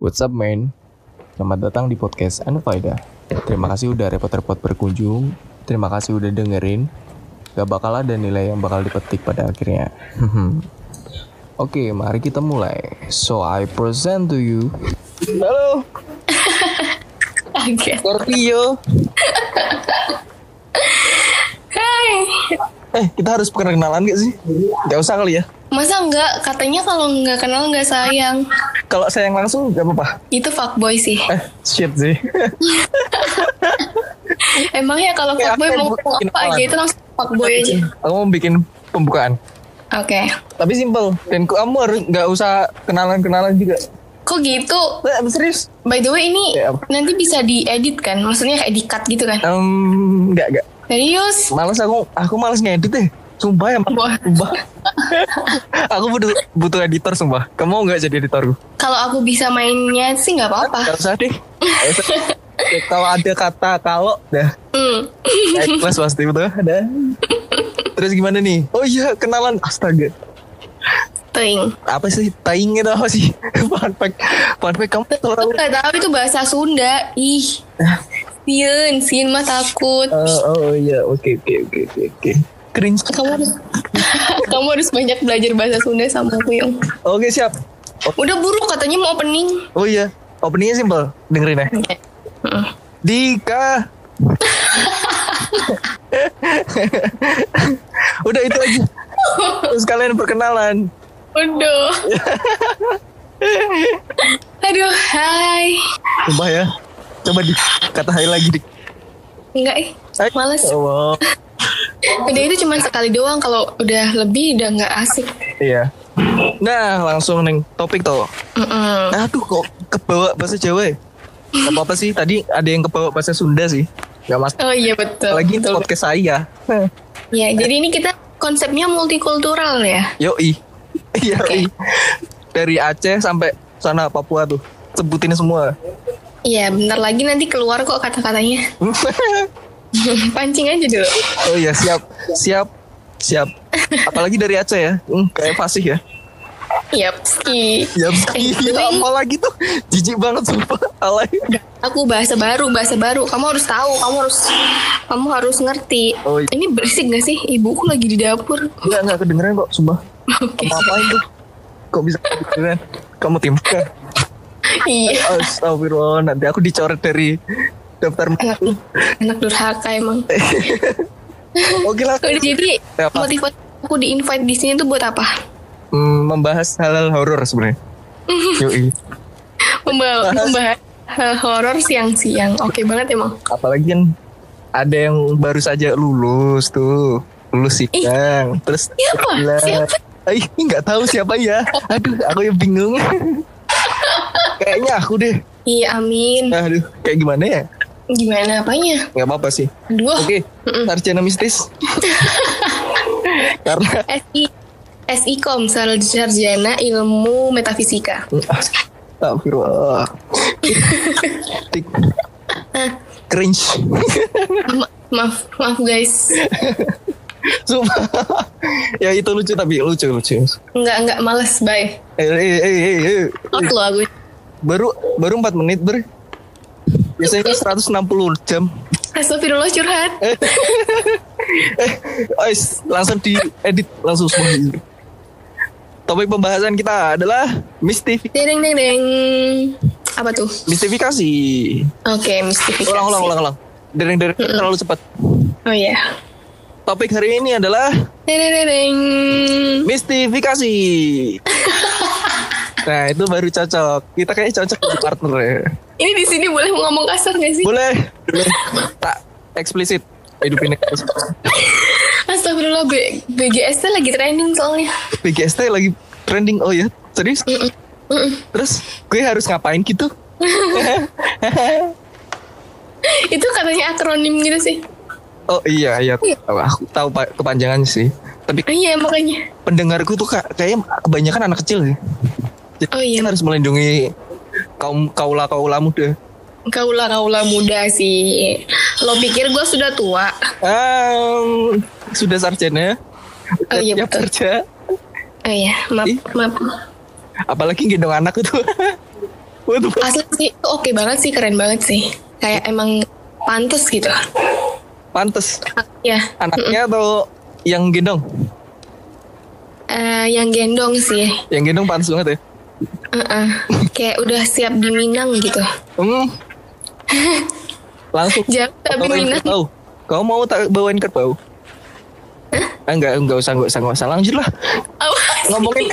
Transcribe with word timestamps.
What's 0.00 0.16
up 0.24 0.32
man? 0.32 0.72
Selamat 1.36 1.68
datang 1.68 1.84
di 1.84 1.92
podcast 1.92 2.40
Anfaida. 2.48 2.96
Terima 3.44 3.68
kasih 3.68 3.92
udah 3.92 4.08
repot-repot 4.08 4.56
berkunjung. 4.56 5.28
Terima 5.68 5.92
kasih 5.92 6.16
udah 6.16 6.32
dengerin. 6.32 6.88
Gak 7.52 7.68
bakal 7.68 8.00
ada 8.00 8.16
nilai 8.16 8.48
yang 8.48 8.64
bakal 8.64 8.80
dipetik 8.80 9.20
pada 9.20 9.52
akhirnya. 9.52 9.92
Oke, 11.60 11.92
mari 11.92 12.16
kita 12.24 12.40
mulai. 12.40 12.96
So 13.12 13.44
I 13.44 13.68
present 13.68 14.32
to 14.32 14.40
you. 14.40 14.72
Halo, 15.36 15.84
Oke. 17.60 17.92
Scorpio. 18.00 18.80
Hai. 21.76 22.79
Eh, 22.90 23.06
kita 23.14 23.38
harus 23.38 23.48
perkenalan 23.48 24.02
gak 24.02 24.18
sih? 24.18 24.34
Gak 24.86 24.98
usah 24.98 25.14
kali 25.14 25.38
ya. 25.38 25.42
Masa 25.70 26.02
enggak? 26.02 26.42
Katanya 26.42 26.82
kalau 26.82 27.06
nggak 27.08 27.38
kenal 27.38 27.70
nggak 27.70 27.86
sayang. 27.86 28.42
Kalau 28.86 29.06
sayang 29.06 29.32
langsung 29.32 29.70
gak 29.70 29.86
apa-apa. 29.86 30.18
Itu 30.28 30.50
fuckboy 30.50 30.98
sih. 30.98 31.16
Eh, 31.24 31.40
shit 31.62 31.92
sih. 31.94 32.18
Emangnya 34.72 35.12
kalau 35.14 35.34
Oke, 35.34 35.44
fuckboy 35.44 35.68
mau 35.76 35.94
apa 35.94 36.38
aja 36.50 36.60
itu 36.60 36.74
langsung 36.74 36.98
fuckboy 37.14 37.52
aja. 37.52 37.76
Aku 38.02 38.12
mau 38.12 38.26
bikin 38.26 38.52
pembukaan. 38.90 39.38
Oke. 39.90 40.30
Tapi 40.54 40.72
simple. 40.74 41.14
Dan 41.26 41.46
kamu 41.46 41.76
harus 41.78 41.98
nggak 42.04 42.26
usah 42.26 42.66
kenalan-kenalan 42.86 43.54
juga. 43.54 43.78
Kok 44.22 44.38
gitu? 44.42 44.78
Eh, 45.02 45.18
serius? 45.26 45.66
By 45.82 45.98
the 45.98 46.06
way 46.06 46.30
ini 46.30 46.54
Ya, 46.54 46.70
apa? 46.70 46.86
nanti 46.86 47.14
bisa 47.14 47.42
diedit 47.42 47.98
kan? 47.98 48.22
Maksudnya 48.22 48.58
kayak 48.58 48.70
di 48.70 48.82
cut 48.86 49.02
gitu 49.06 49.26
kan? 49.26 49.38
Em, 49.42 50.30
nggak 50.30 50.46
nggak. 50.50 50.66
Serius? 50.90 51.54
Males 51.54 51.78
aku, 51.78 52.02
aku 52.18 52.34
males 52.34 52.58
ngedit 52.58 52.90
deh. 52.90 53.06
Sumpah 53.38 53.72
ya, 53.72 53.78
Wah. 53.78 54.18
sumpah. 54.18 54.50
aku 55.94 56.06
butuh 56.10 56.28
butuh 56.52 56.80
editor 56.82 57.14
sumpah. 57.14 57.46
Kamu 57.54 57.70
mau 57.70 57.80
nggak 57.86 58.02
jadi 58.10 58.18
editorku? 58.18 58.58
Kalau 58.74 58.98
aku 59.06 59.22
bisa 59.22 59.46
mainnya 59.54 60.18
sih 60.18 60.34
nggak 60.34 60.50
apa-apa. 60.50 60.90
Gak 60.90 60.98
usah 60.98 61.14
deh. 61.14 61.30
Usah. 61.62 62.06
Kalau 62.92 63.08
ada 63.08 63.32
kata 63.32 63.80
kalau, 63.80 64.20
dah. 64.28 64.52
Hmm. 64.76 65.08
Ikhlas 65.64 65.96
pasti 65.96 66.28
betul 66.28 66.44
ada. 66.44 66.84
Terus 67.96 68.12
gimana 68.12 68.36
nih? 68.36 68.68
Oh 68.76 68.84
iya 68.84 69.16
kenalan 69.16 69.56
astaga. 69.64 70.12
Ting. 71.32 71.72
Apa 71.88 72.12
sih 72.12 72.28
taing 72.44 72.76
itu 72.76 72.90
apa 72.92 73.08
sih? 73.08 73.32
Fun 73.70 73.96
fact. 73.96 74.16
Fun 74.60 74.74
fact 74.76 74.90
kamu 74.92 75.04
Aku 75.08 75.16
selalu 75.24 75.52
nggak 75.56 75.72
tahu 75.72 75.90
itu 75.96 76.08
bahasa 76.12 76.44
Sunda. 76.44 77.16
Ih. 77.16 77.64
Sien, 78.50 78.98
sien 78.98 79.30
mah 79.30 79.46
takut. 79.46 80.10
Oh, 80.10 80.26
oh 80.50 80.74
iya 80.74 81.06
oke 81.06 81.38
oke 81.38 81.70
oke 81.70 81.86
oke 81.86 82.10
oke. 82.10 82.32
Cringe. 82.74 82.98
Kamu 83.06 83.38
harus, 83.38 83.54
kamu 84.50 84.66
harus 84.74 84.90
banyak 84.90 85.22
belajar 85.22 85.54
bahasa 85.54 85.78
Sunda 85.78 86.02
sama 86.10 86.34
aku 86.34 86.58
yang. 86.58 86.74
Oke 87.06 87.30
siap. 87.30 87.54
Udah 88.18 88.34
buruk 88.42 88.66
katanya 88.66 88.98
mau 88.98 89.14
opening. 89.14 89.70
Oh 89.70 89.86
iya 89.86 90.10
openingnya 90.42 90.82
simpel 90.82 91.14
dengerin 91.30 91.62
ya. 91.62 91.70
Heeh. 91.70 92.66
Dika. 93.06 93.86
Udah 98.26 98.42
itu 98.42 98.58
aja. 98.58 98.82
Terus 99.62 99.86
kalian 99.86 100.18
perkenalan. 100.18 100.90
Udah. 101.38 101.86
Aduh, 104.66 104.90
hai. 105.14 105.78
Sumpah 106.26 106.50
ya. 106.50 106.66
Coba 107.24 107.40
di 107.44 107.52
kata 107.92 108.10
hai 108.14 108.26
lagi 108.26 108.48
dik. 108.52 108.64
Enggak 109.56 109.76
eh. 109.76 109.88
Hai. 110.16 110.30
Males. 110.32 110.64
Oh, 110.70 111.16
Udah 112.28 112.42
itu 112.48 112.64
cuma 112.64 112.80
sekali 112.80 113.12
doang 113.12 113.36
kalau 113.36 113.76
udah 113.76 114.16
lebih 114.24 114.56
udah 114.56 114.68
nggak 114.72 114.92
asik. 115.04 115.26
iya. 115.60 115.92
Nah 116.60 117.04
langsung 117.04 117.44
neng 117.44 117.60
topik 117.76 118.00
tuh. 118.00 118.24
Mm-mm. 118.56 119.12
Aduh 119.12 119.44
kok 119.44 119.64
kebawa 119.92 120.32
bahasa 120.36 120.56
Jawa 120.56 120.92
ya? 120.92 120.94
Gak 121.50 121.72
apa-apa 121.74 121.94
sih, 121.98 122.14
tadi 122.14 122.46
ada 122.46 122.68
yang 122.68 122.86
kebawa 122.86 123.10
bahasa 123.10 123.34
Sunda 123.34 123.66
sih. 123.66 123.84
Gak 124.30 124.38
mas. 124.38 124.54
Oh 124.62 124.70
iya 124.70 124.94
betul. 124.94 125.34
Lagi 125.34 125.58
betul. 125.58 125.76
podcast 125.76 126.02
saya. 126.06 126.46
Ya, 127.34 127.46
jadi 127.52 127.74
ini 127.82 127.90
kita 127.90 128.14
konsepnya 128.38 128.86
multikultural 128.86 129.82
ya. 129.84 130.14
Yoi. 130.18 130.56
Iya. 131.10 131.42
Oke. 131.42 131.66
Dari 132.54 132.78
Aceh 132.78 133.18
sampai 133.18 133.50
sana 133.82 134.06
Papua 134.06 134.46
tuh. 134.46 134.62
Sebutin 134.94 135.34
semua. 135.34 135.74
Iya, 136.40 136.72
bentar 136.72 136.96
lagi 136.96 137.22
nanti 137.22 137.44
keluar 137.44 137.84
kok 137.84 138.00
kata-katanya. 138.00 138.64
Pancing 140.36 140.66
aja 140.70 140.86
dulu. 140.86 141.08
oh 141.50 141.56
iya, 141.56 141.72
siap. 141.74 142.00
Siap. 142.32 142.66
Siap. 143.20 143.48
Apalagi 144.08 144.36
dari 144.36 144.56
Aceh 144.56 144.80
ya. 144.80 144.92
Hmm, 145.04 145.28
kayak 145.30 145.58
fasih 145.58 145.84
ya. 145.84 145.98
Yap, 146.90 147.22
ski. 147.22 147.84
Siap. 147.86 148.14
Eh, 148.32 148.50
Iya, 148.50 148.72
tapi- 148.72 148.98
apa 148.98 149.08
lagi 149.12 149.36
tuh? 149.36 149.52
Jijik 149.88 150.16
banget 150.16 150.46
sumpah. 150.46 150.78
Alay. 150.98 151.28
Aku 151.80 152.06
bahasa 152.06 152.34
baru, 152.34 152.70
bahasa 152.70 152.94
baru. 152.94 153.26
Kamu 153.26 153.44
harus 153.46 153.64
tahu, 153.64 153.92
kamu 153.98 154.16
harus 154.24 154.38
kamu 155.06 155.26
harus 155.28 155.56
ngerti. 155.58 156.04
Oh, 156.22 156.38
iya. 156.38 156.48
Ini 156.50 156.70
berisik 156.70 157.10
gak 157.10 157.22
sih? 157.22 157.36
Ibuku 157.50 157.84
lagi 157.84 158.06
di 158.06 158.16
dapur. 158.16 158.70
Enggak, 158.80 159.00
enggak 159.02 159.18
kedengeran 159.20 159.52
kok, 159.56 159.68
sumpah. 159.70 159.98
Oke. 160.46 160.66
Apa-apain 160.66 161.04
tuh? 161.10 161.22
Kok 161.90 162.02
bisa 162.06 162.18
kedengeran? 162.22 162.78
Kamu 163.18 163.36
tim. 163.38 163.54
Iya. 164.86 165.38
Astagfirullah, 165.38 166.22
nanti 166.24 166.44
aku 166.46 166.60
dicoret 166.62 167.00
dari 167.00 167.36
daftar 168.00 168.32
Anak, 168.32 168.58
anak 169.20 169.36
durhaka 169.38 169.88
emang. 169.92 170.24
Oke 171.90 172.02
lah. 172.06 172.16
Udah 172.16 172.40
jadi 172.40 172.78
Apa? 172.96 173.26
motivasi 173.26 173.56
aku 173.84 173.94
di 173.98 174.06
invite 174.14 174.44
di 174.46 174.54
sini 174.54 174.72
tuh 174.78 174.86
buat 174.86 175.02
apa? 175.02 175.26
Hmm, 175.90 176.30
membahas 176.30 176.78
hal-hal 176.78 177.10
horor 177.10 177.42
sebenarnya. 177.42 177.76
Yoi. 178.62 178.94
Membahas 179.84 180.78
hal 181.10 181.32
horor 181.42 181.76
siang-siang. 181.82 182.54
Oke 182.62 182.86
banget 182.86 183.18
emang. 183.18 183.34
Apalagi 183.50 183.90
kan 183.90 184.02
ada 184.70 184.96
yang 185.10 185.34
baru 185.36 185.58
saja 185.58 185.98
lulus 185.98 186.70
tuh. 186.70 187.18
Lulus 187.50 187.82
sidang. 187.82 188.62
Terus 188.62 188.94
Siapa? 188.94 189.30
Siapa? 189.58 189.96
Ih, 190.30 190.46
nggak 190.54 190.86
tahu 190.86 191.02
siapa 191.10 191.34
ya. 191.34 191.66
Aduh, 191.90 192.14
aku 192.30 192.46
yang 192.46 192.54
bingung. 192.54 192.94
Kayaknya 194.60 194.92
aku 194.96 195.12
deh. 195.20 195.34
Iya 195.64 195.86
amin. 196.00 196.52
Aduh, 196.52 196.84
kayak 197.04 197.16
gimana 197.20 197.44
ya? 197.44 197.62
Gimana 198.10 198.52
apanya? 198.64 199.06
Nggak 199.14 199.26
apa-apa 199.26 199.48
sih. 199.54 199.66
Aduh. 199.86 200.18
Oke, 200.18 200.42
sarjana 200.66 201.22
mistis. 201.22 201.70
Karena 203.66 204.02
SI 204.08 204.50
SIKOM 205.10 205.66
Sarjana 205.66 206.78
Ilmu 206.78 207.50
Metafisika. 207.50 208.26
Astagfirullah. 208.30 210.06
Tik. 211.74 211.86
Cringe. 213.30 213.62
Ma- 214.74 214.92
maaf, 215.10 215.46
maaf 215.58 215.78
guys. 215.82 216.30
Sumpah. 217.66 218.06
ya 219.04 219.10
itu 219.14 219.30
lucu 219.32 219.52
tapi 219.54 219.82
lucu 219.82 220.06
lucu. 220.10 220.34
Enggak, 220.74 220.96
enggak 221.06 221.18
males, 221.22 221.54
bye. 221.62 221.98
Eh, 222.18 222.26
eh, 222.26 222.58
eh, 222.58 222.60
eh, 222.60 222.98
eh. 223.00 223.54
Out 223.54 223.70
lo 223.70 223.80
aku. 223.80 224.02
Baru 224.60 224.92
baru 225.16 225.40
4 225.40 225.56
menit 225.56 225.80
ber. 225.80 226.04
Biasanya 227.16 227.52
160 227.52 228.48
jam. 228.48 228.68
Astagfirullah 229.10 229.68
curhat. 229.68 230.10
Eh, 230.22 230.36
guys, 232.38 232.80
langsung 232.86 233.18
di 233.20 233.36
edit 233.60 233.86
langsung 234.00 234.30
semua. 234.30 234.78
Topik 236.06 236.26
pembahasan 236.26 236.74
kita 236.74 237.20
adalah 237.20 237.46
mistifikasi. 237.78 238.34
Deng 238.34 238.62
deng 238.62 238.74
deng. 238.74 239.02
Apa 240.18 240.34
tuh? 240.34 240.48
Mistifikasi. 240.66 241.30
Oke, 242.06 242.34
mistifikasi. 242.42 242.90
Ulang 242.90 243.06
ulang 243.10 243.22
ulang 243.26 243.38
ulang. 243.46 243.56
Dereng 243.94 244.18
dereng 244.18 244.38
terlalu 244.38 244.76
cepat. 244.78 244.98
Oh 245.66 245.74
iya. 245.74 245.94
Topik 246.88 247.12
hari 247.14 247.38
ini 247.38 247.60
adalah 247.60 247.92
deng 248.26 248.38
deng 248.40 248.66
deng. 248.66 248.94
mistifikasi. 249.86 250.74
nah 252.86 253.02
itu 253.10 253.24
baru 253.26 253.48
cocok. 253.48 254.00
Kita 254.16 254.32
kayak 254.32 254.52
cocok 254.56 254.78
jadi 254.78 254.98
partner 255.00 255.32
ya. 255.40 255.60
Ini 256.00 256.12
di 256.16 256.24
sini 256.24 256.46
boleh 256.48 256.70
ngomong 256.72 257.04
kasar 257.08 257.36
gak 257.36 257.52
sih? 257.56 257.64
Boleh, 257.64 257.92
boleh. 258.24 258.48
Tak 259.02 259.16
eksplisit. 259.56 260.02
Hidupin 260.40 260.72
Astagfirullah, 262.24 262.88
B 262.88 263.20
BGST 263.28 263.84
lagi 263.92 264.10
trending 264.16 264.56
soalnya. 264.56 264.88
BGST 265.20 265.68
lagi 265.68 265.92
trending. 266.24 266.64
Oh 266.64 266.72
ya, 266.72 266.88
serius? 267.12 267.44
Mm-mm. 267.44 268.30
Terus 268.54 268.80
gue 269.06 269.20
harus 269.20 269.44
ngapain 269.44 269.84
gitu? 269.84 270.08
Itu 273.34 273.46
katanya 273.52 273.92
akronim 273.92 274.40
gitu 274.40 274.58
sih. 274.60 274.76
Oh 275.50 275.60
iya 275.66 275.98
iya, 275.98 276.14
aku 276.16 276.86
tahu 276.94 277.08
kepanjangan 277.10 277.82
sih. 277.82 278.08
Tapi 278.46 278.62
iya 278.70 278.94
makanya. 278.98 279.50
pendengarku 279.66 280.14
tuh 280.14 280.26
kak, 280.26 280.46
kayaknya 280.54 280.86
kebanyakan 281.02 281.42
anak 281.50 281.58
kecil 281.62 281.86
ya. 281.86 281.96
Oh 282.88 282.98
iya. 282.98 283.20
kita 283.20 283.28
harus 283.28 283.44
melindungi 283.44 284.10
kaum 284.76 285.08
kaula 285.08 285.44
kaula 285.44 285.76
muda. 285.78 286.16
Kaulah 286.68 287.08
kaulah 287.08 287.44
muda 287.44 287.88
sih. 287.88 288.60
Lo 289.00 289.16
pikir 289.16 289.48
gue 289.48 289.64
sudah 289.64 289.92
tua? 289.92 290.28
Um, 290.60 291.80
sudah 292.12 292.36
sarjana. 292.36 292.96
Oh 293.68 293.80
iya, 293.80 293.96
Siap 293.96 294.06
betul. 294.06 294.18
kerja. 294.24 294.50
Oh 295.40 295.48
iya, 295.50 295.74
maaf, 295.88 296.06
Ih. 296.06 296.18
maaf. 296.32 296.52
Apalagi 297.46 297.88
gendong 297.88 298.12
anak 298.12 298.36
itu. 298.36 298.52
Asli 300.04 300.24
sih 300.34 300.48
itu 300.50 300.66
oke 300.66 300.90
banget 300.92 301.18
sih, 301.18 301.30
keren 301.30 301.56
banget 301.56 301.80
sih. 301.80 302.12
Kayak 302.38 302.68
emang 302.68 303.00
pantes 303.40 303.88
gitu. 303.88 304.10
Pantes. 305.10 305.64
Ya, 306.02 306.20
Anaknya 306.36 306.84
atau 306.84 307.24
yang 307.64 307.88
gendong? 307.88 308.20
eh, 309.86 310.26
yang 310.30 310.52
gendong 310.52 310.94
sih. 310.96 311.26
Yang 311.48 311.72
gendong 311.72 311.88
pantes 311.88 312.12
banget 312.12 312.36
ya. 312.36 312.38
Heeh. 313.10 313.46
Kayak 313.90 314.16
udah 314.20 314.40
siap 314.42 314.72
di 314.76 314.88
Minang 314.88 315.34
gitu. 315.36 315.60
Hmm. 315.96 316.26
Langsung 318.16 318.44
Jangan 318.46 318.72
tapi 318.80 319.06
Minang. 319.06 319.40
kerbau. 319.40 319.62
Kau 320.04 320.22
mau 320.22 320.42
tak 320.42 320.66
bawain 320.68 320.98
kerbau? 320.98 321.38
Ah, 322.50 322.66
enggak, 322.90 323.14
enggak 323.14 323.38
usah, 323.38 323.54
enggak 323.54 323.70
usah, 323.70 323.78
enggak 323.78 323.94
usah. 323.94 324.08
Lanjut 324.10 324.34
lah. 324.34 324.48
Sih? 324.50 325.54
Ngomongin 325.54 325.86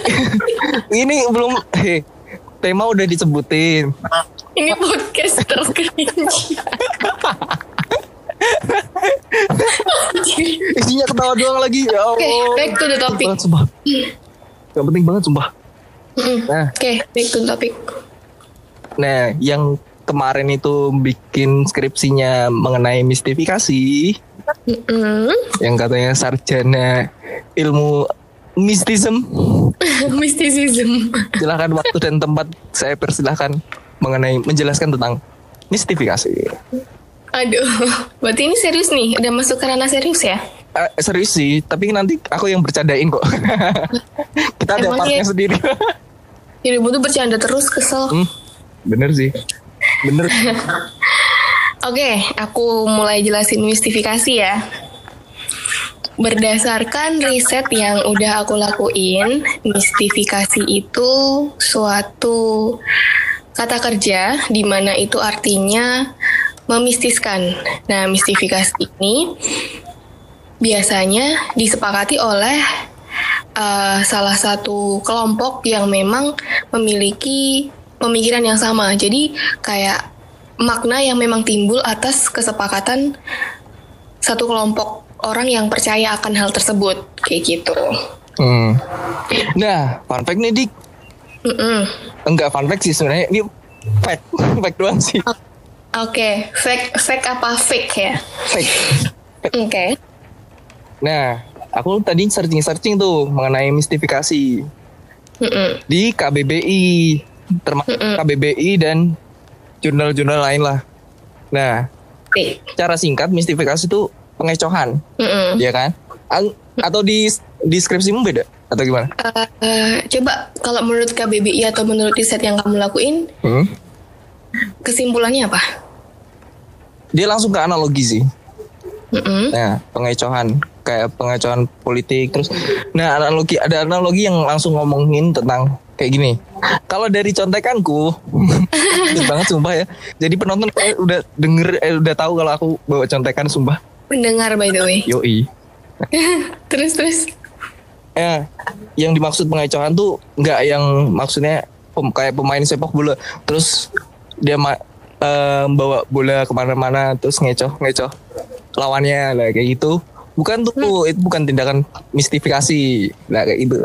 ini 1.05 1.15
belum 1.29 1.53
heh, 1.77 2.01
tema 2.57 2.89
udah 2.89 3.05
disebutin. 3.05 3.93
Ini 4.53 4.73
podcast 4.73 5.45
tercringe. 5.45 6.17
Isinya 10.77 11.05
ketawa 11.05 11.33
doang 11.33 11.59
lagi. 11.61 11.85
Ya 11.85 12.01
Oke, 12.03 12.25
Allah. 12.25 12.55
back 12.55 12.71
to 12.73 12.85
the 12.85 12.97
topic. 12.97 13.25
Banget, 13.27 13.41
sumpah. 13.41 13.63
Gak 14.73 14.83
penting 14.83 15.03
banget 15.05 15.23
sumpah. 15.25 15.47
Mm. 16.17 16.39
Nah, 16.45 16.65
Oke, 16.73 17.05
back 17.05 17.27
to 17.29 17.39
topic. 17.45 17.73
nah 18.97 19.29
yang 19.37 19.77
kemarin 20.03 20.49
itu 20.49 20.89
bikin 20.95 21.61
skripsinya 21.63 22.49
mengenai 22.49 23.05
mistifikasi 23.05 24.17
Mm-mm. 24.65 25.29
yang 25.59 25.75
katanya 25.75 26.17
sarjana 26.17 27.13
ilmu 27.53 28.09
mistism 28.55 29.21
Mysticism. 30.17 31.13
silahkan 31.31 31.69
waktu 31.69 31.97
dan 31.99 32.17
tempat 32.17 32.49
saya 32.71 32.97
persilahkan 32.97 33.53
mengenai 33.99 34.41
menjelaskan 34.41 34.97
tentang 34.97 35.21
mistifikasi 35.67 36.33
Aduh, 37.27 37.67
berarti 38.17 38.47
ini 38.47 38.55
serius 38.55 38.89
nih? 38.89 39.13
Udah 39.13 39.29
masuk 39.29 39.59
ke 39.59 39.67
ranah 39.67 39.85
serius 39.85 40.23
ya? 40.23 40.41
Eh, 40.73 40.89
serius 40.97 41.29
sih 41.29 41.61
tapi 41.61 41.91
nanti 41.91 42.17
aku 42.25 42.47
yang 42.47 42.61
bercandain 42.61 43.05
kok 43.07 43.21
kita 44.61 44.73
ada 44.73 44.89
partnya 44.91 45.21
ya? 45.21 45.25
sendiri 45.25 45.57
Jadi 46.65 46.77
tuh 46.79 47.01
bercanda 47.03 47.37
terus 47.37 47.69
kesel. 47.69 48.09
Hmm, 48.09 48.27
bener 48.85 49.13
sih 49.13 49.31
bener 50.05 50.25
Oke, 51.87 52.19
aku 52.35 52.83
mulai 52.89 53.23
jelasin 53.23 53.63
mistifikasi 53.63 54.43
ya. 54.43 54.59
Berdasarkan 56.19 57.21
riset 57.21 57.69
yang 57.71 58.03
udah 58.11 58.43
aku 58.43 58.57
lakuin, 58.57 59.45
mistifikasi 59.63 60.67
itu 60.67 61.13
suatu 61.61 62.75
kata 63.55 63.77
kerja 63.79 64.49
di 64.51 64.65
mana 64.67 64.97
itu 64.99 65.21
artinya 65.21 66.11
memistiskan. 66.67 67.55
Nah, 67.87 68.09
mistifikasi 68.11 68.73
ini 68.99 69.37
biasanya 70.59 71.55
disepakati 71.55 72.19
oleh 72.19 72.57
eh, 73.57 73.97
salah 74.05 74.37
satu 74.37 75.01
kelompok 75.01 75.65
yang 75.65 75.89
memang 75.89 76.37
memiliki 76.69 77.73
pemikiran 77.97 78.45
yang 78.45 78.59
sama. 78.61 78.93
Jadi 78.93 79.33
kayak 79.65 80.13
makna 80.61 81.01
yang 81.01 81.17
memang 81.17 81.41
timbul 81.41 81.81
atas 81.81 82.29
kesepakatan 82.29 83.17
satu 84.21 84.45
kelompok 84.45 85.05
orang 85.25 85.49
yang 85.49 85.65
percaya 85.69 86.13
akan 86.13 86.33
hal 86.37 86.49
tersebut 86.53 87.01
kayak 87.25 87.41
gitu. 87.45 87.73
Hmm. 88.37 88.77
nah 89.57 89.97
fun 90.05 90.21
fact 90.21 90.37
nih 90.37 90.53
dik 90.53 90.71
Mm-mm. 91.41 91.89
enggak 92.29 92.53
fun 92.53 92.69
fact 92.69 92.85
sih 92.85 92.93
sebenarnya 92.93 93.25
ini 93.33 93.41
fact 94.05 94.21
fact 94.61 94.77
doang 94.77 95.01
sih 95.01 95.17
Oke, 95.97 96.53
fake 96.53 96.93
fake 97.01 97.25
apa 97.25 97.57
fake 97.57 97.93
ya? 97.97 98.13
fact 98.45 98.69
Oke. 99.57 99.97
Nah, 101.01 101.41
aku 101.69 101.99
tadi 101.99 102.25
searching-searching 102.25 102.95
tuh 102.95 103.25
mengenai 103.25 103.69
mistifikasi 103.69 104.63
Mm-mm. 105.37 105.69
di 105.85 106.09
KBBI, 106.09 106.85
termasuk. 107.61 107.93
KBBI 107.93 108.69
dan 108.77 109.13
jurnal-jurnal 109.79 110.41
lain 110.41 110.61
lah. 110.61 110.79
Nah, 111.47 111.85
Oke. 112.25 112.59
cara 112.73 112.95
singkat 112.95 113.29
mistifikasi 113.29 113.85
itu 113.85 114.09
pengecohan, 114.35 114.97
Mm-mm. 115.15 115.57
ya 115.57 115.69
kan? 115.69 115.93
Ang- 116.27 116.53
atau 116.77 117.01
di 117.01 117.29
deskripsimu 117.59 118.21
beda 118.21 118.43
atau 118.67 118.83
gimana? 118.83 119.09
Eh, 119.17 119.47
eh, 119.61 119.95
coba 120.09 120.53
kalau 120.59 120.81
menurut 120.83 121.09
KBBI 121.09 121.65
atau 121.67 121.83
menurut 121.83 122.13
riset 122.13 122.41
yang 122.41 122.57
kamu 122.57 122.77
lakuin, 122.77 123.25
Hmm? 123.41 123.65
kesimpulannya 124.81 125.45
apa? 125.45 125.61
Dia 127.09 127.25
langsung 127.25 127.49
ke 127.49 127.57
analogi 127.57 128.03
sih. 128.03 128.21
Mm-mm. 129.07 129.55
Nah, 129.55 129.79
pengecohan 129.95 130.59
kayak 130.83 131.15
pengecohan 131.15 131.67
politik 131.83 132.35
terus. 132.35 132.51
Nah, 132.91 133.19
analogi 133.19 133.55
ada 133.55 133.87
analogi 133.87 134.27
yang 134.27 134.35
langsung 134.43 134.75
ngomongin 134.75 135.31
tentang 135.31 135.79
kayak 135.95 136.11
gini. 136.11 136.31
Kalau 136.91 137.07
dari 137.07 137.31
contekanku, 137.31 138.11
banget 139.31 139.47
sumpah 139.47 139.73
ya. 139.73 139.85
Jadi 140.19 140.35
penonton 140.35 140.69
kayak 140.71 140.95
udah 140.99 141.19
denger, 141.39 141.67
eh, 141.79 141.95
udah 141.95 142.15
tahu 142.15 142.31
kalau 142.39 142.51
aku 142.51 142.67
bawa 142.83 143.03
contekan 143.07 143.47
sumpah. 143.47 143.79
Pendengar 144.07 144.55
by 144.55 144.71
the 144.71 144.81
way. 144.83 144.99
Yoi. 145.07 145.47
terus 146.71 146.93
terus. 146.93 147.19
Ya, 148.17 148.49
yang 148.97 149.13
dimaksud 149.13 149.45
pengecohan 149.45 149.93
tuh 149.93 150.17
nggak 150.35 150.59
yang 150.65 150.81
maksudnya 151.13 151.69
pem- 151.93 152.13
kayak 152.13 152.33
pemain 152.33 152.65
sepak 152.65 152.89
bola 152.89 153.13
terus 153.45 153.93
dia 154.41 154.57
ma- 154.57 154.81
eh, 155.21 155.65
bawa 155.69 156.01
bola 156.09 156.41
ke 156.41 156.53
mana-mana 156.53 157.13
terus 157.13 157.37
ngecoh 157.37 157.77
ngecoh 157.77 158.09
lawannya 158.77 159.33
lah 159.33 159.49
kayak 159.49 159.77
gitu 159.77 159.99
bukan 160.37 160.61
tuh 160.61 161.09
itu 161.09 161.19
bukan 161.19 161.49
tindakan 161.49 161.77
mistifikasi 162.13 163.09
lah 163.27 163.43
kayak 163.43 163.59
gitu 163.65 163.75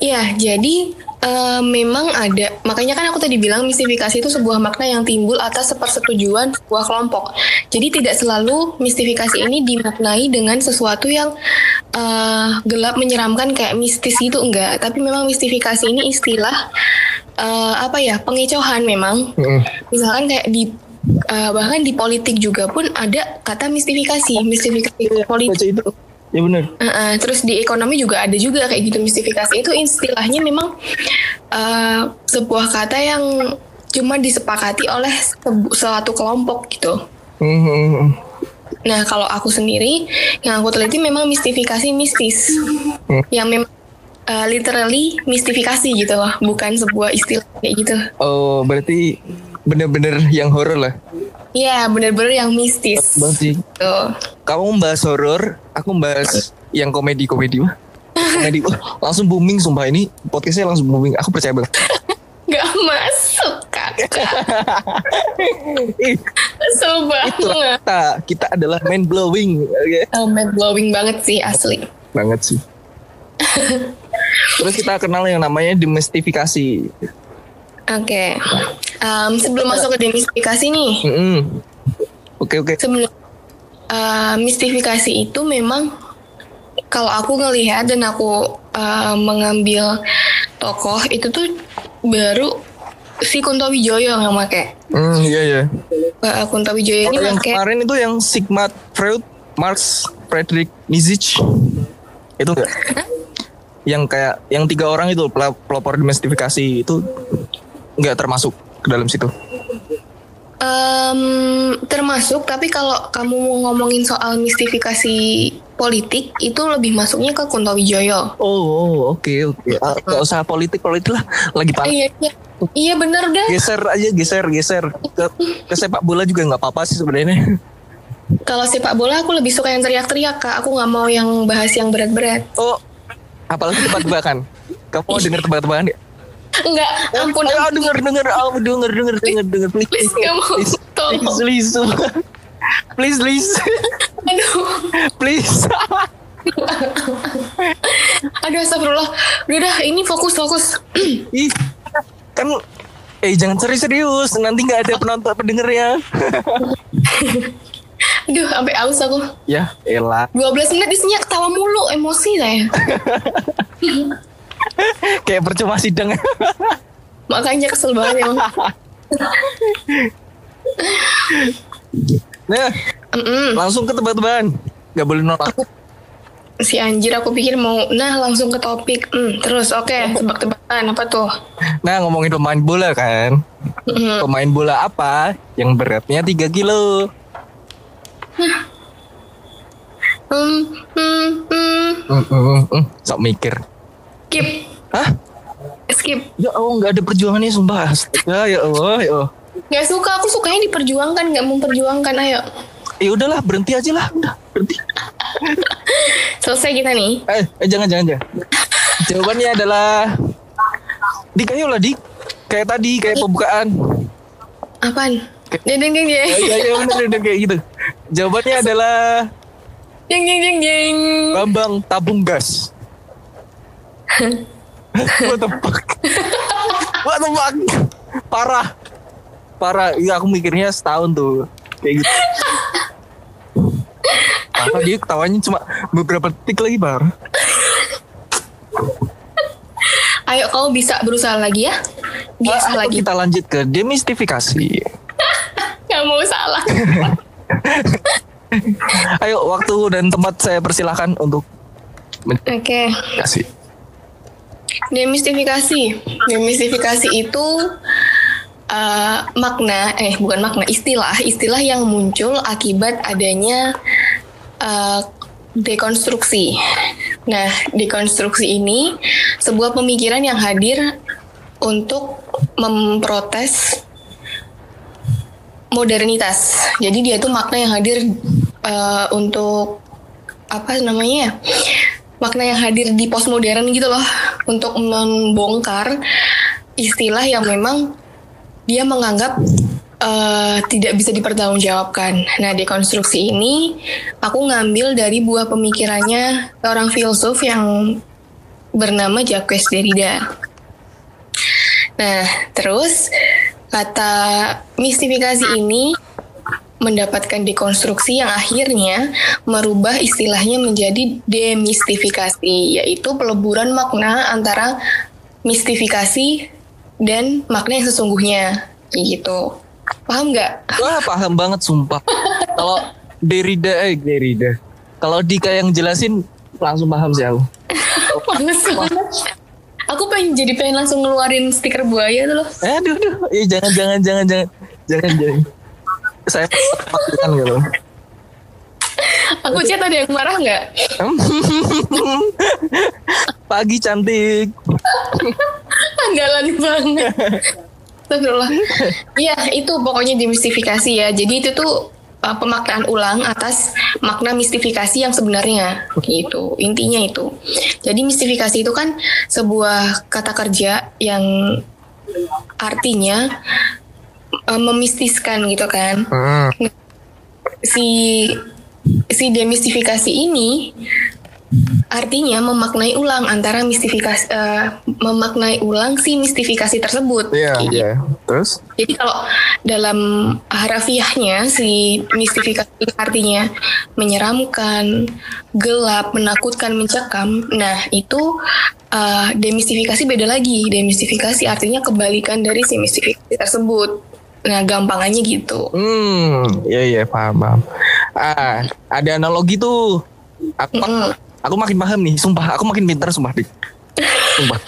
Iya, 0.00 0.36
jadi 0.40 0.96
eh, 1.20 1.60
memang 1.60 2.08
ada. 2.12 2.48
Makanya 2.64 2.96
kan 2.96 3.12
aku 3.12 3.20
tadi 3.20 3.36
bilang 3.36 3.68
mistifikasi 3.68 4.20
itu 4.20 4.28
sebuah 4.32 4.56
makna 4.56 4.88
yang 4.88 5.02
timbul 5.04 5.36
atas 5.36 5.72
sepersetujuan 5.72 6.56
sebuah 6.56 6.84
kelompok. 6.88 7.36
Jadi 7.68 8.00
tidak 8.00 8.16
selalu 8.16 8.76
mistifikasi 8.80 9.36
ini 9.44 9.64
dimaknai 9.64 10.32
dengan 10.32 10.58
sesuatu 10.64 11.12
yang 11.12 11.36
eh, 11.92 12.48
gelap 12.64 12.96
menyeramkan 12.96 13.52
kayak 13.52 13.76
mistis 13.76 14.16
gitu 14.16 14.40
enggak. 14.40 14.80
Tapi 14.80 15.00
memang 15.00 15.28
mistifikasi 15.28 15.84
ini 15.84 16.08
istilah 16.08 16.72
eh, 17.36 17.74
apa 17.84 18.00
ya 18.00 18.16
pengecohan 18.24 18.82
memang. 18.84 19.36
Mm-mm. 19.36 19.60
Misalkan 19.92 20.24
kayak 20.24 20.48
di 20.48 20.72
eh, 21.06 21.50
bahkan 21.52 21.80
di 21.84 21.92
politik 21.92 22.36
juga 22.40 22.68
pun 22.68 22.88
ada 22.96 23.40
kata 23.44 23.68
mistifikasi, 23.68 24.40
mistifikasi 24.44 25.24
politik. 25.28 25.52
baca 25.54 25.66
itu 25.66 25.84
ya 26.34 26.42
bener 26.42 26.66
Uh-uh, 26.82 27.14
terus 27.22 27.46
di 27.46 27.62
ekonomi 27.62 27.94
juga 27.94 28.26
ada 28.26 28.34
juga 28.34 28.66
kayak 28.66 28.90
gitu 28.90 28.98
mistifikasi 28.98 29.54
itu 29.54 29.70
istilahnya 29.70 30.42
memang 30.42 30.74
uh, 31.54 32.10
sebuah 32.26 32.74
kata 32.74 32.98
yang 32.98 33.22
cuma 33.94 34.18
disepakati 34.18 34.90
oleh 34.90 35.14
suatu 35.70 36.10
kelompok 36.10 36.66
gitu. 36.66 37.06
Mhm. 37.38 38.18
Nah 38.82 39.06
kalau 39.06 39.30
aku 39.30 39.46
sendiri 39.46 40.10
yang 40.42 40.58
aku 40.58 40.74
teliti 40.74 40.98
memang 40.98 41.30
mistifikasi 41.30 41.94
mistis 41.94 42.50
Hmm. 43.06 43.22
yang 43.30 43.46
memang 43.46 43.70
uh, 44.26 44.46
literally 44.50 45.14
mistifikasi 45.30 45.86
gitu 45.86 46.14
loh, 46.18 46.34
bukan 46.42 46.74
sebuah 46.74 47.14
istilah 47.14 47.46
kayak 47.62 47.74
gitu. 47.78 47.96
oh 48.18 48.66
berarti 48.66 49.22
bener-bener 49.64 50.20
yang 50.28 50.52
horor 50.52 50.76
lah. 50.76 50.92
Iya 51.54 51.86
bener-bener 51.88 52.44
yang 52.44 52.50
mistis. 52.52 53.16
berarti 53.16 53.56
Tuh. 53.78 54.12
kamu 54.44 54.76
membahas 54.76 55.02
horor 55.06 55.56
aku 55.72 55.88
membahas 55.94 56.52
yang 56.70 56.92
komedi 56.92 57.24
komedi. 57.24 57.62
Mah 57.64 57.74
komedi 58.14 58.58
Wah, 58.62 58.78
langsung 59.10 59.26
booming 59.26 59.58
sumpah. 59.58 59.88
Ini 59.88 60.10
podcastnya 60.28 60.68
langsung 60.68 60.86
booming. 60.86 61.14
Aku 61.18 61.30
percaya 61.30 61.54
banget. 61.54 61.72
Gak 62.44 62.66
masuk 62.76 63.54
kakak. 63.72 64.10
Ih, 66.06 66.14
Kesel 66.60 66.96
itu 67.08 67.48
kita. 67.48 68.02
Kita 68.28 68.46
adalah 68.52 68.78
mind 68.84 69.08
blowing 69.08 69.64
oke? 69.64 70.00
Oh, 70.12 70.28
mind 70.28 70.52
blowing 70.52 70.92
banget 70.92 71.24
sih 71.24 71.38
asli. 71.40 71.88
banget 72.14 72.40
sih. 72.54 72.58
Terus 74.60 74.74
kita 74.78 75.02
kenal 75.02 75.26
yang 75.26 75.42
namanya 75.42 75.74
demystifikasi 75.74 76.88
Oke, 77.84 78.38
Em, 79.04 79.32
sebelum 79.36 79.68
masuk 79.68 79.92
ke 79.92 80.08
demistifikasi 80.08 80.66
nih, 80.72 80.92
oke 82.40 82.56
oke. 82.64 82.74
Sebelum 82.80 83.10
eh, 83.92 84.34
mistifikasi 84.40 85.12
itu 85.12 85.40
memang 85.44 85.92
kalau 86.88 87.12
aku 87.12 87.36
ngelihat 87.36 87.84
dan 87.84 88.00
aku 88.00 88.56
eh, 88.72 89.14
mengambil 89.20 90.00
tokoh 90.56 91.04
itu 91.12 91.28
tuh 91.28 91.52
baru 92.00 92.56
si 93.20 93.44
Kunto 93.44 93.68
Wijoyo 93.68 94.16
yang 94.16 94.32
make. 94.32 94.72
Hmm, 94.88 95.20
iya 95.20 95.40
iya. 95.44 95.62
Eh, 96.24 96.44
Kunto 96.48 96.72
Wijoyo 96.72 97.12
ini 97.12 97.20
yang 97.20 97.36
make. 97.36 97.52
kemarin 97.52 97.84
itu 97.84 97.94
yang 98.00 98.14
Sigmund 98.24 98.72
Freud 98.96 99.20
Marx 99.60 100.08
Friedrich 100.32 100.72
Nietzsche. 100.88 101.36
Itu 102.40 102.56
enggak 102.56 102.72
yang 103.84 104.08
kayak 104.08 104.40
yang 104.48 104.64
tiga 104.64 104.88
orang 104.88 105.12
itu 105.12 105.28
pel- 105.28 105.52
pelopor 105.68 106.00
demystifikasi 106.00 106.80
itu 106.80 107.04
nggak 108.00 108.16
termasuk 108.16 108.56
ke 108.84 108.88
dalam 108.92 109.08
situ? 109.08 109.26
Em, 110.64 111.20
termasuk 111.90 112.46
tapi 112.48 112.68
kalau 112.72 113.10
kamu 113.12 113.36
mau 113.36 113.56
ngomongin 113.68 114.04
soal 114.06 114.38
mistifikasi 114.40 115.16
politik 115.74 116.30
itu 116.38 116.62
lebih 116.70 116.94
masuknya 116.94 117.34
ke 117.34 117.44
Kunto 117.50 117.74
Wijoyo. 117.74 118.38
Oh, 118.38 118.62
oh, 118.62 118.94
oke 119.18 119.50
oke. 119.50 119.70
Ah, 119.82 119.98
Nggak 119.98 120.20
usah 120.22 120.40
politik 120.46 120.80
politik 120.80 121.12
lah. 121.12 121.24
Lagi 121.52 121.72
panas. 121.74 121.90
Iya, 121.90 122.06
iya. 122.22 122.32
Iya 122.72 122.94
bener 122.96 123.34
dah. 123.34 123.46
Geser 123.50 123.80
aja 123.82 124.08
geser 124.14 124.44
geser 124.48 124.84
ke, 124.94 125.24
ke 125.68 125.74
sepak 125.74 126.00
bola 126.00 126.22
juga 126.22 126.46
nggak 126.46 126.60
apa-apa 126.62 126.86
sih 126.86 126.96
sebenarnya. 126.96 127.58
Kalau 128.46 128.64
sepak 128.64 128.94
bola 128.96 129.20
aku 129.20 129.36
lebih 129.36 129.52
suka 129.52 129.68
yang 129.68 129.82
teriak-teriak 129.84 130.38
kak. 130.38 130.54
Aku 130.62 130.72
nggak 130.78 130.88
mau 130.88 131.10
yang 131.10 131.28
bahas 131.44 131.74
yang 131.76 131.90
berat-berat. 131.90 132.46
Oh, 132.56 132.78
apalagi 133.50 133.84
tebak-tebakan. 133.84 134.46
Kamu 134.88 135.04
mau 135.04 135.20
denger 135.20 135.40
tebak-tebakan 135.44 135.84
ya? 135.92 135.96
Enggak, 136.62 136.90
ampun. 137.18 137.44
Ah, 137.50 137.66
ampun. 137.66 137.72
denger 137.82 137.96
denger, 137.98 138.26
ah, 138.30 138.48
denger 138.54 138.90
denger 138.94 139.16
denger 139.18 139.44
denger 139.50 139.70
please. 139.74 139.90
Please 139.90 140.12
nggak 140.14 140.34
mau. 140.38 140.54
Please, 140.54 140.74
please, 141.42 141.70
please, 142.94 143.18
please, 143.18 143.18
please, 143.18 143.48
Aduh. 144.24 144.62
please. 145.18 145.54
Aduh 148.46 148.60
astagfirullah. 148.62 149.08
Udah 149.50 149.60
dah, 149.60 149.76
ini 149.82 150.06
fokus 150.06 150.38
fokus. 150.38 150.78
Ih, 151.34 151.50
kan 152.36 152.48
eh 153.24 153.34
jangan 153.34 153.56
serius-serius, 153.56 154.36
nanti 154.38 154.62
nggak 154.68 154.84
ada 154.86 154.94
penonton 155.00 155.32
pendengarnya. 155.34 155.98
Aduh, 158.28 158.46
sampai 158.52 158.74
aus 158.80 159.00
aku. 159.00 159.16
ya, 159.48 159.72
elah. 159.88 160.28
12 160.36 160.76
menit 160.76 160.92
isinya 160.92 161.18
ketawa 161.24 161.48
mulu, 161.48 161.88
emosi 161.92 162.30
saya. 162.36 162.64
Kayak 165.26 165.42
percuma 165.46 165.76
sidang. 165.80 166.12
Makanya 167.28 167.68
kesel 167.72 167.96
banget 167.96 168.24
emang. 168.24 168.38
nah, 172.50 172.68
Mm-mm. 173.16 173.56
langsung 173.56 173.88
ke 173.88 173.92
tebak-tebakan. 173.96 174.52
Nggak 174.94 175.06
boleh 175.08 175.22
nolak. 175.24 175.52
Si 176.62 176.78
anjir 176.78 177.10
aku 177.18 177.34
pikir 177.34 177.58
mau 177.58 177.90
nah 177.90 178.14
langsung 178.22 178.52
ke 178.52 178.58
topik. 178.62 179.10
Hmm, 179.10 179.42
terus 179.42 179.74
oke, 179.74 180.14
tebak-tebakan 180.14 180.84
apa 180.94 181.02
tuh? 181.10 181.28
Nah, 181.82 181.98
ngomongin 182.04 182.30
pemain 182.38 182.60
bola 182.60 182.94
kan. 182.94 183.42
Mm-mm. 183.88 184.22
Pemain 184.22 184.50
bola 184.52 184.86
apa 184.86 185.34
yang 185.58 185.74
beratnya 185.74 186.22
3 186.22 186.46
kilo? 186.52 187.10
Hmm, 190.34 190.60
hmm, 190.94 191.26
hmm. 191.46 191.90
Hmm, 192.04 192.24
hmm, 192.26 192.60
hmm. 192.70 192.82
Sok 193.02 193.22
mikir. 193.22 193.54
Skip, 194.34 194.50
Hah? 194.90 195.14
skip. 195.94 196.18
Ya 196.34 196.50
Allah, 196.50 196.74
nggak 196.74 196.90
ada 196.98 197.02
perjuangannya 197.06 197.54
sumpah. 197.54 197.86
Astaga, 197.86 198.50
ya 198.50 198.66
Allah, 198.66 198.98
ya 198.98 199.10
Allah. 199.14 199.30
Gak 199.70 199.86
suka, 199.86 200.10
aku 200.18 200.26
sukanya 200.26 200.66
diperjuangkan, 200.66 201.38
gak 201.38 201.46
memperjuangkan. 201.46 202.14
Ayo, 202.18 202.42
Ya 202.98 203.14
udahlah, 203.14 203.38
berhenti 203.46 203.78
aja 203.78 203.94
lah. 203.94 204.10
Udah, 204.10 204.34
berhenti. 204.50 204.74
selesai 206.42 206.74
kita 206.74 206.90
nih. 206.98 207.22
Eh, 207.30 207.46
eh 207.46 207.68
jangan, 207.70 207.86
jangan, 207.86 208.04
jangan. 208.10 208.22
Jawabannya 209.06 209.48
adalah 209.54 210.18
Dik, 211.38 211.54
ayo 211.54 211.70
lah 211.70 211.78
Dik. 211.78 211.94
Kayak 212.50 212.74
tadi, 212.74 212.92
kayak 212.98 213.22
pembukaan. 213.22 213.66
Apaan? 214.82 215.12
Jeng 215.62 215.78
jeng 215.78 215.94
jeng 215.94 216.08
Ya, 216.10 216.26
ya, 216.26 216.56
ya 216.58 216.72
bener, 216.82 217.06
bener, 217.06 217.20
kayak 217.22 217.38
gitu. 217.38 217.56
Jawabannya 218.10 218.54
adalah 218.66 218.98
Jeng 220.10 220.26
jeng 220.26 220.40
jeng 220.42 220.58
jeng. 220.58 220.96
Bambang 221.38 221.86
tabung 221.86 222.26
gas. 222.26 222.73
What 225.26 225.38
the 225.38 225.50
fuck? 225.50 225.86
What 227.02 227.18
the 227.18 227.30
fuck? 227.30 227.54
Parah. 228.30 228.66
Parah. 229.58 229.88
Iya 229.94 230.16
aku 230.16 230.26
mikirnya 230.26 230.70
setahun 230.70 231.12
tuh. 231.12 231.46
Kayak 231.82 232.00
gitu. 232.00 232.10
Parah 234.54 234.80
dia 234.80 234.96
ketawanya 234.96 235.38
cuma 235.42 235.58
beberapa 235.90 236.30
detik 236.30 236.62
lagi 236.62 236.78
parah. 236.78 237.12
Ayo 240.24 240.48
kau 240.48 240.70
bisa 240.70 240.96
berusaha 241.02 241.36
lagi 241.36 241.68
ya. 241.68 241.76
Biasa 242.40 242.68
Ah, 242.72 242.86
lagi. 242.86 243.02
Kita 243.02 243.12
lanjut 243.12 243.44
ke 243.44 243.66
demistifikasi. 243.66 244.68
Gak 245.90 246.02
mau 246.06 246.22
salah. 246.24 246.62
Ayo 249.22 249.42
waktu 249.44 249.76
dan 249.90 250.04
tempat 250.08 250.38
saya 250.38 250.62
persilahkan 250.62 251.18
untuk 251.18 251.42
Oke. 252.46 252.88
kasih. 253.18 253.44
Demistifikasi. 254.90 255.82
Demistifikasi 256.30 257.08
itu 257.12 257.46
uh, 258.70 259.18
makna, 259.38 259.94
eh 259.98 260.14
bukan 260.18 260.40
makna, 260.42 260.64
istilah, 260.66 261.14
istilah 261.22 261.60
yang 261.60 261.86
muncul 261.86 262.36
akibat 262.42 263.00
adanya 263.06 263.74
uh, 264.60 265.00
dekonstruksi. 265.54 266.58
Nah, 267.30 267.48
dekonstruksi 267.72 268.58
ini 268.58 268.98
sebuah 269.38 269.72
pemikiran 269.72 270.20
yang 270.20 270.36
hadir 270.36 270.98
untuk 271.62 272.20
memprotes 272.58 273.86
modernitas. 275.70 276.70
Jadi 276.78 276.98
dia 277.02 277.16
tuh 277.18 277.30
makna 277.30 277.56
yang 277.58 277.72
hadir 277.72 277.98
uh, 278.62 279.06
untuk 279.14 279.82
apa 280.50 280.78
namanya 280.82 281.30
ya? 281.30 281.30
Makna 282.24 282.48
yang 282.48 282.56
hadir 282.56 282.88
di 282.96 283.04
postmodern 283.12 283.68
gitu 283.76 283.84
loh 283.84 284.00
untuk 284.48 284.72
membongkar 284.80 286.00
istilah 286.80 287.28
yang 287.28 287.44
memang 287.44 287.92
dia 288.64 288.80
menganggap 288.88 289.36
eh, 290.00 290.58
tidak 290.72 290.96
bisa 290.96 291.12
dipertanggungjawabkan. 291.12 292.24
Nah, 292.40 292.56
dekonstruksi 292.56 293.28
ini 293.28 293.76
aku 294.24 294.48
ngambil 294.48 294.96
dari 294.96 295.20
buah 295.20 295.44
pemikirannya 295.44 296.56
seorang 296.64 296.88
filsuf 296.88 297.44
yang 297.44 297.96
bernama 298.72 299.20
Jacques 299.20 299.68
Derrida. 299.68 300.24
Nah, 301.94 302.24
terus 302.56 303.12
kata 303.70 304.14
mistifikasi 304.80 305.58
ini 305.60 305.94
mendapatkan 306.82 307.46
dekonstruksi 307.46 308.20
yang 308.20 308.30
akhirnya 308.30 309.14
merubah 309.46 309.96
istilahnya 309.98 310.58
menjadi 310.60 311.22
demistifikasi, 311.24 312.82
yaitu 312.82 313.08
peleburan 313.14 313.72
makna 313.72 314.34
antara 314.34 314.82
mistifikasi 315.46 316.50
dan 316.98 317.46
makna 317.46 317.80
yang 317.80 317.86
sesungguhnya, 317.88 318.44
gitu. 318.92 319.58
Paham 320.08 320.32
nggak? 320.32 320.80
Wah 320.80 321.00
paham 321.04 321.32
banget 321.36 321.60
sumpah. 321.60 322.00
Kalau 322.58 322.80
Derrida 323.20 323.72
eh 323.84 323.96
Derrida. 323.96 324.56
Kalau 325.00 325.20
Dika 325.20 325.52
yang 325.52 325.68
jelasin 325.72 326.24
langsung 326.56 326.88
paham 326.88 327.12
sih 327.12 327.24
aku. 327.24 327.40
Banget. 328.24 329.08
Aku 329.84 330.08
pengen 330.08 330.32
jadi 330.32 330.56
pengen 330.56 330.80
langsung 330.80 331.04
ngeluarin 331.04 331.52
stiker 331.52 331.84
buaya 331.84 332.24
tuh 332.24 332.36
loh. 332.40 332.48
Eh, 332.64 332.72
aduh, 332.80 332.94
aduh. 332.96 333.14
Eh, 333.28 333.44
jangan, 333.44 333.70
jangan, 333.76 333.98
jangan, 334.00 334.24
jangan, 334.24 334.48
jangan, 334.88 335.12
jangan. 335.20 335.40
Saya 336.28 336.46
pastikan 336.88 337.30
gitu. 337.36 337.56
Aku 339.44 339.60
chat 339.66 339.82
ada 339.82 339.96
yang 340.04 340.10
marah 340.12 340.36
nggak? 340.38 340.62
Pagi 343.50 343.76
cantik. 343.82 344.48
Anggalan 346.08 346.46
banget. 346.56 347.12
Astagfirullah. 348.04 348.50
Iya, 349.18 349.36
itu 349.56 349.72
pokoknya 349.80 350.14
demistifikasi 350.20 350.90
ya. 350.92 351.08
Jadi 351.10 351.42
itu 351.42 351.50
tuh 351.56 351.90
uh, 352.24 352.36
pemaknaan 352.40 352.86
ulang 352.86 353.20
atas 353.26 353.74
makna 354.00 354.32
mistifikasi 354.32 354.96
yang 354.96 355.12
sebenarnya 355.12 355.90
gitu. 356.04 356.54
Intinya 356.62 357.02
itu. 357.02 357.34
Jadi 357.82 358.00
mistifikasi 358.06 358.62
itu 358.62 358.72
kan 358.72 358.96
sebuah 359.28 360.08
kata 360.08 360.32
kerja 360.32 360.94
yang 361.02 361.58
artinya 362.60 363.42
uh, 364.48 364.60
memistiskan 364.60 365.44
gitu 365.50 365.66
kan. 365.68 366.04
Hmm. 366.08 366.50
Si 367.64 367.88
si 369.08 369.32
demistifikasi 369.32 370.12
ini 370.12 370.76
artinya 371.86 372.42
memaknai 372.42 372.98
ulang 372.98 373.30
antara 373.30 373.62
mistifikasi 373.62 374.26
eh, 374.26 374.66
memaknai 374.84 375.62
ulang 375.62 375.94
si 376.00 376.18
mistifikasi 376.18 376.82
tersebut. 376.82 377.30
Iya, 377.30 377.54
Kayak 377.54 377.72
iya. 377.72 377.90
Terus? 378.26 378.58
jadi 378.74 378.92
kalau 378.98 379.16
dalam 379.62 379.98
harafiahnya 380.50 381.46
si 381.46 382.02
mistifikasi 382.10 382.90
artinya 382.98 383.46
menyeramkan, 383.94 385.06
gelap, 385.54 386.10
menakutkan, 386.16 386.74
mencekam. 386.74 387.46
Nah 387.54 387.86
itu 387.94 388.42
uh, 388.90 389.28
demistifikasi 389.38 390.02
beda 390.08 390.26
lagi. 390.26 390.66
Demistifikasi 390.66 391.46
artinya 391.46 391.78
kebalikan 391.84 392.42
dari 392.42 392.66
si 392.66 392.80
mistifikasi 392.80 393.38
tersebut. 393.38 394.13
Nah 394.44 394.60
gampangannya 394.62 395.24
gitu. 395.24 395.72
Hmm, 395.72 396.64
iya 396.68 396.82
iya 396.84 397.02
paham 397.08 397.40
paham. 397.40 397.60
Ah, 398.12 398.68
ada 398.92 399.10
analogi 399.16 399.56
tuh. 399.56 400.04
Aku, 400.60 400.76
Mm-mm. 400.76 401.16
aku 401.40 401.54
makin 401.56 401.76
paham 401.80 402.00
nih, 402.04 402.14
sumpah. 402.20 402.54
Aku 402.54 402.68
makin 402.68 402.84
pintar 402.84 403.08
sumpah 403.08 403.32
dik. 403.32 403.48
Sumpah. 404.36 404.60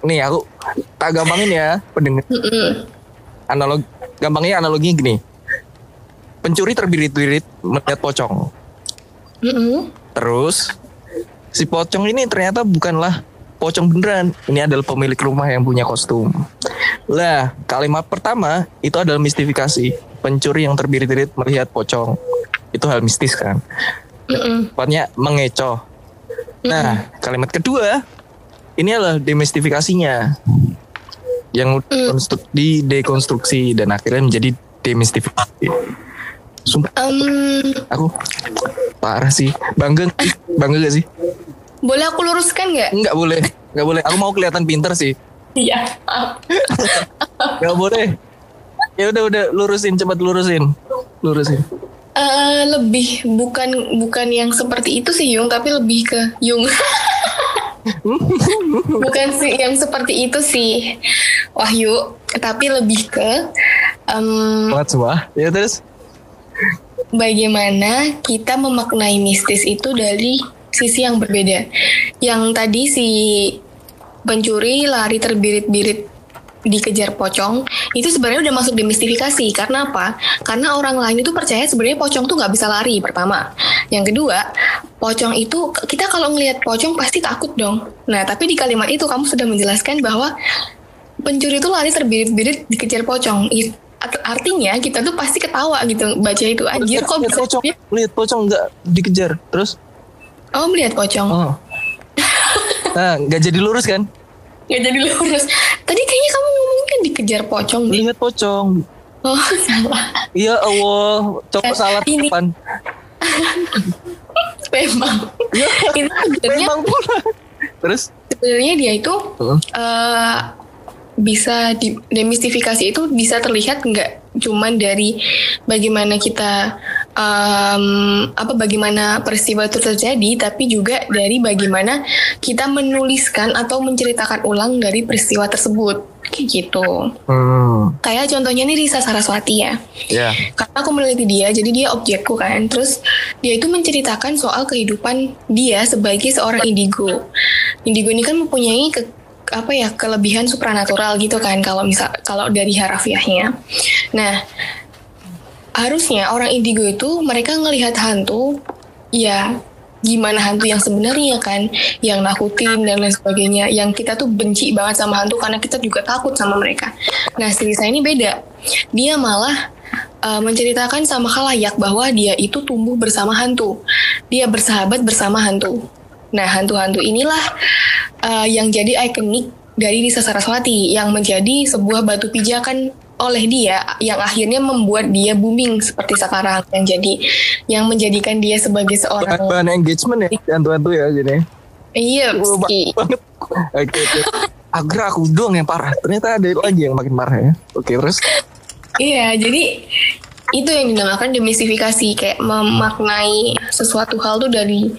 nih 0.00 0.24
aku 0.24 0.48
tak 0.96 1.12
gampangin 1.12 1.52
ya 1.52 1.68
pendengar 1.92 2.24
Mm-mm. 2.32 2.88
analog 3.52 3.84
gampangnya 4.16 4.64
analoginya 4.64 4.96
gini 4.96 5.14
pencuri 6.40 6.72
terbirit-birit 6.72 7.44
melihat 7.60 8.00
pocong 8.00 8.48
Mm-mm. 9.44 9.92
terus 10.16 10.72
si 11.52 11.68
pocong 11.68 12.08
ini 12.08 12.24
ternyata 12.24 12.64
bukanlah 12.64 13.20
pocong 13.60 13.92
beneran. 13.92 14.32
Ini 14.48 14.64
adalah 14.64 14.82
pemilik 14.82 15.20
rumah 15.20 15.44
yang 15.52 15.60
punya 15.60 15.84
kostum. 15.84 16.32
Lah 17.04 17.52
kalimat 17.68 18.08
pertama 18.08 18.64
itu 18.80 18.96
adalah 18.96 19.20
mistifikasi. 19.20 19.92
Pencuri 20.24 20.64
yang 20.64 20.72
terbirit-birit 20.74 21.36
melihat 21.36 21.68
pocong. 21.68 22.16
Itu 22.72 22.88
hal 22.88 23.04
mistis 23.04 23.36
kan? 23.36 23.60
Mm-mm. 24.30 24.72
tepatnya 24.72 25.10
mengecoh. 25.18 25.82
Nah 26.62 27.10
kalimat 27.18 27.50
kedua 27.50 28.00
ini 28.80 28.96
adalah 28.96 29.20
demistifikasinya. 29.20 30.40
Yang 31.50 31.82
konstruk- 31.90 32.50
di 32.54 32.80
dekonstruksi 32.86 33.74
dan 33.74 33.90
akhirnya 33.90 34.22
menjadi 34.22 34.54
demistifikasi. 34.86 35.66
Sumpah. 36.62 36.94
Em, 36.94 37.74
aku 37.90 38.06
parah 39.02 39.34
sih. 39.34 39.50
Bangga 39.74 40.06
bangga 40.54 40.78
gak 40.78 40.94
sih 40.94 41.04
boleh 41.80 42.04
aku 42.06 42.20
luruskan 42.22 42.66
nggak? 42.70 42.90
nggak 42.94 43.14
boleh 43.14 43.40
nggak 43.72 43.86
boleh 43.86 44.00
aku 44.02 44.16
mau 44.16 44.30
kelihatan 44.30 44.64
pinter 44.64 44.92
sih 44.92 45.14
Iya. 45.50 45.82
maaf. 46.06 46.38
nggak 47.60 47.74
boleh 47.74 48.14
ya 48.94 49.08
udah 49.08 49.22
udah 49.26 49.42
lurusin 49.50 49.96
cepat 49.96 50.18
lurusin 50.18 50.72
lurusin 51.20 51.60
Eh, 52.10 52.62
lebih 52.66 53.22
bukan 53.24 53.70
bukan 53.96 54.28
yang 54.28 54.50
seperti 54.50 54.98
itu 54.98 55.14
sih 55.14 55.30
Yung, 55.30 55.46
tapi 55.46 55.70
lebih 55.70 56.04
ke 56.04 56.20
Yung. 56.42 56.66
bukan 59.00 59.28
sih 59.32 59.56
yang 59.56 59.72
seperti 59.72 60.26
itu 60.26 60.38
sih 60.42 60.98
Wahyu, 61.54 62.18
tapi 62.36 62.68
lebih 62.68 63.08
ke 63.08 63.30
em, 64.06 64.68
banget 64.68 64.88
semua 64.90 65.14
ya 65.32 65.48
terus 65.48 65.80
bagaimana 67.08 68.20
kita 68.20 68.54
memaknai 68.54 69.18
mistis 69.18 69.64
itu 69.64 69.90
dari 69.92 70.38
sisi 70.70 71.06
yang 71.06 71.18
berbeda. 71.18 71.68
Yang 72.22 72.42
tadi 72.54 72.82
si 72.86 73.08
pencuri 74.26 74.86
lari 74.86 75.18
terbirit-birit 75.18 76.10
dikejar 76.60 77.16
pocong 77.16 77.64
itu 77.96 78.12
sebenarnya 78.12 78.44
udah 78.44 78.54
masuk 78.60 78.76
demistifikasi 78.76 79.48
karena 79.56 79.88
apa? 79.88 80.20
Karena 80.44 80.76
orang 80.76 81.00
lain 81.00 81.24
itu 81.24 81.32
percaya 81.32 81.64
sebenarnya 81.64 81.96
pocong 81.96 82.28
tuh 82.28 82.36
nggak 82.36 82.52
bisa 82.52 82.68
lari 82.68 83.00
pertama. 83.00 83.56
Yang 83.88 84.12
kedua, 84.12 84.44
pocong 85.00 85.32
itu 85.40 85.72
kita 85.88 86.12
kalau 86.12 86.36
ngelihat 86.36 86.60
pocong 86.60 86.92
pasti 87.00 87.24
takut 87.24 87.56
dong. 87.56 87.88
Nah 88.04 88.28
tapi 88.28 88.44
di 88.44 88.60
kalimat 88.60 88.92
itu 88.92 89.08
kamu 89.08 89.24
sudah 89.24 89.48
menjelaskan 89.48 90.04
bahwa 90.04 90.36
pencuri 91.24 91.64
itu 91.64 91.68
lari 91.72 91.88
terbirit-birit 91.88 92.68
dikejar 92.68 93.08
pocong. 93.08 93.48
Artinya 94.24 94.76
kita 94.80 95.00
tuh 95.00 95.12
pasti 95.16 95.40
ketawa 95.40 95.80
gitu 95.88 96.16
baca 96.20 96.44
itu 96.44 96.64
anjir 96.68 97.04
kok 97.04 97.20
lihat 97.20 97.36
bisa 97.36 97.40
pocong 97.40 97.62
lihat 97.92 98.12
pocong 98.16 98.40
nggak 98.48 98.64
dikejar 98.84 99.30
terus 99.52 99.76
oh 100.54 100.66
melihat 100.68 100.92
pocong? 100.94 101.28
Oh. 101.28 101.52
Nah 102.90 103.14
nggak 103.18 103.40
jadi 103.40 103.58
lurus 103.62 103.86
kan? 103.86 104.02
Nggak 104.66 104.80
jadi 104.82 104.98
lurus. 104.98 105.44
Tadi 105.86 106.00
kayaknya 106.02 106.30
kamu 106.30 106.48
ngomongin 106.50 106.84
kan 106.86 106.98
dikejar 107.06 107.42
pocong 107.46 107.82
deh. 107.86 107.94
lihat 108.02 108.18
pocong. 108.18 108.68
Oh 109.20 109.36
salah. 109.68 110.04
Iya 110.32 110.54
Allah. 110.58 111.44
Coba 111.50 111.72
salah 111.74 112.02
ini- 112.06 112.26
depan 112.26 112.50
memang. 114.70 115.16
Iya, 115.50 115.68
itu 115.98 116.06
sebenarnya 116.06 116.66
memang 116.66 116.80
pula. 116.86 117.16
Terus? 117.82 118.02
Sebenarnya 118.30 118.74
dia 118.78 118.92
itu 118.94 119.14
Heeh. 119.36 119.58
eh, 119.74 120.38
bisa 121.20 121.74
di 121.76 121.98
demistifikasi 122.08 122.84
itu 122.86 123.10
bisa 123.12 123.42
terlihat 123.42 123.84
nggak 123.84 124.40
cuman 124.40 124.78
dari 124.78 125.20
bagaimana 125.66 126.16
kita 126.16 126.78
em, 127.14 127.84
apa 128.32 128.52
bagaimana 128.54 129.20
peristiwa 129.26 129.66
itu 129.66 129.82
terjadi 129.82 130.50
tapi 130.50 130.70
juga 130.70 131.02
dari 131.10 131.42
bagaimana 131.42 132.06
kita 132.38 132.70
menuliskan 132.70 133.54
atau 133.58 133.82
menceritakan 133.82 134.46
ulang 134.46 134.78
dari 134.78 135.02
peristiwa 135.02 135.50
tersebut. 135.50 136.06
Kayak 136.30 136.46
gitu. 136.46 137.10
Hmm, 137.26 137.98
kayak 137.98 138.30
contohnya 138.30 138.62
nih 138.62 138.86
Risa 138.86 139.02
Saraswati 139.02 139.66
ya. 139.66 139.82
Ya. 140.06 140.30
Karena 140.54 140.78
aku 140.78 140.90
meneliti 140.94 141.26
dia 141.26 141.50
jadi 141.50 141.70
dia 141.74 141.86
objekku 141.90 142.38
kan. 142.38 142.70
Terus 142.70 143.02
dia 143.42 143.58
itu 143.58 143.66
menceritakan 143.66 144.38
soal 144.38 144.62
kehidupan 144.62 145.34
dia 145.50 145.82
sebagai 145.82 146.30
seorang 146.30 146.62
indigo. 146.62 147.26
Indigo 147.82 148.14
ini 148.14 148.22
kan 148.22 148.38
mempunyai 148.38 148.94
ke, 148.94 149.10
apa 149.50 149.74
ya 149.74 149.90
kelebihan 149.90 150.46
supranatural 150.46 151.18
gitu 151.18 151.42
kan 151.42 151.58
kalau 151.66 151.82
misal 151.82 152.06
kalau 152.22 152.46
dari 152.46 152.78
harafiahnya. 152.78 153.58
Nah 154.14 154.46
harusnya 155.80 156.28
orang 156.30 156.52
indigo 156.52 156.84
itu 156.84 157.24
mereka 157.24 157.56
ngelihat 157.56 157.96
hantu 157.96 158.60
ya 159.10 159.58
gimana 160.00 160.40
hantu 160.40 160.64
yang 160.64 160.80
sebenarnya 160.80 161.36
kan 161.40 161.68
yang 162.00 162.24
nakutin 162.24 162.84
dan 162.88 163.04
lain 163.04 163.12
sebagainya 163.12 163.68
yang 163.68 163.92
kita 163.92 164.16
tuh 164.16 164.28
benci 164.28 164.72
banget 164.72 165.04
sama 165.04 165.20
hantu 165.20 165.36
karena 165.36 165.60
kita 165.60 165.76
juga 165.76 166.00
takut 166.00 166.32
sama 166.36 166.56
mereka. 166.56 166.92
Nah 167.36 167.52
si 167.52 167.68
Risa 167.68 167.84
ini 167.84 168.00
beda. 168.00 168.40
Dia 168.96 169.20
malah 169.20 169.72
uh, 170.24 170.40
menceritakan 170.40 171.04
sama 171.04 171.28
khalayak 171.28 171.76
bahwa 171.76 172.08
dia 172.12 172.32
itu 172.40 172.64
tumbuh 172.64 172.96
bersama 172.96 173.36
hantu. 173.36 173.84
Dia 174.32 174.48
bersahabat 174.48 175.04
bersama 175.04 175.36
hantu. 175.44 175.84
Nah 176.32 176.48
hantu-hantu 176.48 177.04
inilah 177.04 177.44
uh, 178.24 178.48
yang 178.48 178.72
jadi 178.72 179.04
ikonik 179.10 179.52
dari 179.76 180.00
Risa 180.04 180.24
Saraswati 180.24 180.92
yang 180.92 181.12
menjadi 181.12 181.68
sebuah 181.68 182.04
batu 182.04 182.32
pijakan 182.32 182.92
oleh 183.20 183.44
dia 183.44 183.84
yang 184.00 184.16
akhirnya 184.16 184.58
membuat 184.58 185.12
dia 185.12 185.36
booming 185.36 185.78
seperti 185.84 186.16
sekarang 186.16 186.64
yang 186.72 186.84
jadi 186.88 187.12
yang 187.68 187.84
menjadikan 187.84 188.40
dia 188.40 188.56
sebagai 188.56 188.96
seorang 188.96 189.44
bahan 189.44 189.68
engagement 189.68 190.26
ya 190.26 190.30
hantu-hantu 190.56 190.90
ya 190.96 191.06
jadi. 191.12 191.44
Iya 191.92 192.28
banget. 192.38 193.20
Oke 193.76 193.98
oke. 194.00 194.20
Agar 194.70 195.00
aku 195.12 195.26
doang 195.28 195.58
yang 195.58 195.66
parah. 195.66 195.92
Ternyata 196.00 196.38
ada 196.40 196.48
lagi 196.64 196.80
yang 196.86 196.96
makin 196.96 197.14
parah 197.14 197.38
ya. 197.38 197.52
Oke 197.76 197.98
terus? 198.00 198.22
Iya 198.96 199.36
jadi 199.36 199.84
itu 200.50 200.70
yang 200.70 200.96
dinamakan 200.96 201.30
demistifikasi 201.30 202.08
kayak 202.18 202.38
memaknai 202.42 203.54
sesuatu 203.70 204.18
hal 204.18 204.42
tuh 204.42 204.50
dari 204.50 204.90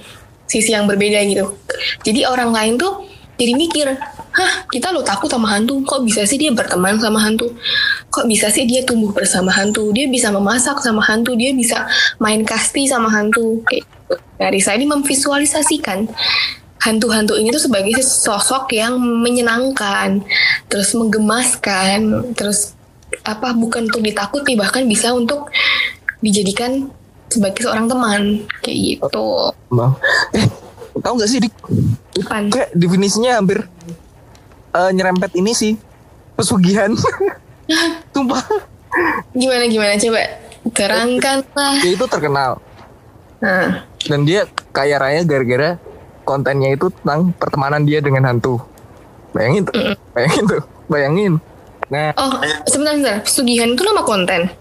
sisi 0.48 0.76
yang 0.76 0.88
berbeda 0.88 1.24
gitu. 1.28 1.56
Jadi 2.04 2.28
orang 2.28 2.52
lain 2.52 2.74
tuh 2.76 3.08
jadi 3.42 3.58
mikir 3.58 3.90
hah 4.38 4.54
kita 4.70 4.94
lo 4.94 5.02
takut 5.02 5.26
sama 5.26 5.50
hantu? 5.50 5.82
Kok 5.82 6.06
bisa 6.06 6.22
sih 6.30 6.38
dia 6.38 6.54
berteman 6.54 7.02
sama 7.02 7.18
hantu? 7.18 7.50
Kok 8.14 8.30
bisa 8.30 8.54
sih 8.54 8.70
dia 8.70 8.86
tumbuh 8.86 9.10
bersama 9.10 9.50
hantu? 9.50 9.90
Dia 9.90 10.06
bisa 10.06 10.30
memasak 10.30 10.78
sama 10.78 11.02
hantu? 11.02 11.34
Dia 11.34 11.50
bisa 11.58 11.90
main 12.22 12.46
kasti 12.46 12.86
sama 12.86 13.10
hantu? 13.10 13.66
Kayak 13.66 13.90
gitu. 13.90 14.14
Risa 14.38 14.78
ini 14.78 14.86
memvisualisasikan 14.86 16.06
hantu-hantu 16.82 17.38
ini 17.38 17.50
tuh 17.54 17.66
sebagai 17.66 17.98
sosok 18.02 18.74
yang 18.74 18.98
menyenangkan 18.98 20.22
terus 20.66 20.94
menggemaskan 20.98 22.34
terus 22.34 22.74
apa 23.22 23.54
bukan 23.54 23.86
untuk 23.86 24.02
ditakuti 24.02 24.58
bahkan 24.58 24.86
bisa 24.86 25.14
untuk 25.14 25.50
dijadikan 26.22 26.94
sebagai 27.26 27.66
seorang 27.66 27.90
teman. 27.90 28.22
Kayak 28.62 29.02
gitu. 29.02 29.30
Eh 30.38 30.46
tahu 31.02 31.18
nggak 31.18 31.30
sih 31.30 31.40
dik 31.42 31.54
Depan. 32.12 32.52
kayak 32.52 32.70
definisinya 32.76 33.40
hampir 33.40 33.64
eh, 34.76 34.92
nyerempet 34.92 35.32
ini 35.36 35.56
sih. 35.56 35.80
Pesugihan. 36.36 36.92
Sumpah. 38.14 38.44
Gimana 39.32 39.66
gimana? 39.72 39.96
Coba 39.96 40.22
terangkanlah 40.76 41.74
dia 41.82 41.92
itu 41.96 42.06
terkenal. 42.06 42.60
Nah 43.40 43.88
dan 44.06 44.28
dia 44.28 44.46
kaya 44.76 45.00
raya 45.00 45.22
gara-gara 45.24 45.80
kontennya 46.28 46.76
itu 46.76 46.92
tentang 47.02 47.32
pertemanan 47.36 47.88
dia 47.88 48.04
dengan 48.04 48.28
hantu. 48.28 48.60
Bayangin 49.32 49.64
tuh. 49.66 49.74
Bayangin 50.12 50.44
tuh. 50.46 50.62
Bayangin. 50.92 51.34
Nah. 51.88 52.12
Oh 52.20 52.32
sebentar 52.68 52.94
sebentar. 53.00 53.18
Pesugihan 53.24 53.70
itu 53.72 53.82
nama 53.88 54.04
konten? 54.04 54.52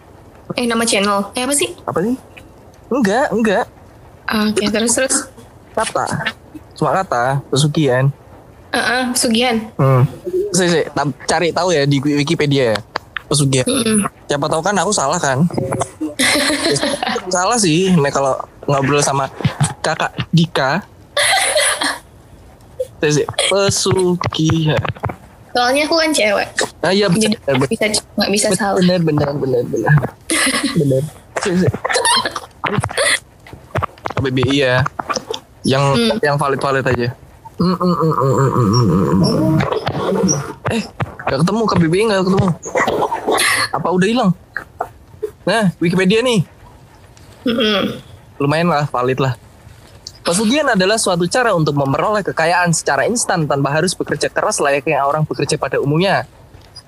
Eh 0.55 0.67
nama 0.67 0.83
channel? 0.87 1.35
Eh 1.35 1.43
apa 1.43 1.55
sih? 1.55 1.75
Apa 1.83 1.99
sih? 2.03 2.15
Enggak 2.91 3.27
enggak. 3.35 3.65
Oke. 4.31 4.65
Terus 4.71 4.93
terus. 4.95 5.17
Kata 5.75 6.39
cuma 6.81 6.97
kata 6.97 7.45
pesugihan. 7.53 8.09
Ah, 8.73 8.81
ah, 8.81 9.05
pesugihan. 9.13 9.61
Hmm. 9.77 10.09
Sih, 10.57 10.89
ta- 10.97 11.13
cari 11.29 11.53
tahu 11.53 11.77
ya 11.77 11.85
di 11.85 12.01
Wikipedia 12.01 12.73
ya 12.73 12.79
pesugihan. 13.31 13.69
Mm-mm. 13.69 14.03
siapa 14.27 14.47
tahu 14.51 14.59
kan 14.65 14.75
aku 14.81 14.91
salah 14.91 15.21
kan? 15.21 15.45
Salah 17.35 17.57
sih 17.57 17.95
nah, 17.95 18.11
kalau 18.11 18.35
ngobrol 18.67 18.99
sama 19.01 19.31
kakak 19.81 20.11
Dika. 20.35 20.83
Sih, 23.01 23.23
sih, 23.23 23.27
pesugihan. 23.49 24.83
Soalnya 25.51 25.87
aku 25.87 25.97
kan 25.99 26.11
cewek. 26.15 26.49
Ah 26.83 26.93
iya 26.95 27.07
jadi 27.11 27.35
benar 27.39 27.55
nggak 27.59 27.71
bisa 27.71 27.87
nggak 28.19 28.31
bisa 28.31 28.49
salah. 28.55 28.79
benar 28.79 29.01
benar 29.03 29.31
benar 29.35 29.63
benar 29.67 29.95
benar. 30.79 31.03
KBBI 34.15 34.57
ya 34.69 34.77
yang 35.65 35.97
yang 36.25 36.37
valid 36.41 36.61
valid 36.61 36.87
aja 36.87 37.09
Mm, 37.61 37.77
mm, 37.77 37.77
mm, 37.77 38.15
mm, 38.17 38.33
mm, 38.41 38.69
mm, 38.73 39.05
mm. 39.21 39.57
Eh, 40.73 40.83
gak 41.29 41.45
ketemu 41.45 41.63
KBBI 41.69 42.03
gak 42.09 42.25
ketemu. 42.25 42.49
Apa 43.69 43.89
udah 43.93 44.09
hilang? 44.09 44.31
Nah, 45.45 45.69
Wikipedia 45.77 46.25
nih. 46.25 46.41
Lumayan 48.41 48.73
lah, 48.73 48.89
valid 48.89 49.21
lah. 49.21 49.37
Pesugihan 50.25 50.73
adalah 50.73 50.97
suatu 50.97 51.29
cara 51.29 51.53
untuk 51.53 51.77
memperoleh 51.77 52.25
kekayaan 52.25 52.73
secara 52.73 53.05
instan 53.05 53.45
tanpa 53.45 53.77
harus 53.77 53.93
bekerja 53.93 54.33
keras 54.33 54.57
layaknya 54.57 55.05
orang 55.05 55.29
bekerja 55.29 55.61
pada 55.61 55.77
umumnya. 55.85 56.25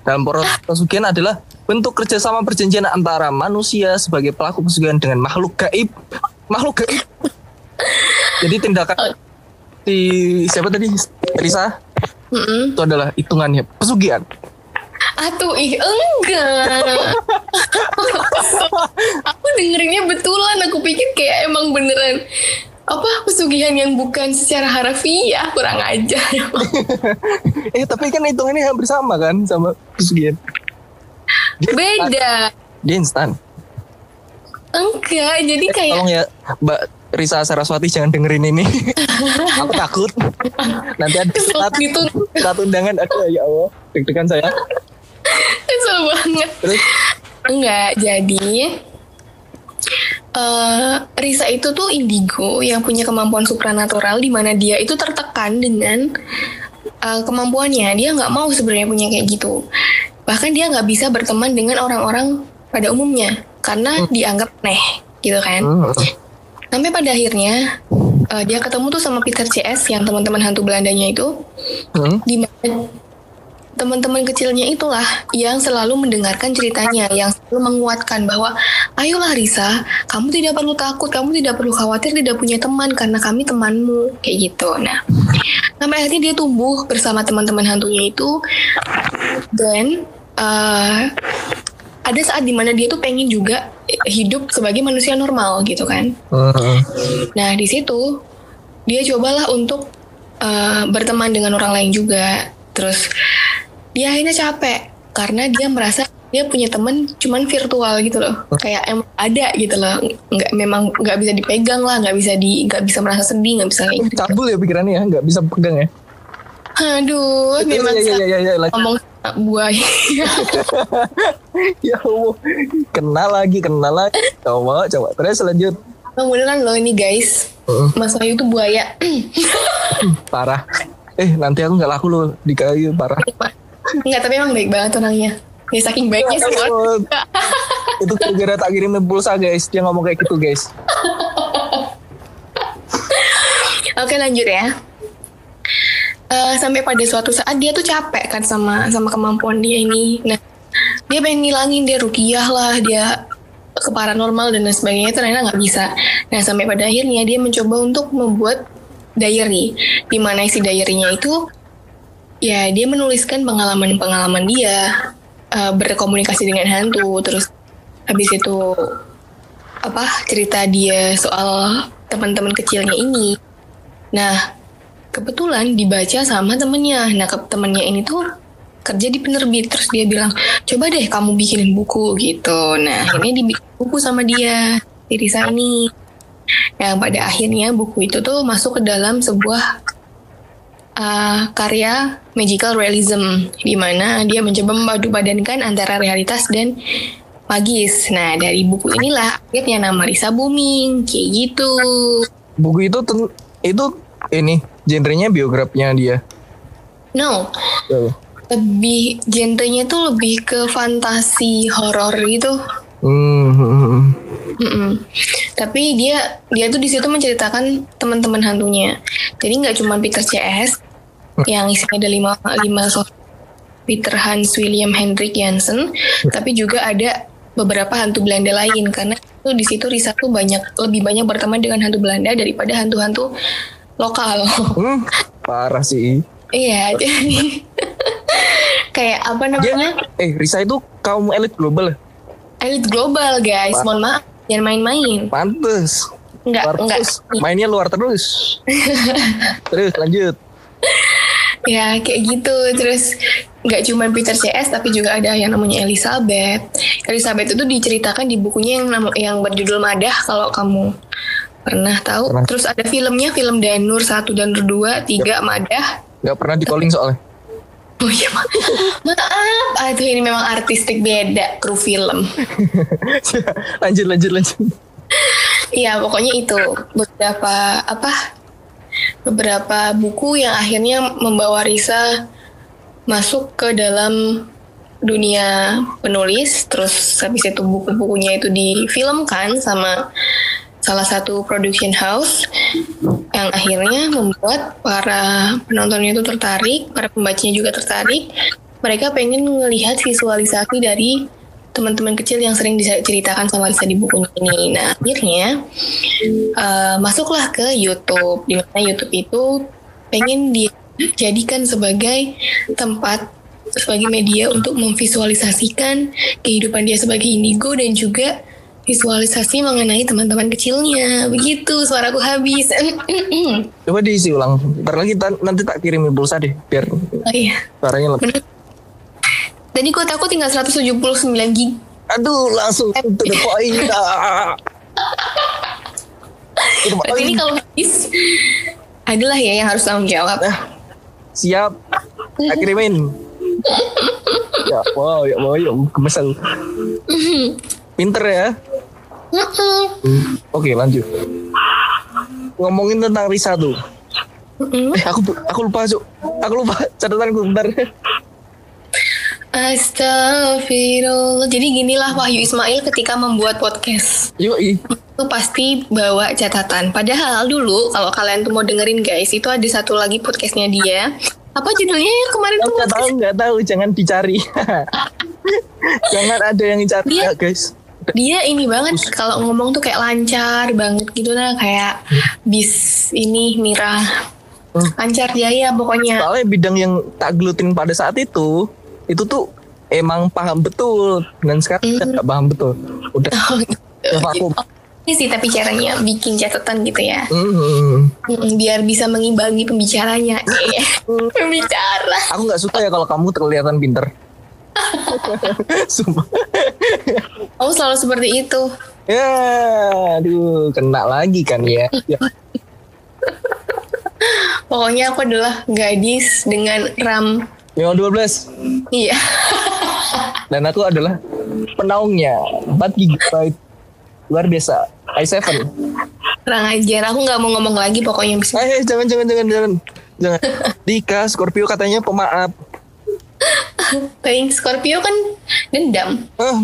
Dalam 0.01 0.25
proses 0.25 0.57
pesugihan 0.65 1.13
adalah 1.13 1.37
bentuk 1.69 1.93
kerjasama 2.01 2.41
perjanjian 2.41 2.89
antara 2.89 3.29
manusia 3.29 3.93
sebagai 4.01 4.33
pelaku 4.33 4.65
pesugihan 4.65 4.97
dengan 4.97 5.21
makhluk 5.21 5.53
gaib. 5.53 5.93
Makhluk 6.49 6.81
gaib. 6.81 7.05
Jadi 8.43 8.55
tindakan 8.59 8.97
di 9.83 9.99
siapa 10.47 10.71
tadi? 10.71 10.87
Risa 11.39 11.79
Mm-mm. 12.33 12.73
itu 12.73 12.81
adalah 12.81 13.13
hitungannya 13.13 13.63
pesugihan. 13.77 14.23
Atuh 15.13 15.53
ih 15.59 15.77
enggak. 15.77 16.97
aku 19.29 19.45
dengerinnya 19.59 20.01
betulan. 20.09 20.57
Aku 20.67 20.81
pikir 20.81 21.07
kayak 21.13 21.51
emang 21.51 21.69
beneran 21.69 22.25
apa 22.83 23.09
pesugihan 23.23 23.71
yang 23.71 23.95
bukan 23.95 24.35
secara 24.35 24.67
harafiah 24.67 25.47
kurang 25.55 25.79
ajar. 25.79 26.25
eh 27.77 27.85
tapi 27.87 28.11
kan 28.11 28.25
hitungannya 28.25 28.65
hampir 28.65 28.89
sama 28.89 29.15
kan 29.21 29.45
sama 29.45 29.77
pesugihan. 29.95 30.35
Beda. 31.61 32.49
Dia 32.83 32.95
instan. 32.97 33.37
Enggak, 34.73 35.37
jadi 35.45 35.65
kayak 35.69 35.95
Tolong 36.01 36.09
ya 36.09 36.23
Mbak 36.57 36.81
Risa 37.13 37.45
Saraswati 37.45 37.87
jangan 37.89 38.09
dengerin 38.09 38.49
ini. 38.49 38.65
Aku 39.61 39.73
takut. 39.77 40.09
Nanti 40.97 41.17
ada 41.21 41.33
surat, 41.37 41.73
gitu. 41.77 42.01
surat 42.33 42.57
undangan 42.57 42.97
aku 43.05 43.29
ya 43.29 43.45
Allah. 43.45 43.69
Deg-degan 43.93 44.25
saya. 44.25 44.49
Kesel 45.69 45.99
banget. 46.09 46.49
Terus 46.59 46.81
Enggak, 47.43 47.99
jadi 47.99 48.79
eh 50.33 50.93
Risa 51.19 51.45
itu 51.51 51.75
tuh 51.75 51.91
indigo 51.91 52.63
yang 52.63 52.79
punya 52.79 53.03
kemampuan 53.03 53.43
supranatural 53.43 54.17
di 54.17 54.31
mana 54.31 54.55
dia 54.55 54.79
itu 54.79 54.95
tertekan 54.95 55.59
dengan 55.59 56.07
eh, 57.03 57.21
kemampuannya. 57.27 57.93
Dia 57.99 58.15
nggak 58.15 58.31
mau 58.31 58.47
sebenarnya 58.49 58.87
punya 58.87 59.07
kayak 59.11 59.27
gitu. 59.27 59.67
Bahkan 60.23 60.55
dia 60.55 60.71
nggak 60.71 60.87
bisa 60.87 61.11
berteman 61.11 61.51
dengan 61.51 61.83
orang-orang 61.83 62.47
pada 62.71 62.89
umumnya 62.89 63.43
karena 63.59 64.07
dianggap 64.07 64.49
aneh 64.63 64.81
gitu 65.19 65.39
kan. 65.43 65.61
Hmm. 65.61 65.91
Sampai 66.73 66.89
pada 66.89 67.13
akhirnya 67.13 67.77
eh, 68.33 68.43
dia 68.49 68.57
ketemu 68.57 68.89
tuh 68.89 68.97
sama 68.97 69.21
Peter 69.21 69.45
CS 69.45 69.93
yang 69.93 70.01
teman-teman 70.01 70.41
hantu 70.41 70.65
Belandanya 70.65 71.13
itu 71.13 71.37
Hmm. 71.93 72.17
di 72.25 72.41
mana 72.41 72.89
teman-teman 73.73 74.21
kecilnya 74.21 74.69
itulah 74.69 75.03
yang 75.33 75.57
selalu 75.57 76.05
mendengarkan 76.05 76.53
ceritanya, 76.53 77.09
yang 77.09 77.33
selalu 77.33 77.73
menguatkan 77.73 78.25
bahwa 78.29 78.53
ayolah 78.97 79.33
Risa, 79.33 79.81
kamu 80.09 80.29
tidak 80.29 80.53
perlu 80.57 80.73
takut, 80.77 81.09
kamu 81.09 81.41
tidak 81.41 81.57
perlu 81.57 81.73
khawatir 81.73 82.13
tidak 82.13 82.37
punya 82.37 82.61
teman 82.61 82.93
karena 82.93 83.17
kami 83.17 83.41
temanmu 83.41 84.13
kayak 84.21 84.49
gitu. 84.49 84.69
Nah, 84.77 85.01
sampai 85.81 86.05
akhirnya 86.05 86.31
dia 86.31 86.33
tumbuh 86.37 86.85
bersama 86.85 87.25
teman-teman 87.25 87.65
hantunya 87.65 88.13
itu 88.13 88.41
dan 89.57 90.05
eh, 90.37 90.99
ada 92.03 92.21
saat 92.21 92.43
di 92.43 92.51
mana 92.51 92.75
dia 92.75 92.91
tuh 92.91 92.99
pengen 92.99 93.31
juga 93.31 93.71
hidup 94.03 94.51
sebagai 94.51 94.83
manusia 94.83 95.15
normal 95.15 95.63
gitu 95.63 95.87
kan. 95.87 96.11
Hmm. 96.27 96.79
Nah 97.35 97.49
di 97.55 97.65
situ 97.67 98.19
dia 98.83 98.99
cobalah 99.07 99.47
untuk 99.51 99.87
uh, 100.43 100.83
berteman 100.91 101.31
dengan 101.31 101.55
orang 101.55 101.71
lain 101.71 101.89
juga. 101.95 102.51
Terus 102.75 103.07
dia 103.95 104.11
akhirnya 104.11 104.35
capek 104.35 104.91
karena 105.15 105.47
dia 105.47 105.67
merasa 105.71 106.03
dia 106.33 106.49
punya 106.49 106.65
teman 106.65 107.05
cuman 107.21 107.45
virtual 107.45 107.95
gitu 108.01 108.17
loh. 108.19 108.35
Kayak 108.57 108.83
emang 108.89 109.07
ada 109.15 109.47
gitu 109.55 109.75
loh. 109.77 109.95
Nggak 110.33 110.51
memang 110.57 110.81
nggak 110.91 111.17
bisa 111.21 111.31
dipegang 111.31 111.81
lah, 111.85 112.01
nggak 112.01 112.15
bisa 112.17 112.33
di 112.35 112.65
nggak 112.67 112.83
bisa 112.83 112.99
merasa 112.99 113.23
sedih, 113.23 113.61
nggak 113.61 113.69
bisa 113.69 113.85
gitu. 113.93 114.17
Cabul 114.17 114.51
ya 114.51 114.57
pikirannya 114.57 114.93
ya, 114.97 115.01
nggak 115.07 115.23
bisa 115.23 115.39
pegang 115.45 115.77
ya. 115.79 115.87
Aduh, 116.73 117.61
memang 117.69 117.93
Iya 117.93 118.17
iya 118.17 118.25
iya 118.25 118.37
iya. 118.41 118.53
lagi. 118.57 118.73
ngomong 118.73 118.97
sama 118.97 119.12
buaya. 119.39 119.87
Ya 121.85 122.01
Allah, 122.01 122.33
kenal 122.89 123.29
lagi, 123.29 123.61
kenal 123.61 123.93
lagi. 123.93 124.17
Coba, 124.41 124.89
coba. 124.89 125.13
Terus 125.13 125.45
lanjut. 125.45 125.77
Beneran 126.17 126.65
loh 126.65 126.73
ini 126.73 126.97
guys. 126.97 127.53
Heeh. 127.69 127.93
Mas 127.93 128.17
Wahyu 128.17 128.33
tuh 128.33 128.49
buaya. 128.49 128.97
Parah. 130.33 130.65
Eh, 131.13 131.37
nanti 131.37 131.61
aku 131.61 131.77
nggak 131.77 131.91
laku 131.93 132.09
loh 132.09 132.33
di 132.41 132.57
kayu 132.57 132.89
parah. 132.97 133.21
Enggak, 134.01 134.25
tapi 134.25 134.33
emang 134.41 134.49
baik 134.49 134.73
banget 134.73 134.97
orangnya. 134.97 135.37
Ya 135.69 135.81
saking 135.85 136.09
baiknya 136.09 136.41
semua. 136.41 136.97
itu 138.01 138.13
gara-gara 138.17 138.57
tak 138.65 138.69
kirimin 138.73 139.05
pulsa 139.05 139.37
guys 139.37 139.69
dia 139.69 139.79
ngomong 139.85 140.03
kayak 140.03 140.17
gitu 140.25 140.35
guys 140.35 140.67
Oke 144.01 144.17
lanjut 144.17 144.49
ya. 144.49 144.73
Eh, 146.33 146.55
sampai 146.57 146.81
pada 146.81 147.03
suatu 147.05 147.29
saat 147.29 147.61
dia 147.61 147.69
tuh 147.69 147.85
capek 147.85 148.25
kan 148.25 148.41
sama 148.41 148.89
sama 148.89 149.13
kemampuan 149.13 149.61
dia 149.61 149.77
ini. 149.85 150.17
Nah, 150.25 150.39
dia 151.05 151.19
pengen 151.21 151.45
ngilangin 151.45 151.83
dia 151.85 151.97
rukiah 152.01 152.47
lah, 152.49 152.73
dia 152.81 153.29
ke 153.73 153.89
paranormal 153.93 154.53
dan 154.53 154.65
lain 154.65 154.73
sebagainya 154.73 155.13
ternyata 155.13 155.51
nggak 155.51 155.61
bisa. 155.61 155.93
Nah, 156.33 156.41
sampai 156.41 156.65
pada 156.65 156.89
akhirnya 156.89 157.21
dia 157.21 157.37
mencoba 157.37 157.75
untuk 157.85 158.09
membuat 158.09 158.65
diary, 159.13 159.77
di 160.09 160.17
mana 160.17 160.41
isi 160.41 160.57
diary-nya 160.57 161.13
itu 161.13 161.45
ya 162.41 162.73
dia 162.73 162.85
menuliskan 162.89 163.45
pengalaman-pengalaman 163.45 164.49
dia 164.49 164.89
eh, 165.53 165.73
berkomunikasi 165.77 166.49
dengan 166.49 166.65
hantu, 166.65 167.21
terus 167.21 167.53
habis 168.09 168.29
itu 168.33 168.57
apa 169.85 170.05
cerita 170.25 170.65
dia 170.65 171.13
soal 171.13 171.85
teman-teman 172.09 172.57
kecilnya 172.57 172.95
ini. 172.97 173.37
Nah, 174.17 174.62
kebetulan 175.13 175.77
dibaca 175.77 176.25
sama 176.25 176.57
temennya. 176.57 177.13
Nah, 177.13 177.29
ke 177.29 177.37
temennya 177.45 177.85
ini 177.85 178.01
tuh 178.01 178.25
kerja 178.81 179.07
di 179.13 179.21
penerbit. 179.21 179.69
Terus 179.69 179.87
dia 179.93 180.09
bilang, 180.09 180.33
coba 180.65 180.89
deh 180.89 181.05
kamu 181.05 181.37
bikinin 181.37 181.71
buku 181.77 182.17
gitu. 182.17 182.81
Nah, 182.81 183.05
akhirnya 183.05 183.45
dibikin 183.45 183.69
buku 183.77 183.95
sama 184.01 184.25
dia, 184.25 184.81
si 185.07 185.13
Risa 185.15 185.45
ini. 185.53 185.87
Yang 186.81 186.95
pada 186.99 187.19
akhirnya 187.29 187.67
buku 187.71 188.09
itu 188.09 188.19
tuh 188.19 188.41
masuk 188.41 188.81
ke 188.81 188.81
dalam 188.83 189.21
sebuah 189.21 189.85
uh, 190.97 191.53
karya 191.55 192.19
magical 192.35 192.75
realism, 192.75 193.47
di 193.61 193.77
mana 193.77 194.25
dia 194.25 194.41
mencoba 194.43 194.73
memadu 194.75 195.07
padankan 195.13 195.63
antara 195.63 196.01
realitas 196.01 196.49
dan 196.51 196.75
magis. 197.47 198.11
Nah, 198.11 198.35
dari 198.35 198.67
buku 198.67 198.91
inilah 198.97 199.39
akhirnya 199.47 199.87
nama 199.87 200.03
Risa 200.03 200.33
booming, 200.35 201.07
kayak 201.07 201.27
gitu. 201.31 201.71
buku 202.53 202.85
itu 202.89 202.99
itu 203.63 203.85
ini 204.29 204.72
genrenya 204.87 205.31
biografinya 205.31 205.91
dia 205.95 206.17
No, 207.13 207.53
Tuh. 207.85 208.09
lebih 208.49 209.21
genrenya 209.29 209.85
tuh 209.85 210.09
lebih 210.09 210.41
ke 210.41 210.65
fantasi 210.65 211.69
horor 211.69 212.17
gitu. 212.25 212.57
Hmm, 213.05 213.53
hmm, 213.53 213.73
hmm. 213.77 214.01
Mm-mm. 214.57 214.91
Tapi 215.53 215.93
dia 215.93 216.41
dia 216.49 216.73
tuh 216.73 216.81
di 216.81 216.89
situ 216.89 217.05
menceritakan 217.05 217.85
teman-teman 218.01 218.41
hantunya. 218.41 218.97
Jadi 219.37 219.53
nggak 219.61 219.77
cuma 219.77 220.01
Peter 220.01 220.25
CS 220.25 220.81
yang 221.45 221.69
isinya 221.69 222.01
ada 222.01 222.09
lima 222.09 222.31
lima 222.65 222.89
sosok 222.89 223.13
Peter 223.85 224.17
Hans 224.17 224.57
William 224.57 224.89
Hendrik 224.89 225.37
Jansen, 225.37 225.93
tapi 226.33 226.57
juga 226.57 226.81
ada 226.81 227.29
beberapa 227.53 227.93
hantu 227.93 228.25
Belanda 228.25 228.49
lain 228.49 228.89
karena 228.89 229.13
itu 229.13 229.49
di 229.53 229.65
situ 229.67 229.85
Risa 229.85 230.17
tuh 230.17 230.33
banyak 230.33 230.81
lebih 230.81 231.05
banyak 231.05 231.25
berteman 231.29 231.61
dengan 231.61 231.85
hantu 231.85 232.01
Belanda 232.01 232.33
daripada 232.33 232.73
hantu-hantu 232.73 233.37
lokal. 233.95 234.43
Hmm, 234.73 235.05
parah 235.43 235.83
sih 235.85 236.21
iya, 236.53 236.93
jadi 237.01 237.61
kayak 238.93 239.19
apa 239.25 239.43
namanya? 239.49 239.89
eh 240.21 240.37
Risa 240.37 240.61
itu 240.61 240.77
kaum 241.01 241.33
elit 241.33 241.53
global? 241.57 241.97
Elite 242.61 242.87
global 242.87 243.41
guys, 243.41 243.75
mohon 243.83 244.05
maaf, 244.05 244.21
jangan 244.47 244.63
main-main. 244.63 245.27
pantes 245.27 246.07
Enggak, 246.43 246.63
luar 246.67 246.75
enggak. 246.79 246.97
terus 246.99 247.11
mainnya 247.39 247.67
luar 247.67 247.87
terus 247.87 248.23
terus 249.71 249.91
lanjut 249.95 250.35
Ya 251.63 251.95
kayak 252.03 252.21
gitu. 252.27 252.55
Terus 252.75 253.15
nggak 253.63 253.81
cuma 253.87 254.11
Peter 254.11 254.35
CS 254.35 254.67
tapi 254.67 254.91
juga 254.91 255.15
ada 255.15 255.31
yang 255.31 255.55
namanya 255.55 255.87
Elizabeth. 255.87 256.67
Elizabeth 257.07 257.55
itu 257.55 257.63
diceritakan 257.63 258.27
di 258.27 258.35
bukunya 258.35 258.83
yang 258.83 258.91
yang 259.15 259.37
berjudul 259.39 259.79
Madah 259.79 260.11
kalau 260.27 260.51
kamu 260.51 260.91
pernah 261.63 261.95
tahu. 261.99 262.29
Pernah. 262.29 262.45
Terus 262.45 262.63
ada 262.63 262.83
filmnya 262.83 263.31
film 263.31 263.57
Danur 263.57 263.99
1 263.99 264.27
dan 264.31 264.51
2, 264.51 264.63
3 265.03 265.39
Madah. 265.41 265.87
nggak 266.23 266.37
pernah 266.39 266.55
di 266.55 266.63
calling 266.63 266.87
soalnya 266.87 267.19
Oh 267.99 268.07
iya 268.07 268.27
ma- 268.31 268.43
maaf, 269.07 269.71
aduh 269.79 270.03
ini 270.03 270.19
memang 270.19 270.43
artistik 270.43 270.99
beda 270.99 271.59
kru 271.59 271.75
film. 271.75 272.27
lanjut 273.83 274.05
lanjut 274.05 274.31
lanjut 274.31 274.57
Iya 275.69 275.99
pokoknya 275.99 276.31
itu 276.35 276.59
beberapa 276.91 277.53
apa 277.81 278.11
beberapa 279.23 279.91
buku 279.95 280.43
yang 280.43 280.53
akhirnya 280.53 281.15
membawa 281.15 281.63
Risa 281.63 282.27
masuk 283.03 283.55
ke 283.55 283.71
dalam 283.71 284.47
dunia 284.99 285.79
penulis 285.99 286.63
terus 286.71 287.19
habis 287.19 287.43
itu 287.43 287.59
buku-bukunya 287.59 288.39
itu 288.39 288.47
difilmkan 288.47 289.59
sama 289.59 290.11
salah 290.83 291.07
satu 291.07 291.47
production 291.47 291.95
house 291.95 292.43
yang 293.31 293.47
akhirnya 293.55 294.11
membuat 294.11 294.83
para 294.83 295.55
penontonnya 295.63 296.11
itu 296.11 296.23
tertarik, 296.27 296.91
para 296.91 297.07
pembacanya 297.07 297.53
juga 297.55 297.71
tertarik. 297.71 298.29
Mereka 298.83 299.15
pengen 299.15 299.47
melihat 299.47 299.95
visualisasi 300.03 300.77
dari 300.83 301.31
teman-teman 301.73 302.13
kecil 302.19 302.37
yang 302.37 302.53
sering 302.53 302.77
diceritakan 302.77 303.49
sama 303.49 303.71
Lisa 303.71 303.87
di 303.87 303.95
bukunya 303.97 304.29
ini. 304.37 304.75
Nah 304.75 304.93
akhirnya 304.93 305.63
uh, 306.53 306.95
masuklah 306.99 307.49
ke 307.49 307.73
YouTube, 307.73 308.45
di 308.45 308.59
mana 308.59 308.93
YouTube 308.93 309.13
itu 309.15 309.43
pengen 310.11 310.53
dijadikan 310.53 311.65
sebagai 311.65 312.37
tempat 312.77 313.25
sebagai 313.73 314.05
media 314.11 314.53
untuk 314.53 314.77
memvisualisasikan 314.77 316.13
kehidupan 316.45 316.85
dia 316.85 316.99
sebagai 316.99 317.25
indigo 317.25 317.73
dan 317.73 317.97
juga 317.97 318.45
visualisasi 318.83 319.63
mengenai 319.63 320.03
teman-teman 320.03 320.51
kecilnya. 320.51 321.31
Begitu 321.31 321.87
suaraku 321.87 322.19
habis. 322.19 322.71
Coba 323.87 323.99
diisi 324.03 324.31
ulang. 324.35 324.59
Ntar 324.83 324.95
lagi 324.99 325.13
nanti 325.39 325.61
tak 325.63 325.79
kirim 325.79 326.11
pulsa 326.11 326.39
deh 326.39 326.51
biar 326.67 326.87
oh, 326.91 326.99
iya. 327.31 327.63
suaranya 327.79 328.19
lebih. 328.19 328.43
Tadi 329.73 329.89
gue 329.89 330.05
takut 330.05 330.29
tinggal 330.29 330.53
179 330.53 331.01
gig. 331.57 331.73
Aduh, 332.13 332.53
langsung 332.53 332.93
to 332.93 333.23
the 333.25 333.37
point. 333.41 333.73
Berarti 336.83 337.21
ini 337.25 337.33
kalau 337.33 337.57
habis 337.57 338.11
adalah 339.07 339.37
ya 339.39 339.53
yang 339.63 339.67
harus 339.67 339.81
tanggung 339.81 340.05
jawab. 340.05 340.37
Nah, 340.43 340.77
siap. 341.33 341.73
Tak 342.37 342.57
kirimin. 342.61 343.09
ya 344.71 344.81
wow, 344.93 345.25
ya 345.25 345.37
wow, 345.39 345.55
ya 345.55 345.71
kemesel. 345.95 346.35
Pinter 347.97 348.23
ya. 348.25 348.47
Oke, 350.53 350.77
lanjut. 350.77 351.05
Ngomongin 352.57 353.01
tentang 353.01 353.25
Risa 353.27 353.57
tuh. 353.57 353.73
Eh, 354.61 355.03
aku 355.03 355.25
aku 355.49 355.59
lupa, 355.65 355.89
Cuk. 355.89 356.01
Aku 356.45 356.53
lupa 356.53 356.77
catatanku 357.01 357.41
bentar. 357.49 357.65
Astagfirullah. 359.53 361.45
Jadi 361.45 361.67
ginilah 361.81 362.17
Wahyu 362.17 362.41
Ismail 362.41 362.81
ketika 362.89 363.13
membuat 363.13 363.61
podcast. 363.61 364.33
Yuk, 364.41 364.57
Itu 364.57 365.23
pasti 365.29 365.85
bawa 365.93 366.33
catatan. 366.33 366.89
Padahal 366.89 367.45
dulu 367.45 367.93
kalau 367.93 368.09
kalian 368.09 368.41
tuh 368.41 368.49
mau 368.53 368.65
dengerin 368.65 369.05
guys, 369.05 369.29
itu 369.29 369.45
ada 369.49 369.65
satu 369.69 369.93
lagi 369.93 370.17
podcastnya 370.17 370.65
dia. 370.69 371.13
Apa 371.53 371.69
judulnya 371.77 372.09
ya 372.09 372.27
kemarin 372.33 372.57
tuh? 372.65 372.73
Nggak 372.73 372.89
tahu, 372.89 373.07
nggak 373.21 373.35
tahu. 373.37 373.55
Jangan 373.61 373.89
dicari. 373.93 374.41
Jangan 376.13 376.39
ada 376.49 376.63
yang 376.63 376.79
dicari 376.81 377.05
dia, 377.13 377.29
ya 377.29 377.37
guys. 377.37 377.77
Dia 378.11 378.43
ini 378.43 378.67
banget 378.67 378.99
kalau 379.15 379.47
ngomong 379.47 379.71
tuh 379.71 379.79
kayak 379.79 380.03
lancar 380.03 380.67
banget 380.75 381.07
gitu 381.15 381.31
nah 381.31 381.55
kayak 381.55 382.03
bis 382.43 383.09
ini 383.15 383.55
Mira. 383.63 384.03
Hmm. 384.75 384.89
Lancar 384.99 385.31
jaya 385.31 385.71
pokoknya. 385.71 386.19
Soalnya 386.19 386.45
bidang 386.49 386.75
yang 386.75 386.93
tak 387.15 387.39
gelutin 387.39 387.71
pada 387.71 387.95
saat 387.95 388.19
itu 388.19 388.67
itu 389.07 389.23
tuh 389.27 389.51
emang 389.93 390.25
paham 390.33 390.57
betul 390.63 391.21
dan 391.45 391.61
sekarang 391.61 391.85
mm. 391.85 392.17
nggak 392.17 392.25
paham 392.25 392.45
betul 392.49 392.73
udah 393.13 393.31
oh, 393.53 393.57
gitu. 393.61 394.17
vakum 394.19 394.51
ini 395.03 395.13
sih 395.19 395.27
tapi 395.27 395.51
caranya 395.51 395.99
bikin 395.99 396.39
catatan 396.39 396.81
gitu 396.87 397.01
ya 397.05 397.27
mm. 397.29 398.25
biar 398.57 398.81
bisa 398.81 399.05
mengimbangi 399.05 399.69
pembicaranya 399.69 400.41
mm. 401.05 401.29
pembicara 401.37 402.19
aku 402.33 402.41
nggak 402.49 402.61
suka 402.61 402.77
ya 402.81 402.89
kalau 402.89 403.05
kamu 403.05 403.27
terlihat 403.29 403.65
pinter 403.77 404.05
Sumpah. 405.93 406.25
Kamu 407.59 407.71
selalu 407.73 407.95
seperti 407.97 408.27
itu. 408.45 408.61
Ya, 409.03 409.31
aduh, 410.19 410.71
kena 410.71 411.03
lagi 411.03 411.43
kan 411.43 411.59
ya. 411.67 411.91
ya. 412.07 412.19
Pokoknya 414.71 415.11
aku 415.11 415.27
adalah 415.27 415.67
gadis 415.67 416.47
dengan 416.47 416.87
RAM 416.97 417.45
yang 417.73 417.97
12. 417.97 418.93
Iya. 418.93 419.17
Dan 420.49 420.61
aku 420.69 420.85
adalah 420.85 421.17
penaungnya 421.73 422.37
4 422.69 422.77
GB. 422.93 423.53
Luar 424.29 424.45
biasa. 424.45 424.87
i7. 425.13 425.61
Kurang 426.43 426.65
ajar, 426.73 427.01
aku 427.13 427.19
nggak 427.21 427.39
mau 427.41 427.49
ngomong 427.53 427.77
lagi 427.77 428.01
pokoknya 428.01 428.41
bisa. 428.41 428.57
Eh, 428.61 428.81
jangan 428.81 429.05
jangan 429.05 429.25
jangan 429.29 429.45
jangan. 429.49 429.71
Jangan. 430.17 430.39
Dika 430.87 431.25
Scorpio 431.29 431.65
katanya 431.65 432.01
pemaaf. 432.01 432.49
Tapi 434.23 434.49
Scorpio 434.49 434.99
kan 435.03 435.15
dendam. 435.69 436.25
Oh, 436.39 436.57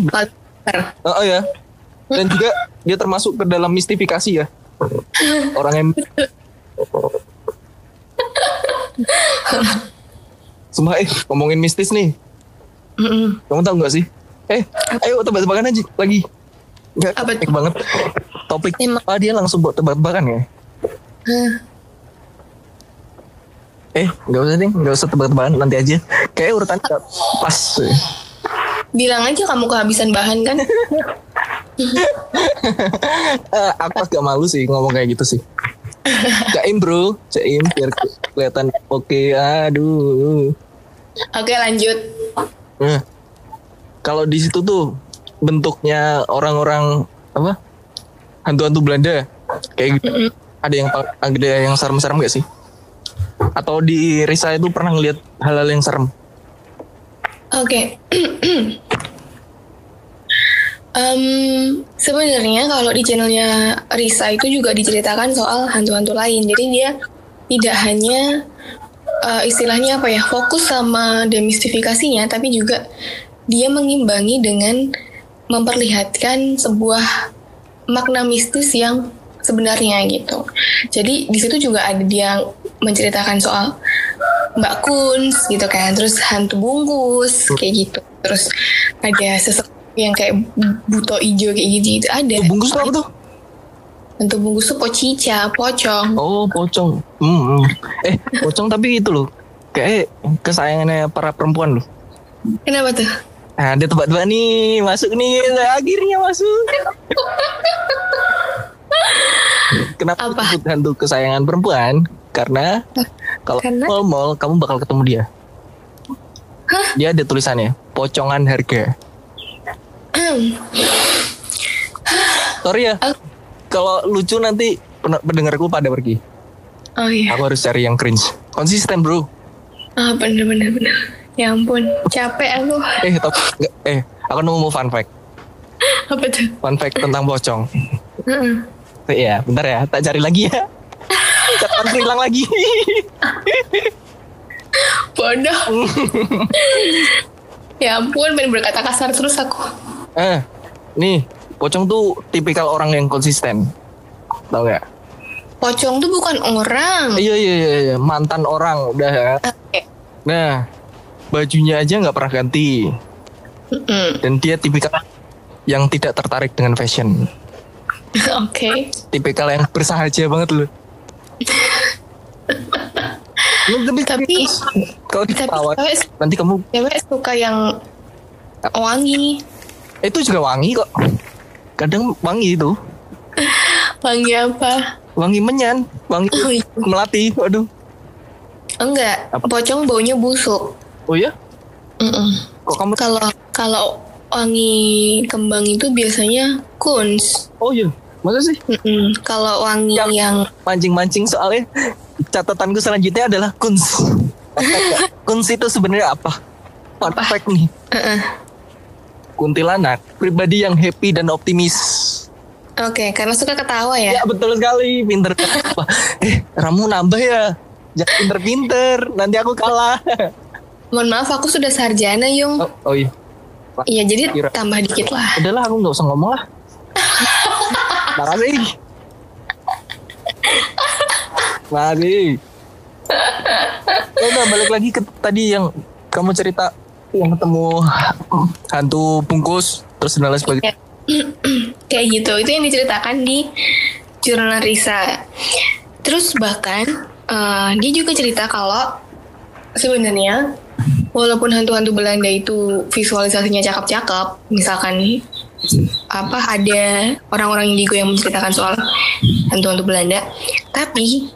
oh, 1.04 1.14
oh 1.14 1.24
ya. 1.24 1.40
Dan 2.10 2.26
juga 2.26 2.50
dia 2.82 2.96
termasuk 2.98 3.38
ke 3.38 3.44
dalam 3.46 3.70
mistifikasi 3.70 4.30
ya. 4.44 4.46
Orang 5.54 5.74
yang 5.76 5.88
Sumpah 10.70 11.02
eh 11.02 11.08
ngomongin 11.26 11.58
mistis 11.58 11.90
nih. 11.90 12.14
Mm-mm. 13.00 13.40
Kamu 13.48 13.62
tahu 13.64 13.74
gak 13.80 13.94
sih? 13.94 14.04
Eh, 14.50 14.66
ayo 15.06 15.22
tebak-tebakan 15.22 15.70
aja 15.70 15.82
lagi. 15.94 16.26
Enggak, 16.98 17.14
apa 17.14 17.30
banget. 17.38 17.72
Topik 18.50 18.74
Emang. 18.82 19.02
ah, 19.06 19.18
dia 19.18 19.30
langsung 19.30 19.62
buat 19.62 19.78
tebak-tebakan 19.78 20.24
ya. 20.26 20.40
Huh. 21.22 21.50
Eh, 23.90 24.06
nggak 24.06 24.42
usah 24.46 24.54
deh, 24.54 24.70
nggak 24.70 24.94
usah 24.94 25.08
tebak-tebakan 25.10 25.58
nanti 25.58 25.74
aja. 25.74 25.96
Kayak 26.38 26.62
urutan 26.62 26.78
pas. 27.42 27.58
Bilang 28.94 29.22
aja 29.26 29.42
kamu 29.50 29.66
kehabisan 29.66 30.14
bahan 30.14 30.46
kan? 30.46 30.56
uh, 33.50 33.72
aku 33.82 33.96
agak 34.06 34.22
malu 34.22 34.46
sih 34.46 34.66
ngomong 34.70 34.94
kayak 34.94 35.18
gitu 35.18 35.24
sih. 35.36 35.40
Caim 36.54 36.78
bro, 36.78 37.18
caim 37.34 37.62
biar 37.74 37.90
kelihatan 38.30 38.70
oke. 38.86 39.06
Okay. 39.06 39.34
Aduh. 39.34 40.54
Oke 41.34 41.54
lanjut. 41.58 41.98
Nah, 42.78 43.02
kalau 44.06 44.24
di 44.24 44.38
situ 44.38 44.62
tuh 44.62 44.94
bentuknya 45.42 46.22
orang-orang 46.30 47.04
apa? 47.34 47.58
Hantu-hantu 48.46 48.80
Belanda 48.80 49.26
kayak 49.74 49.98
gitu. 49.98 50.10
Mm 50.14 50.18
-hmm. 50.30 50.30
Ada 50.60 50.74
yang 50.76 50.88
ada 51.20 51.48
yang 51.66 51.74
serem-serem 51.76 52.20
gak 52.20 52.32
sih? 52.38 52.44
Atau 53.54 53.82
di 53.82 54.22
Risa 54.26 54.54
itu 54.54 54.70
pernah 54.70 54.94
ngeliat 54.94 55.18
hal-hal 55.42 55.68
yang 55.68 55.82
serem? 55.82 56.06
Oke. 57.54 57.98
Okay. 58.10 58.78
Um, 60.90 61.86
sebenarnya 61.94 62.66
kalau 62.66 62.90
di 62.90 63.06
channelnya 63.06 63.78
Risa 63.94 64.34
itu 64.34 64.50
juga 64.50 64.74
diceritakan 64.74 65.30
soal 65.30 65.70
hantu-hantu 65.70 66.10
lain. 66.10 66.42
Jadi 66.50 66.64
dia 66.66 66.98
tidak 67.46 67.76
hanya 67.86 68.42
uh, 69.22 69.42
istilahnya 69.46 70.02
apa 70.02 70.10
ya 70.10 70.18
fokus 70.26 70.66
sama 70.66 71.30
demistifikasinya, 71.30 72.26
tapi 72.26 72.50
juga 72.50 72.90
dia 73.46 73.70
mengimbangi 73.70 74.42
dengan 74.42 74.90
memperlihatkan 75.46 76.58
sebuah 76.58 77.34
makna 77.86 78.26
mistis 78.26 78.74
yang 78.74 79.14
sebenarnya 79.42 80.06
gitu. 80.10 80.46
Jadi 80.90 81.30
di 81.30 81.38
situ 81.38 81.70
juga 81.70 81.86
ada 81.86 82.02
dia 82.02 82.38
menceritakan 82.80 83.36
soal 83.40 83.76
Mbak 84.56 84.74
Kuns 84.82 85.36
gitu 85.46 85.66
kan, 85.70 85.94
terus 85.94 86.18
hantu 86.20 86.58
bungkus 86.58 87.48
kayak 87.54 87.72
gitu. 87.86 88.00
Terus 88.24 88.50
ada 89.00 89.28
sesuatu 89.38 89.70
yang 89.94 90.14
kayak 90.16 90.36
buto 90.88 91.16
ijo 91.22 91.52
kayak 91.54 91.68
gitu 91.80 91.88
itu 92.02 92.08
ada. 92.10 92.36
Oh, 92.40 92.46
bungkus 92.50 92.72
apa 92.74 92.90
tuh? 92.90 93.06
Bentuk 94.20 94.38
bungkus 94.42 94.66
tuh 94.68 94.76
pocica, 94.76 95.48
pocong. 95.54 96.12
Oh, 96.16 96.44
pocong. 96.50 97.00
Hmm, 97.22 97.40
hmm. 97.46 97.62
Eh, 98.04 98.16
pocong 98.44 98.68
tapi 98.68 99.00
itu 99.00 99.08
loh. 99.12 99.26
Kayak 99.70 100.10
kesayangannya 100.44 101.08
para 101.08 101.30
perempuan 101.30 101.78
loh. 101.78 101.86
Kenapa 102.66 102.90
tuh? 102.96 103.08
Nah, 103.60 103.76
dia 103.76 103.84
tebak-tebak 103.84 104.24
nih, 104.24 104.80
masuk 104.80 105.12
nih, 105.12 105.44
akhirnya 105.76 106.16
masuk. 106.16 106.64
Kenapa 110.00 110.30
Apa? 110.30 110.42
disebut 110.42 110.66
hantu 110.66 110.90
kesayangan 110.98 111.42
perempuan? 111.46 112.04
Karena 112.30 112.86
kalau 113.42 113.60
mall-mall 113.86 114.38
kamu 114.38 114.54
bakal 114.62 114.78
ketemu 114.78 115.02
dia. 115.06 115.22
Hah? 116.70 116.94
Dia 116.94 117.10
ada 117.10 117.22
tulisannya, 117.26 117.74
pocongan 117.94 118.46
harga. 118.46 118.94
Sorry 122.62 122.82
ya. 122.86 122.94
Kalau 123.70 124.06
lucu 124.06 124.38
nanti 124.38 124.78
pendengarku 125.02 125.66
pada 125.66 125.90
pergi. 125.90 126.18
Oh 126.98 127.10
iya. 127.10 127.34
Aku 127.34 127.46
harus 127.50 127.62
cari 127.62 127.86
yang 127.86 127.98
cringe. 127.98 128.34
Konsisten 128.54 129.02
bro. 129.02 129.26
Ah 129.98 130.14
bener 130.14 130.46
bener 130.46 130.70
bener. 130.74 130.94
Ya 131.38 131.54
ampun, 131.54 131.86
capek 132.10 132.60
aku. 132.60 132.74
Eh, 133.06 133.14
top, 133.16 133.32
eh, 133.86 134.02
aku 134.28 134.40
nemu 134.42 134.68
fun 134.68 134.90
fact. 134.90 135.08
Apa 136.10 136.26
tuh? 136.26 136.46
Fun 136.58 136.76
fact 136.76 136.98
tentang 136.98 137.22
pocong. 137.24 137.64
Uh 138.26 138.60
-uh. 139.12 139.38
bentar 139.46 139.64
ya, 139.66 139.80
tak 139.86 140.00
cari 140.06 140.20
lagi 140.22 140.46
ya. 140.46 140.66
Catatanku 141.60 141.96
hilang 141.98 142.20
lagi. 142.20 142.44
Bodoh. 145.18 145.60
ya 147.82 147.98
ampun, 147.98 148.30
pengen 148.38 148.50
berkata 148.54 148.80
kasar 148.80 149.10
terus 149.10 149.36
aku. 149.36 149.58
eh, 150.14 150.42
nih, 150.96 151.26
pocong 151.58 151.86
tuh 151.86 152.16
tipikal 152.30 152.70
orang 152.70 152.94
yang 152.94 153.06
konsisten. 153.10 153.66
Tahu 154.50 154.66
gak? 154.66 154.84
Pocong 155.60 156.00
tuh 156.00 156.08
bukan 156.08 156.36
orang. 156.40 157.20
Iya 157.20 157.34
iya 157.36 157.54
iya, 157.54 157.78
iya. 157.92 157.96
mantan 158.00 158.48
orang 158.48 158.96
udah. 158.96 159.12
ya. 159.12 159.34
Oke. 159.44 159.80
Nah, 160.24 160.64
bajunya 161.28 161.84
aja 161.84 162.00
nggak 162.00 162.16
pernah 162.16 162.32
ganti. 162.32 162.88
Mm-mm. 163.70 164.08
Dan 164.24 164.40
dia 164.40 164.56
tipikal 164.56 165.04
yang 165.68 165.86
tidak 165.92 166.16
tertarik 166.16 166.56
dengan 166.56 166.74
fashion. 166.74 167.28
Oke. 168.42 168.90
Tipikal 169.10 169.48
yang 169.50 169.64
bersahaja 169.70 170.26
banget 170.26 170.48
loh. 170.50 170.68
Lu 173.70 173.76
tapi, 174.02 174.46
Tapi 175.06 175.32
kalau 175.46 175.72
cewek, 175.78 175.96
nanti 176.18 176.34
kamu 176.34 176.54
cewek 176.74 176.96
suka 177.06 177.32
yang 177.38 177.78
wangi. 178.74 179.38
itu 180.00 180.18
juga 180.26 180.40
wangi 180.42 180.74
kok. 180.74 180.88
Kadang 181.78 182.16
wangi 182.24 182.56
itu, 182.58 182.72
Wangi 184.00 184.32
apa? 184.34 184.98
wangi 185.14 185.38
menyan, 185.38 185.84
wangi 186.08 186.32
Oh, 186.32 186.50
iya. 186.50 186.64
melati. 186.76 187.30
Waduh. 187.36 187.68
Enggak, 188.80 189.28
Apa? 189.28 189.44
pocong 189.44 189.84
baunya 189.84 190.16
busuk. 190.16 190.72
Oh 191.04 191.14
ya? 191.14 191.30
Mm-mm. 192.00 192.32
Kok 192.64 192.76
kamu 192.80 192.94
Kalau 192.96 193.28
kalau 193.52 193.86
wangi 194.32 195.20
kembang 195.28 195.68
itu 195.68 195.92
biasanya 195.92 196.64
kuns. 196.80 197.52
Oh 197.60 197.76
iya. 197.76 197.92
Masa 198.20 198.38
sih? 198.42 198.56
Mm-mm. 198.62 199.16
Kalau 199.20 199.64
wangi 199.64 199.96
Yang- 199.96 200.12
yang 200.12 200.36
Mancing-mancing 200.62 201.24
soalnya 201.24 201.64
catatanku 202.28 202.76
selanjutnya 202.76 203.26
adalah 203.26 203.50
kuns. 203.56 203.96
kuns 205.26 205.48
itu 205.48 205.66
sebenarnya 205.66 206.12
apa? 206.12 206.36
Fun 206.96 207.10
Apa? 207.10 207.22
fact 207.24 207.48
nih. 207.48 207.64
Uh-uh. 207.88 208.20
Kuntilanak, 209.34 210.04
pribadi 210.20 210.60
yang 210.60 210.76
happy 210.76 211.10
dan 211.10 211.32
optimis. 211.32 211.76
Oke, 212.78 213.08
karena 213.10 213.32
suka 213.32 213.52
ketawa 213.54 213.96
ya. 213.96 214.20
Ya 214.20 214.22
betul 214.24 214.52
sekali, 214.52 215.00
pinter. 215.02 215.32
Eh, 216.20 216.44
ramu 216.54 216.84
nambah 216.84 217.16
ya. 217.16 217.56
Jangan 217.90 218.14
pinter-pinter, 218.18 218.96
nanti 219.10 219.36
aku 219.36 219.56
kalah. 219.56 219.96
Mohon 220.90 221.08
maaf, 221.08 221.28
aku 221.30 221.48
sudah 221.48 221.68
sarjana, 221.68 222.28
Yung. 222.28 222.60
Oh, 222.60 222.68
oh 222.84 222.94
iya, 222.94 223.08
Iya, 223.82 224.02
jadi 224.04 224.22
Kira- 224.28 224.52
tambah 224.52 224.76
dikit 224.78 225.08
lah. 225.08 225.40
udahlah 225.40 225.62
aku 225.64 225.74
nggak 225.80 225.94
usah 225.94 226.04
ngomong 226.04 226.30
lah. 226.30 226.42
Makasih. 228.20 228.56
Makasih. 231.72 232.26
Ya 234.20 234.26
udah 234.36 234.44
balik 234.52 234.68
lagi 234.68 234.88
ke 234.92 235.00
tadi 235.24 235.56
yang 235.56 235.72
kamu 236.12 236.36
cerita 236.36 236.76
yang 237.16 237.32
ketemu 237.34 237.80
hantu 238.68 239.24
bungkus 239.24 239.82
terus 239.96 240.20
dan 240.20 240.30
lain 240.30 240.42
sebagainya. 240.42 240.76
Kayak 241.90 242.06
gitu. 242.20 242.32
Itu 242.44 242.50
yang 242.52 242.64
diceritakan 242.68 243.24
di 243.24 243.48
jurnal 244.20 244.60
Risa. 244.60 245.24
Terus 246.04 246.36
bahkan 246.36 247.08
eh, 247.24 247.70
dia 247.80 247.90
juga 247.96 248.12
cerita 248.12 248.44
kalau 248.46 249.00
sebenarnya 249.72 250.60
walaupun 251.16 251.50
hantu-hantu 251.50 251.96
Belanda 251.96 252.28
itu 252.30 252.86
visualisasinya 252.92 253.64
cakep-cakep, 253.64 254.52
misalkan 254.52 255.00
apa 256.08 256.56
ada 256.56 257.14
orang-orang 257.30 257.76
indigo 257.76 257.92
yang 257.92 258.08
menceritakan 258.10 258.52
soal 258.52 258.74
hantu-hantu 259.52 259.84
Belanda, 259.84 260.24
tapi 260.72 261.28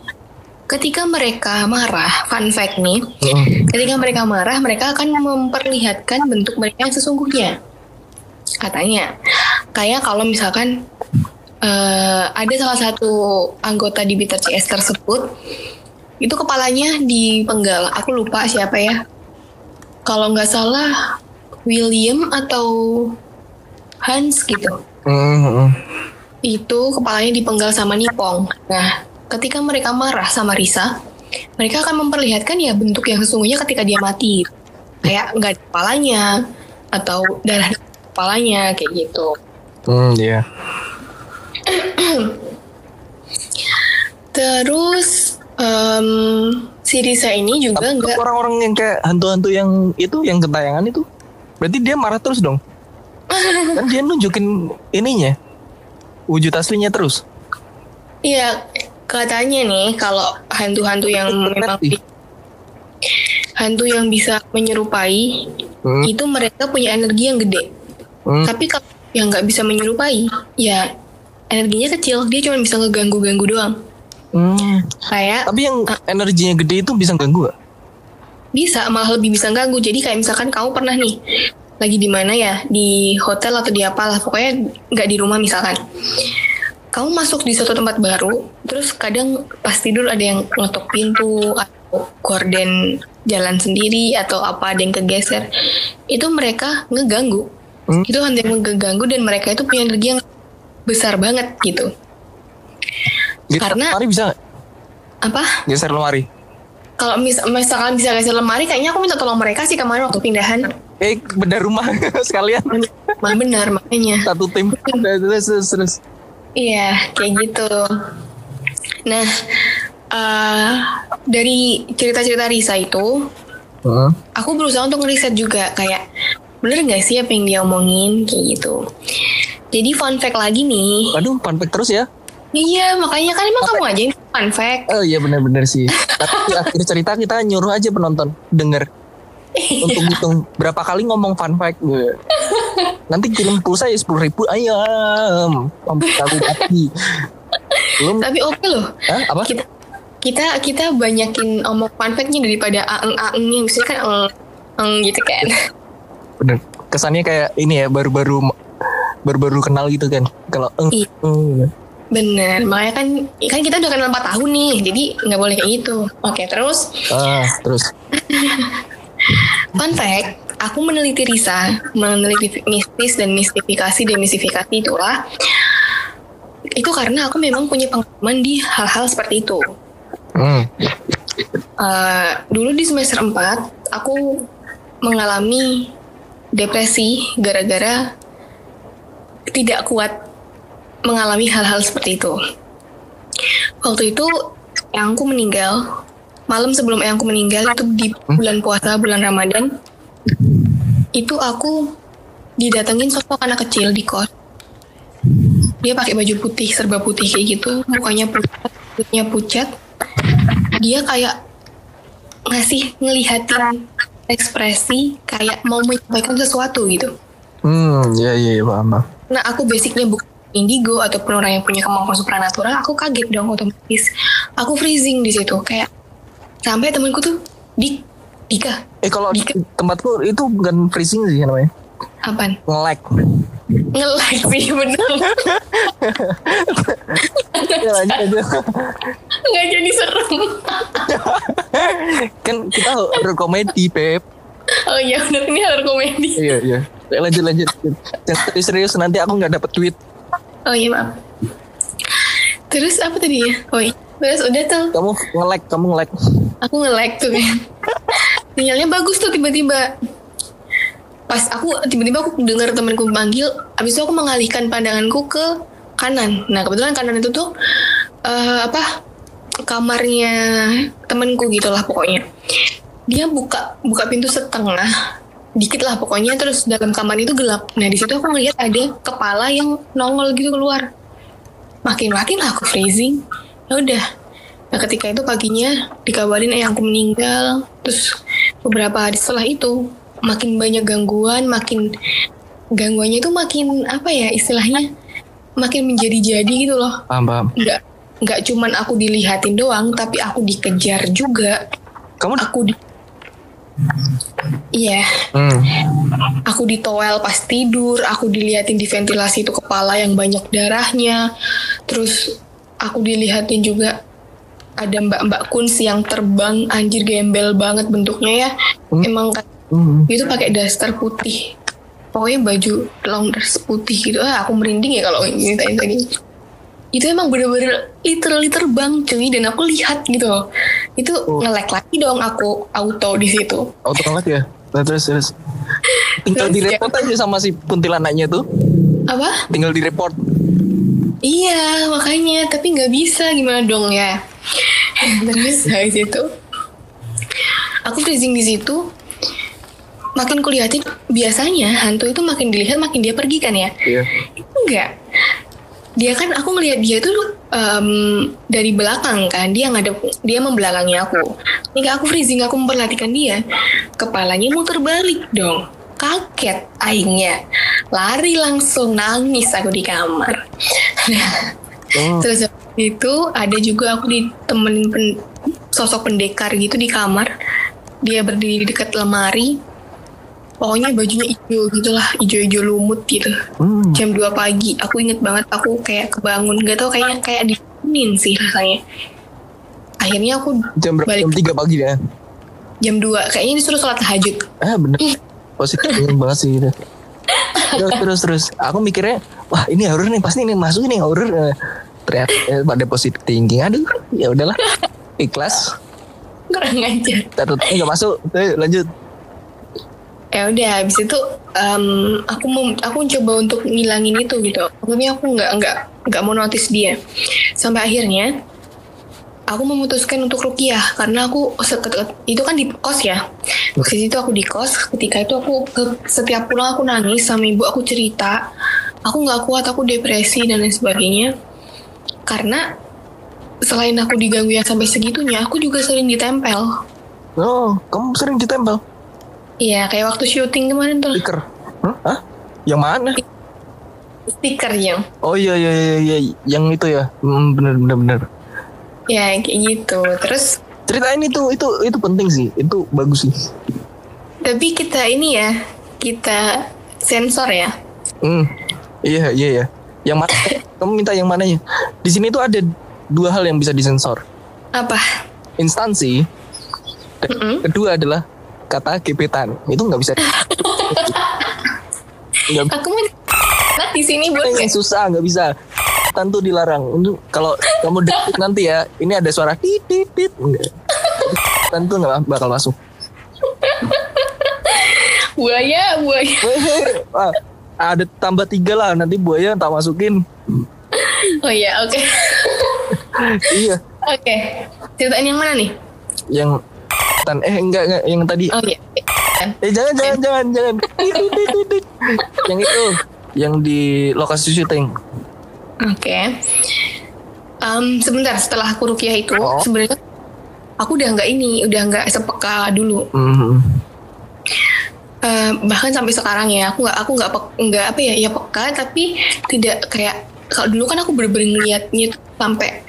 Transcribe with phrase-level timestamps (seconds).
[0.64, 3.68] ketika mereka marah, fun fact nih, Heeh.
[3.68, 7.60] Ketika mereka marah, mereka akan memperlihatkan bentuk mereka yang sesungguhnya.
[8.56, 9.18] Katanya,
[9.76, 10.88] kayak kalau misalkan
[11.60, 13.12] eh, ada salah satu
[13.60, 15.28] anggota di Bitter CS tersebut,
[16.22, 17.92] itu kepalanya dipenggal.
[18.00, 19.04] Aku lupa siapa ya.
[20.04, 21.20] Kalau nggak salah,
[21.64, 22.66] William atau
[24.00, 24.82] Hans gitu.
[25.04, 25.68] Heeh.
[26.44, 28.48] Itu kepalanya dipenggal sama Nipong.
[28.68, 31.00] Nah, ketika mereka marah sama Risa,
[31.56, 34.44] mereka akan memperlihatkan ya bentuk yang sesungguhnya ketika dia mati.
[35.04, 36.24] Kayak nggak ada kepalanya
[36.92, 37.70] atau darah
[38.12, 39.28] kepalanya kayak gitu.
[39.84, 40.40] Hmm, iya.
[44.34, 46.08] Terus em,
[46.82, 51.02] si Risa ini juga nggak orang-orang yang kayak hantu-hantu yang itu yang gentayangan itu
[51.58, 52.58] berarti dia marah terus dong
[53.34, 55.34] kan dia nunjukin ininya
[56.30, 57.26] wujud aslinya terus
[58.24, 58.64] Iya,
[59.04, 61.76] katanya nih kalau hantu-hantu yang memang
[63.52, 65.44] hantu yang bisa menyerupai
[65.84, 66.00] Hmm.
[66.08, 67.68] itu mereka punya energi yang gede.
[68.24, 68.48] Hmm.
[68.48, 70.24] Tapi kalau yang nggak bisa menyerupai,
[70.56, 70.96] ya
[71.52, 72.24] energinya kecil.
[72.32, 73.74] Dia cuma bisa ngeganggu-ganggu doang.
[74.32, 74.80] Hmm.
[75.04, 77.58] Kayak tapi yang energinya gede itu bisa ganggu gak?
[78.54, 79.76] bisa malah lebih bisa ganggu.
[79.82, 81.18] Jadi kayak misalkan kamu pernah nih
[81.78, 85.74] lagi di mana ya di hotel atau di apalah pokoknya nggak di rumah misalkan.
[86.94, 92.06] Kamu masuk di suatu tempat baru, terus kadang pas tidur ada yang ngetok pintu atau
[92.22, 95.50] gorden jalan sendiri atau apa ada yang kegeser.
[96.06, 97.50] Itu mereka ngeganggu.
[97.90, 98.06] Hmm.
[98.06, 100.20] Itu hanya ngeganggu dan mereka itu punya energi yang
[100.86, 101.90] besar banget gitu.
[103.50, 104.24] Geser Karena- lemari bisa?
[105.20, 105.42] Apa?
[105.64, 106.28] geser lemari
[106.94, 110.70] Kalau mis misalkan bisa geser lemari, kayaknya aku minta tolong mereka sih kemarin waktu pindahan.
[111.04, 111.84] Eh beda rumah
[112.28, 112.64] sekalian
[113.20, 114.24] Mah benar makanya.
[114.24, 115.92] satu tim terus terus, terus.
[116.54, 117.68] Iya, kayak gitu.
[119.04, 119.26] Nah,
[120.08, 120.72] eh
[121.26, 123.26] dari cerita-cerita Risa itu,
[123.82, 124.08] Heeh.
[124.32, 126.08] aku berusaha untuk ngeriset juga kayak
[126.62, 128.86] bener nggak sih apa yang dia omongin kayak gitu.
[129.68, 131.12] Jadi fun fact lagi nih.
[131.12, 132.04] Waduh, fun fact terus ya.
[132.54, 134.82] Iya, makanya kan emang kamu aja yang fun fact.
[134.94, 135.90] Oh iya benar-benar sih.
[135.90, 138.86] Tapi di akhir cerita kita nyuruh aja penonton denger
[139.54, 142.14] untuk hitung berapa kali ngomong fun fact gue.
[143.10, 145.70] Nanti kirim pulsa ya sepuluh ribu ayam.
[145.86, 146.90] Aku mati.
[148.00, 148.84] Belum Tapi oke loh.
[149.06, 149.22] Hah?
[149.30, 149.42] apa?
[149.46, 149.64] Kita
[150.18, 154.18] kita kita banyakin omong fun fact-nya daripada aeng aengnya misalnya kan eng,
[154.80, 155.46] eng gitu kan.
[156.40, 156.56] Bener.
[156.90, 158.42] Kesannya kayak ini ya baru-baru
[159.22, 160.24] baru-baru kenal gitu kan.
[160.48, 161.08] Kalau eng, Iya.
[161.22, 161.70] eng.
[162.04, 163.06] Bener, makanya kan
[163.48, 165.96] kan kita udah kenal 4 tahun nih, jadi nggak boleh kayak gitu.
[166.22, 167.90] Oke, terus Ah, terus.
[169.74, 175.26] fun fact, aku meneliti Risa, meneliti mistis dan mistifikasi dan mistifikasi itulah.
[176.64, 179.60] Itu karena aku memang punya pengalaman di hal-hal seperti itu.
[180.34, 180.66] Hmm.
[181.74, 184.46] Eh, dulu di semester 4 aku
[185.02, 185.90] mengalami
[186.54, 188.14] depresi gara-gara
[189.50, 190.10] tidak kuat
[191.04, 192.32] mengalami hal-hal seperti itu.
[193.84, 194.26] Waktu itu
[194.94, 196.06] eyangku meninggal.
[196.44, 199.80] Malam sebelum eyangku meninggal itu di bulan puasa, bulan Ramadan.
[201.14, 201.94] Itu aku
[202.60, 204.28] didatengin sosok anak kecil di kos.
[205.80, 209.68] Dia pakai baju putih, serba putih kayak gitu, mukanya pucat, kulitnya pucat.
[210.80, 211.40] Dia kayak
[212.44, 213.88] ngasih ngelihatin
[214.28, 217.16] ekspresi kayak mau menyampaikan sesuatu gitu.
[217.64, 219.00] Hmm, iya iya iya, paham.
[219.32, 224.12] Nah aku basicnya bukan indigo ataupun orang yang punya kemampuan supranatural, aku kaget dong otomatis.
[224.56, 225.88] Aku freezing di situ kayak
[226.64, 227.36] sampai temanku tuh
[227.76, 228.00] dik
[228.46, 229.60] Dika Eh kalau di Dikit.
[229.74, 231.68] tempatku itu bukan freezing sih namanya.
[232.20, 232.56] apaan?
[232.64, 233.00] Nge-lag.
[233.68, 235.00] Nge-like sih bener
[237.74, 237.90] Ya,
[239.44, 240.30] nggak jadi serem.
[242.40, 244.24] kan kita horror komedi, Pep.
[244.86, 246.28] Oh iya bener ini horror komedi.
[246.38, 246.78] Iya, iya.
[247.10, 247.68] Lanjut lanjut.
[248.24, 249.94] Jangan serius-serius nanti aku nggak dapet duit.
[250.64, 251.08] Oh iya maaf.
[252.68, 253.52] Terus apa tadi ya?
[253.70, 253.92] Oh iya.
[254.24, 256.10] Terus udah tuh Kamu nge-lag, kamu nge-lag.
[256.64, 257.54] aku nge-like tuh kan.
[258.56, 260.00] Sinyalnya bagus tuh tiba-tiba.
[261.28, 265.44] Pas aku tiba-tiba aku dengar temanku manggil, abis itu aku mengalihkan pandanganku ke
[266.00, 266.48] kanan.
[266.48, 267.52] Nah kebetulan kanan itu tuh
[268.24, 269.04] eh, apa
[269.68, 270.32] kamarnya
[271.04, 272.24] temanku gitulah pokoknya.
[273.04, 274.88] Dia buka buka pintu setengah
[275.52, 277.68] dikit lah pokoknya terus dalam kamar itu gelap.
[277.76, 280.96] Nah di situ aku ngeliat ada kepala yang nongol gitu keluar.
[281.84, 283.20] Makin makin lah aku freezing.
[283.70, 284.04] Ya udah.
[284.70, 287.64] Nah ketika itu paginya dikabarin eh aku meninggal.
[287.84, 288.18] Terus
[288.60, 289.88] beberapa hari setelah itu
[290.24, 291.92] makin banyak gangguan, makin
[292.72, 294.90] gangguannya itu makin apa ya istilahnya
[295.54, 297.06] makin menjadi-jadi gitu loh.
[297.06, 297.46] Paham, paham.
[297.54, 297.80] Nggak
[298.24, 301.68] nggak cuman aku dilihatin doang, tapi aku dikejar juga.
[302.18, 302.74] Kamu Aku di
[304.70, 305.02] Iya,
[305.34, 305.58] Hmm.
[306.46, 311.34] aku ditowel pas tidur, aku dilihatin di ventilasi itu kepala yang banyak darahnya.
[311.82, 312.38] Terus
[312.76, 314.02] aku dilihatin juga
[314.74, 318.50] ada mbak-mbak kuns yang terbang, anjir gembel banget bentuknya ya.
[318.90, 319.02] Hmm.
[319.02, 320.04] Emang kan Hmm.
[320.06, 321.56] itu pakai daster putih.
[322.12, 322.74] Pokoknya baju
[323.08, 324.18] long dress putih gitu.
[324.22, 325.96] Ah, aku merinding ya kalau nyeritain tadi.
[326.94, 330.46] Itu emang bener-bener literally terbang cuy dan aku lihat gitu loh.
[330.94, 331.42] Itu Oh.
[331.42, 333.66] nge-lag lagi dong aku auto di situ.
[333.82, 334.40] Auto nge-lag ya?
[334.70, 335.28] Nah, terus terus.
[336.22, 336.78] Tinggal Terus ya.
[336.78, 338.46] direport aja sama si kuntilanaknya tuh.
[339.06, 339.50] Apa?
[339.50, 340.14] Tinggal direport.
[341.24, 342.44] Iya, makanya.
[342.52, 343.32] Tapi nggak bisa.
[343.32, 344.20] Gimana dong ya?
[345.24, 346.22] Terus habis itu,
[347.80, 348.92] aku freezing di situ.
[350.14, 353.74] Makin kulihatin, biasanya hantu itu makin dilihat, makin dia pergi kan ya?
[353.82, 354.02] Iya.
[354.62, 354.90] Enggak.
[355.98, 357.88] Dia kan, aku ngelihat dia tuh em,
[358.46, 359.50] dari belakang kan.
[359.50, 361.34] Dia ngadep, dia membelakangi aku.
[361.74, 363.42] Ketika aku freezing, aku memperhatikan dia.
[363.98, 365.66] Kepalanya muter balik dong.
[365.98, 367.42] Kaget aingnya.
[367.90, 370.46] Lari langsung nangis aku di kamar.
[371.94, 372.18] Oh.
[372.18, 375.18] Terus itu ada juga aku ditemenin pen-
[375.70, 377.38] sosok pendekar gitu di kamar.
[378.02, 379.62] Dia berdiri di dekat lemari.
[380.58, 383.30] Pokoknya bajunya hijau gitulah, hijau-hijau lumut gitu.
[383.58, 383.90] Hmm.
[383.94, 386.58] Jam 2 pagi, aku inget banget aku kayak kebangun.
[386.62, 388.82] Gak tau kayaknya kayak dingin sih rasanya.
[389.98, 391.10] Akhirnya aku Jam berapa?
[391.10, 391.22] Balik.
[391.26, 391.94] Jam 3 pagi ya?
[392.82, 394.36] jam 2, kayaknya disuruh sholat tahajud.
[394.60, 394.98] Ah bener.
[395.56, 395.88] Positif
[396.18, 396.68] banget sih gitu.
[397.74, 398.44] Terus terus terus.
[398.54, 399.18] Aku mikirnya,
[399.48, 401.26] wah ini horror nih pasti ini masuk ini horror.
[401.26, 401.54] Eh,
[402.04, 403.64] Ternyata eh, pada positif thinking.
[403.64, 404.54] Aduh, ya udahlah.
[405.16, 405.72] Ikhlas.
[406.46, 407.24] Kurang ajar.
[407.32, 408.20] Tatut nggak masuk.
[408.32, 408.86] Eh, lanjut.
[410.28, 411.14] ya udah habis itu
[411.54, 411.84] em,
[412.26, 415.76] aku mem- aku coba untuk ngilangin itu gitu maksudnya aku nggak nggak
[416.10, 416.98] nggak mau notice dia
[417.54, 418.42] sampai akhirnya
[419.44, 421.52] aku memutuskan untuk rukiah karena aku
[422.24, 423.28] itu kan di kos ya
[423.76, 425.68] di situ aku di kos ketika itu aku
[426.08, 428.52] setiap pulang aku nangis sama ibu aku cerita
[429.04, 431.28] aku nggak kuat aku depresi dan lain sebagainya
[432.24, 432.72] karena
[433.60, 436.84] selain aku diganggu yang sampai segitunya aku juga sering ditempel
[437.34, 438.78] Oh, kamu sering ditempel
[439.58, 441.14] Iya, kayak waktu syuting kemarin tuh.
[441.14, 441.38] stiker.
[441.86, 441.94] Hah?
[442.02, 442.18] Hah?
[442.66, 443.10] Yang mana?
[444.26, 445.00] Stiker yang.
[445.22, 446.18] Oh iya iya iya, iya.
[446.42, 447.06] yang itu ya.
[447.22, 448.20] Hmm, bener bener bener.
[449.08, 450.00] Ya, kayak gitu.
[450.24, 452.48] Terus, Ceritain itu itu itu penting sih.
[452.56, 453.34] Itu bagus sih.
[454.44, 455.64] tapi kita ini ya,
[455.96, 456.68] kita
[457.00, 457.72] sensor ya.
[458.20, 458.44] Hmm.
[459.00, 459.64] Iya iya iya.
[460.04, 460.32] Yang mana?
[460.80, 461.56] kamu minta yang mananya?
[462.04, 462.60] Di sini tuh ada
[463.08, 464.20] dua hal yang bisa disensor.
[464.72, 465.00] Apa?
[465.56, 466.24] Instansi.
[467.24, 467.54] Dan Mm-mm.
[467.64, 468.20] Kedua adalah
[468.68, 469.56] kata gebetan.
[469.68, 470.12] Itu nggak bisa.
[472.44, 473.04] Aku mau
[473.96, 475.56] di sini boleh Yang susah nggak bisa.
[476.14, 476.82] Deketan tuh dilarang.
[476.94, 480.30] Untuk kalau kamu deket nanti ya, ini ada suara tit tit.
[480.38, 480.70] Enggak.
[480.70, 482.74] Deketan tuh nggak bakal masuk.
[485.34, 486.38] Buaya, buaya.
[487.10, 487.34] Wah,
[487.90, 490.22] ada tambah tiga lah nanti buaya tak masukin.
[491.42, 491.98] Oh iya, oke.
[493.66, 493.74] iya,
[494.06, 494.36] Oke.
[494.94, 495.74] Ceritain yang mana nih?
[496.32, 496.56] yang
[497.28, 498.46] tan eh enggak enggak yang tadi.
[498.54, 498.78] Oh iya.
[499.60, 500.74] Eh jangan jangan jangan jangan.
[502.48, 502.84] Yang itu
[503.34, 504.94] yang di lokasi syuting.
[505.80, 506.18] Oke.
[507.58, 509.58] Em, sebentar setelah aku rukiah itu Oh.
[509.58, 509.96] sebenarnya
[510.76, 513.08] aku udah nggak ini, udah nggak sepeka dulu.
[513.10, 513.52] Mhm.
[515.24, 519.16] Eh, bahkan sampai sekarang ya aku nggak aku nggak nggak apa ya ya peka tapi
[519.48, 520.20] tidak kayak
[520.52, 522.84] kalau dulu kan aku bener-bener ngeliatnya tuh sampai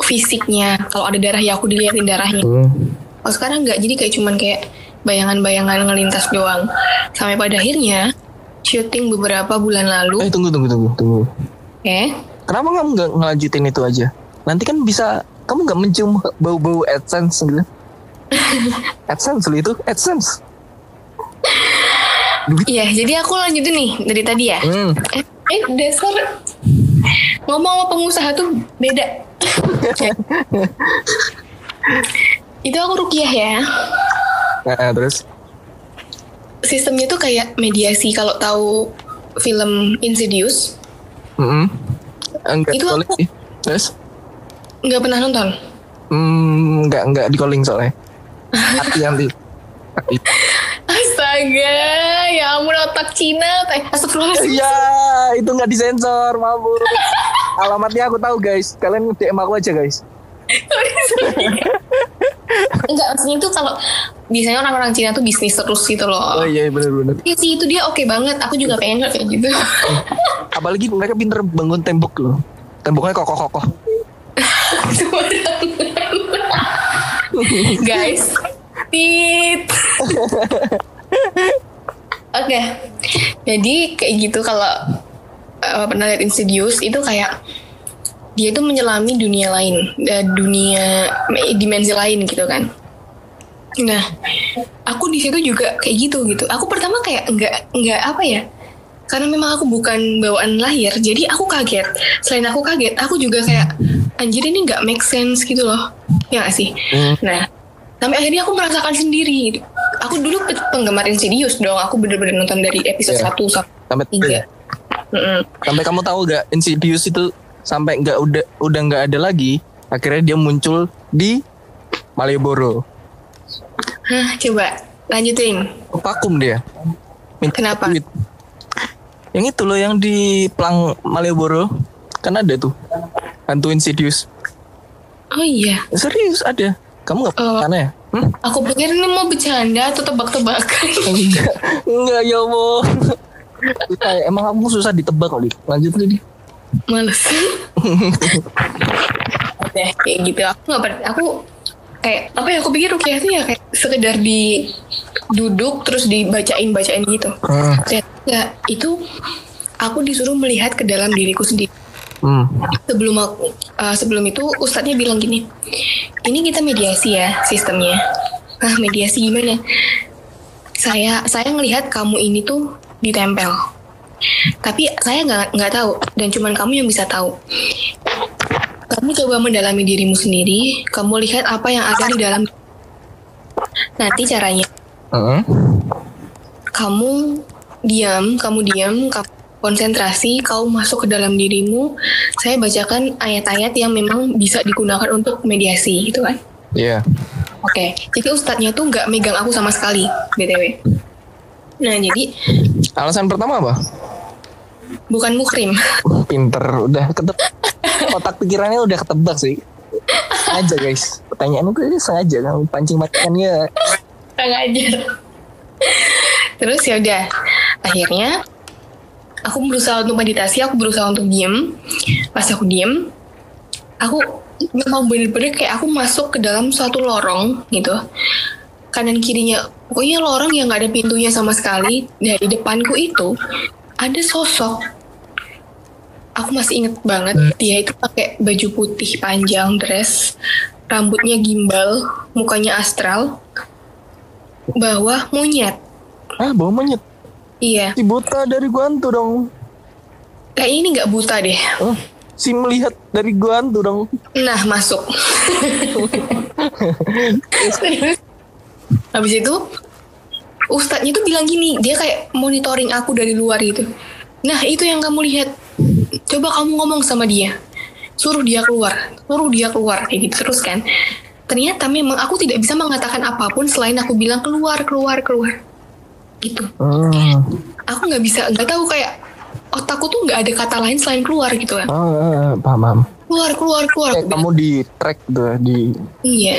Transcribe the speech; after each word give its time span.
fisiknya 0.00 0.80
kalau 0.88 1.04
ada 1.04 1.20
darah 1.20 1.36
ya 1.36 1.52
aku 1.52 1.68
diliatin 1.68 2.08
darahnya 2.08 2.40
Hmm. 2.40 2.96
kalau 3.20 3.32
sekarang 3.32 3.58
nggak 3.60 3.76
jadi 3.76 3.92
kayak 3.92 4.12
cuman 4.16 4.34
kayak 4.40 4.72
bayangan-bayangan 5.04 5.84
ngelintas 5.84 6.24
doang 6.32 6.64
sampai 7.12 7.36
pada 7.36 7.60
akhirnya 7.60 8.08
syuting 8.64 9.12
beberapa 9.12 9.60
bulan 9.60 9.84
lalu 9.84 10.24
Eh 10.24 10.32
tunggu 10.32 10.48
tunggu 10.48 10.72
tunggu 10.72 10.88
tunggu. 10.96 11.20
Oke 11.86 12.00
Kenapa 12.46 12.68
kamu 12.78 12.88
nggak 12.94 13.10
ngelanjutin 13.10 13.64
itu 13.66 13.80
aja? 13.82 14.06
Nanti 14.42 14.62
kan 14.62 14.78
bisa 14.82 15.06
kamu 15.46 15.66
nggak 15.66 15.78
mencium 15.78 16.10
bau-bau 16.38 16.86
AdSense 16.86 17.42
gitu. 17.42 17.62
AdSense 19.10 19.46
itu 19.50 19.72
AdSense. 19.82 20.42
iya 22.70 22.86
jadi 22.86 23.26
aku 23.26 23.34
lanjutin 23.34 23.74
nih 23.74 23.90
dari 24.06 24.22
tadi 24.22 24.44
ya 24.46 24.62
Hmm. 24.62 24.94
eh, 25.10 25.22
eh 25.50 25.60
dasar 25.74 26.14
ngomong 27.42 27.66
sama 27.74 27.84
pengusaha 27.90 28.30
tuh 28.38 28.54
beda 28.78 29.02
itu 32.62 32.78
aku 32.78 32.94
rukiah 33.02 33.26
ya 33.26 33.52
Nah, 34.62 34.90
terus 34.94 35.26
sistemnya 36.62 37.06
tuh 37.06 37.18
kayak 37.18 37.58
mediasi 37.58 38.14
kalau 38.14 38.38
tahu 38.38 38.94
film 39.38 39.98
Insidious 39.98 40.78
Mm 41.36 41.66
enggak 42.46 42.72
Itu 42.78 42.86
calling 42.86 43.10
aku-. 43.10 43.28
Terus 43.64 43.84
nggak 44.86 45.00
pernah 45.02 45.18
nonton 45.18 45.48
hmm, 46.12 46.86
enggak 46.86 47.02
enggak 47.10 47.26
di 47.32 47.36
calling 47.38 47.62
soalnya. 47.66 47.92
Hati 48.54 49.00
nanti. 49.02 49.26
Astaga 50.86 51.74
ya 52.30 52.60
ampun 52.60 52.76
otak 52.76 53.16
Cina 53.16 53.64
eh, 53.72 53.82
astagfirullahaladzim 53.90 54.60
Ya, 54.60 54.76
itu 55.34 55.50
nggak 55.50 55.70
disensor, 55.72 56.38
mabur. 56.38 56.78
Alamatnya 57.64 58.06
aku 58.06 58.20
tahu 58.20 58.36
guys. 58.38 58.76
Kalian 58.78 59.16
DM 59.16 59.38
aku 59.40 59.56
aja 59.56 59.72
guys. 59.72 60.04
enggak 62.86 63.06
maksudnya 63.12 63.36
tuh 63.42 63.50
kalau 63.50 63.74
biasanya 64.26 64.58
orang-orang 64.66 64.90
Cina 64.90 65.14
tuh 65.14 65.22
bisnis 65.22 65.54
terus 65.54 65.86
gitu 65.86 66.06
loh 66.06 66.42
Oh 66.42 66.46
iya 66.46 66.66
benar-benar. 66.66 67.22
Iya 67.22 67.34
sih 67.38 67.54
itu 67.54 67.64
dia 67.70 67.86
oke 67.86 68.02
banget 68.04 68.36
aku 68.42 68.58
juga 68.58 68.74
pengen 68.78 69.06
kayak 69.06 69.26
gitu 69.30 69.48
Apalagi 70.58 70.90
mereka 70.90 71.14
pinter 71.14 71.40
bangun 71.44 71.80
tembok 71.84 72.14
loh. 72.18 72.36
Temboknya 72.82 73.14
kokoh-kokoh. 73.14 73.66
guys 77.88 78.32
tit 78.88 79.62
oke 82.38 82.60
jadi 83.44 83.74
kayak 83.96 84.14
gitu 84.20 84.38
kalau 84.40 84.72
uh, 85.62 85.86
pernah 85.88 86.06
lihat 86.08 86.24
Insidious 86.24 86.80
itu 86.80 86.96
kayak 87.02 87.40
dia 88.36 88.52
itu 88.52 88.60
menyelami 88.60 89.16
dunia 89.16 89.48
lain 89.48 89.96
eh, 90.04 90.24
dunia 90.24 91.08
dimensi 91.56 91.92
lain 91.96 92.28
gitu 92.28 92.44
kan 92.44 92.68
nah 93.78 94.00
aku 94.84 95.08
di 95.08 95.18
situ 95.18 95.36
juga 95.42 95.76
kayak 95.76 95.96
gitu 95.98 96.24
gitu. 96.24 96.44
Aku 96.46 96.64
pertama 96.64 96.96
kayak 97.00 97.28
nggak 97.28 97.54
nggak 97.72 98.00
apa 98.02 98.22
ya 98.22 98.40
karena 99.06 99.28
memang 99.28 99.54
aku 99.54 99.64
bukan 99.64 100.18
bawaan 100.18 100.56
lahir 100.56 100.90
jadi 100.96 101.28
aku 101.28 101.44
kaget. 101.44 101.86
Selain 102.20 102.44
aku 102.44 102.60
kaget 102.60 102.96
aku 102.96 103.14
juga 103.16 103.42
kayak 103.42 103.76
anjir 104.16 104.42
ini 104.42 104.64
nggak 104.64 104.82
make 104.82 105.00
sense 105.00 105.42
gitu 105.42 105.62
loh. 105.62 105.92
Ya 106.28 106.42
nggak 106.42 106.52
sih? 106.52 106.72
Hmm. 106.90 107.14
nah 107.20 107.44
sampai 107.96 108.16
akhirnya 108.18 108.42
aku 108.42 108.52
merasakan 108.52 108.92
sendiri. 108.92 109.60
Aku 110.02 110.18
dulu 110.18 110.36
pe- 110.44 110.68
penggemar 110.68 111.04
Insidious 111.04 111.56
dong. 111.56 111.76
Aku 111.78 111.96
bener-bener 111.96 112.36
nonton 112.36 112.60
dari 112.60 112.84
episode 112.84 113.16
Iya. 113.16 113.32
1 113.32 113.48
sampai 113.48 113.72
Sampai 113.86 114.06
tiga. 114.10 114.40
Mm-mm. 115.06 115.46
sampai 115.62 115.82
kamu 115.82 116.00
tahu 116.02 116.26
gak 116.26 116.50
Insidious 116.50 117.06
itu 117.06 117.30
sampai 117.62 118.02
nggak 118.02 118.18
udah 118.18 118.44
udah 118.58 118.80
nggak 118.82 119.02
ada 119.06 119.18
lagi 119.22 119.62
akhirnya 119.86 120.22
dia 120.24 120.36
muncul 120.36 120.90
di 121.08 121.38
Malioboro 122.14 122.82
Hah, 124.06 124.28
coba 124.36 124.66
lanjutin. 125.06 125.66
Vakum 125.92 126.38
dia. 126.38 126.62
Minta 127.36 127.56
Kenapa? 127.56 127.90
duit. 127.90 128.06
yang 129.30 129.44
itu 129.44 129.62
loh 129.62 129.76
yang 129.76 129.94
di 129.96 130.48
Plang 130.50 130.96
Malioboro. 131.02 131.68
Kan 132.20 132.34
ada 132.34 132.54
tuh. 132.56 132.72
Hantu 133.44 133.70
Insidious 133.70 134.26
oh 135.28 135.42
iya. 135.42 135.82
Serius 135.92 136.40
ada. 136.40 136.74
Kamu 137.02 137.22
nggak 137.22 137.36
Oh. 137.36 137.60
pernah 137.60 137.78
ya? 137.78 137.90
Hmm? 138.08 138.30
aku 138.40 138.64
pikir 138.64 138.88
ini 138.88 139.04
mau 139.04 139.26
bercanda 139.26 139.92
atau 139.92 140.02
tebak-tebakan. 140.02 140.86
Enggak. 141.10 141.52
Enggak 141.84 142.22
ya 142.24 142.38
Allah. 142.40 142.80
Emang 144.24 144.44
kamu 144.46 144.66
susah 144.70 144.90
ditebak 144.90 145.28
kali 145.28 145.50
lanjut 145.66 145.92
lagi 145.94 146.18
males. 146.86 147.20
Udah 149.60 149.88
kayak 150.00 150.18
gitu. 150.24 150.42
Aku 150.42 150.62
nggak 150.66 150.82
ber- 150.82 151.04
aku 151.04 151.24
kayak 152.06 152.22
apa 152.38 152.48
ya 152.54 152.58
aku 152.62 152.70
pikir 152.70 152.88
rukiah 152.94 153.18
itu 153.18 153.28
ya 153.34 153.42
kayak 153.42 153.62
sekedar 153.74 154.14
di 154.22 154.70
duduk 155.34 155.82
terus 155.82 156.06
dibacain 156.06 156.70
bacain 156.70 157.02
gitu. 157.02 157.34
Ternyata 157.82 158.10
enggak, 158.22 158.48
itu 158.70 158.90
aku 159.82 159.98
disuruh 160.06 160.38
melihat 160.38 160.78
ke 160.78 160.86
dalam 160.86 161.10
diriku 161.10 161.42
sendiri. 161.42 161.74
Hmm. 162.16 162.48
sebelum 162.88 163.12
aku 163.20 163.52
uh, 163.76 163.92
sebelum 163.92 164.24
itu 164.24 164.40
ustadznya 164.56 164.96
bilang 164.96 165.20
gini 165.20 165.44
ini 166.24 166.38
kita 166.48 166.64
mediasi 166.64 167.12
ya 167.12 167.44
sistemnya. 167.44 167.92
Ah 168.56 168.72
mediasi 168.80 169.20
gimana? 169.20 169.60
Saya 170.72 171.20
saya 171.28 171.52
ngelihat 171.52 171.92
kamu 171.92 172.16
ini 172.16 172.40
tuh 172.40 172.72
ditempel. 173.04 173.52
Tapi 174.64 174.88
saya 175.04 175.28
nggak 175.28 175.60
nggak 175.60 175.72
tahu 175.76 176.00
dan 176.16 176.32
cuman 176.32 176.56
kamu 176.56 176.80
yang 176.80 176.88
bisa 176.88 177.04
tahu 177.04 177.36
kamu 178.96 179.12
coba 179.12 179.36
mendalami 179.38 179.84
dirimu 179.84 180.16
sendiri 180.16 180.82
kamu 180.88 181.22
lihat 181.28 181.44
apa 181.44 181.68
yang 181.68 181.84
ada 181.84 182.04
di 182.08 182.18
dalam 182.18 182.42
nanti 184.00 184.22
caranya 184.26 184.66
Hmm. 185.06 185.40
kamu 186.74 187.40
diam, 187.86 188.34
kamu 188.36 188.58
diam, 188.66 188.96
kamu 189.06 189.28
konsentrasi, 189.62 190.44
kau 190.44 190.68
masuk 190.68 191.06
ke 191.06 191.08
dalam 191.10 191.34
dirimu. 191.34 191.96
Saya 192.38 192.60
bacakan 192.60 193.16
ayat-ayat 193.18 193.72
yang 193.74 193.90
memang 193.90 194.36
bisa 194.36 194.60
digunakan 194.62 195.08
untuk 195.10 195.42
mediasi, 195.42 196.10
gitu 196.10 196.22
kan? 196.22 196.36
Iya. 196.76 197.00
Oke, 197.64 197.96
jadi 198.14 198.28
ustadznya 198.30 198.70
tuh 198.70 198.92
nggak 198.92 199.08
megang 199.10 199.34
aku 199.34 199.50
sama 199.50 199.72
sekali, 199.72 200.06
btw. 200.38 200.78
Nah, 201.82 201.96
jadi 201.98 202.22
Alasan 202.94 203.26
pertama 203.26 203.58
apa? 203.58 203.74
bukan 205.06 205.32
mukrim. 205.38 205.70
Pinter, 206.26 206.62
udah 206.86 207.10
ketebak. 207.10 207.55
Otak 208.14 208.36
pikirannya 208.40 208.80
udah 208.84 208.98
ketebak 209.00 209.36
sih. 209.40 209.56
Sengaja 210.46 210.76
guys. 210.78 211.24
Pertanyaan 211.32 211.72
itu 211.72 211.80
ini 211.84 211.98
sengaja 212.00 212.38
kan 212.44 212.54
pancing-pancingannya. 212.68 213.54
Kurang 214.36 214.52
ajar. 214.52 214.94
Terus 216.56 216.80
ya 216.88 216.96
udah, 216.96 217.22
akhirnya 217.84 218.40
aku 219.44 219.58
berusaha 219.68 220.00
untuk 220.00 220.16
meditasi, 220.16 220.64
aku 220.64 220.74
berusaha 220.80 221.12
untuk 221.12 221.28
diem. 221.28 221.76
Pas 222.32 222.48
aku 222.48 222.64
diem, 222.64 223.12
aku 224.00 224.18
memang 224.72 225.04
bener-bener 225.04 225.52
kayak 225.52 225.80
aku 225.80 225.86
masuk 225.88 226.32
ke 226.32 226.38
dalam 226.40 226.72
suatu 226.72 227.04
lorong 227.04 227.68
gitu. 227.68 227.92
Kanan 228.88 229.20
kirinya, 229.20 229.68
pokoknya 229.92 230.24
lorong 230.24 230.56
yang 230.56 230.72
gak 230.72 230.80
ada 230.80 230.88
pintunya 230.88 231.28
sama 231.28 231.52
sekali. 231.52 232.08
Dari 232.16 232.48
depanku 232.48 232.96
itu 232.96 233.36
ada 234.00 234.20
sosok. 234.24 234.95
Aku 236.36 236.52
masih 236.52 236.84
inget 236.84 237.00
banget 237.00 237.36
dia 237.56 237.80
itu 237.80 237.96
pakai 237.96 238.36
baju 238.36 238.66
putih 238.76 239.16
panjang 239.16 239.80
dress, 239.80 240.36
rambutnya 240.84 241.40
gimbal, 241.40 242.04
mukanya 242.36 242.76
astral, 242.76 243.40
bawah 244.70 245.32
monyet. 245.32 245.80
Ah, 246.36 246.52
bawa 246.52 246.68
monyet. 246.68 247.00
Iya, 247.56 247.96
Si 247.96 248.04
buta 248.04 248.44
dari 248.44 248.68
Guantu 248.68 249.08
dong. 249.08 249.48
kayak 250.52 250.72
ini 250.72 250.86
nggak 250.92 251.08
buta 251.08 251.40
deh. 251.40 251.56
Oh, 251.80 251.96
si 252.32 252.52
melihat 252.52 252.92
dari 253.08 253.32
gua 253.32 253.60
hantu 253.60 253.80
dong. 253.80 254.00
Nah, 254.36 254.60
masuk. 254.64 255.00
Habis 259.12 259.32
itu 259.40 259.54
ustadznya 260.68 261.12
tuh 261.12 261.24
bilang 261.24 261.48
gini, 261.48 261.80
dia 261.80 261.96
kayak 261.96 262.32
monitoring 262.36 262.92
aku 262.92 263.16
dari 263.16 263.32
luar 263.32 263.60
gitu. 263.60 263.88
Nah, 264.44 264.60
itu 264.64 264.84
yang 264.84 265.00
kamu 265.00 265.20
lihat. 265.24 265.48
Coba 266.26 266.48
kamu 266.58 266.70
ngomong 266.74 267.00
sama 267.06 267.24
dia. 267.26 267.54
Suruh 268.16 268.42
dia 268.42 268.64
keluar, 268.64 269.12
suruh 269.28 269.48
dia 269.52 269.68
keluar 269.68 270.08
kayak 270.08 270.30
gitu 270.30 270.46
terus 270.46 270.64
kan. 270.64 270.80
Ternyata 271.46 271.86
memang 271.86 272.18
aku 272.18 272.34
tidak 272.40 272.64
bisa 272.64 272.74
mengatakan 272.74 273.22
apa 273.22 273.46
pun 273.54 273.70
selain 273.70 273.94
aku 274.00 274.18
bilang 274.18 274.42
keluar, 274.42 274.82
keluar, 274.82 275.22
keluar. 275.22 275.62
Gitu. 276.42 276.64
Hmm. 276.80 277.44
Aku 277.86 278.00
nggak 278.10 278.24
bisa, 278.24 278.50
nggak 278.50 278.66
tahu 278.66 278.82
kayak 278.90 279.22
otakku 279.70 280.08
tuh 280.10 280.20
nggak 280.26 280.38
ada 280.42 280.52
kata 280.56 280.76
lain 280.82 280.98
selain 280.98 281.22
keluar 281.22 281.52
gitu 281.54 281.78
kan. 281.78 281.86
Ah, 281.86 282.56
paham, 282.58 282.80
paham. 282.82 282.98
Keluar, 283.26 283.50
keluar, 283.54 283.84
keluar. 283.90 284.12
Kayak 284.16 284.28
kamu 284.32 284.48
di 284.54 284.70
track 284.98 285.18
tuh 285.30 285.54
di 285.62 285.78
Iya. 286.24 286.56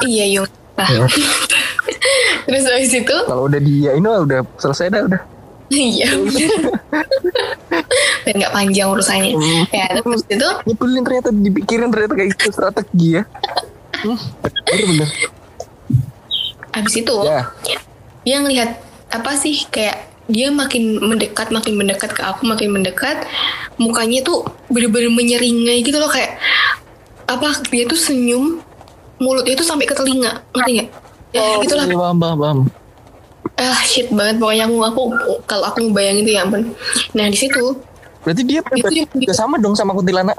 Iya, 0.00 0.24
Yung. 0.40 0.48
Nah. 0.80 0.88
Ya. 0.88 1.04
Terus 2.48 2.64
habis 2.66 2.92
itu, 2.94 3.16
kalau 3.28 3.44
udah 3.50 3.60
dia 3.60 3.90
ini 3.94 4.08
udah 4.08 4.40
selesai 4.56 4.88
dah 4.88 5.02
udah. 5.04 5.22
Iya. 5.70 6.10
Dan 8.26 8.34
nggak 8.36 8.52
panjang 8.52 8.88
urusannya. 8.90 9.32
Hmm. 9.38 9.62
Ya, 9.70 9.86
terus 9.96 10.22
itu, 10.26 10.48
Nyebelin 10.66 11.02
ternyata 11.06 11.28
dipikirin 11.30 11.88
ternyata 11.94 12.14
kayak 12.18 12.28
gitu 12.34 12.50
strategi 12.50 13.08
ya. 13.18 13.22
Hmm, 14.00 14.18
bener 14.42 14.86
bener. 14.90 15.08
habis 16.70 16.94
itu, 16.94 17.14
Ya. 17.26 17.50
dia 18.22 18.36
ngelihat 18.38 18.78
apa 19.10 19.34
sih 19.34 19.66
kayak 19.74 20.06
dia 20.30 20.54
makin 20.54 21.02
mendekat, 21.02 21.50
makin 21.50 21.74
mendekat 21.74 22.14
ke 22.14 22.22
aku, 22.22 22.46
makin 22.46 22.70
mendekat. 22.70 23.26
Mukanya 23.74 24.22
tuh 24.22 24.46
bener-bener 24.70 25.10
menyeringai 25.10 25.82
gitu 25.82 25.98
loh 25.98 26.06
kayak 26.06 26.38
apa 27.30 27.62
dia 27.70 27.86
tuh 27.86 27.98
senyum 27.98 28.58
mulutnya 29.22 29.54
tuh 29.54 29.66
sampai 29.68 29.86
ke 29.86 29.94
telinga 29.94 30.42
ngerti 30.50 30.70
nggak 30.80 30.88
ya 31.30 31.42
gitulah 31.62 31.86
iya, 31.86 31.94
paham, 31.94 32.18
paham, 32.18 32.38
paham. 32.42 32.58
Ah 33.60 33.80
shit 33.84 34.08
banget. 34.08 34.40
Pokoknya 34.40 34.64
aku 34.66 34.76
aku 34.82 35.02
kalau 35.44 35.64
aku 35.68 35.78
ngebayangin 35.86 36.24
itu 36.24 36.32
ya 36.34 36.42
ampun. 36.42 36.72
Nah 37.12 37.28
di 37.28 37.36
situ 37.36 37.76
Berarti 38.20 38.42
dia 38.44 38.60
pribadi 38.60 39.08
Itu 39.08 39.16
juga 39.16 39.32
sama 39.32 39.56
dong 39.56 39.72
sama 39.72 39.96
kuntilanak. 39.96 40.36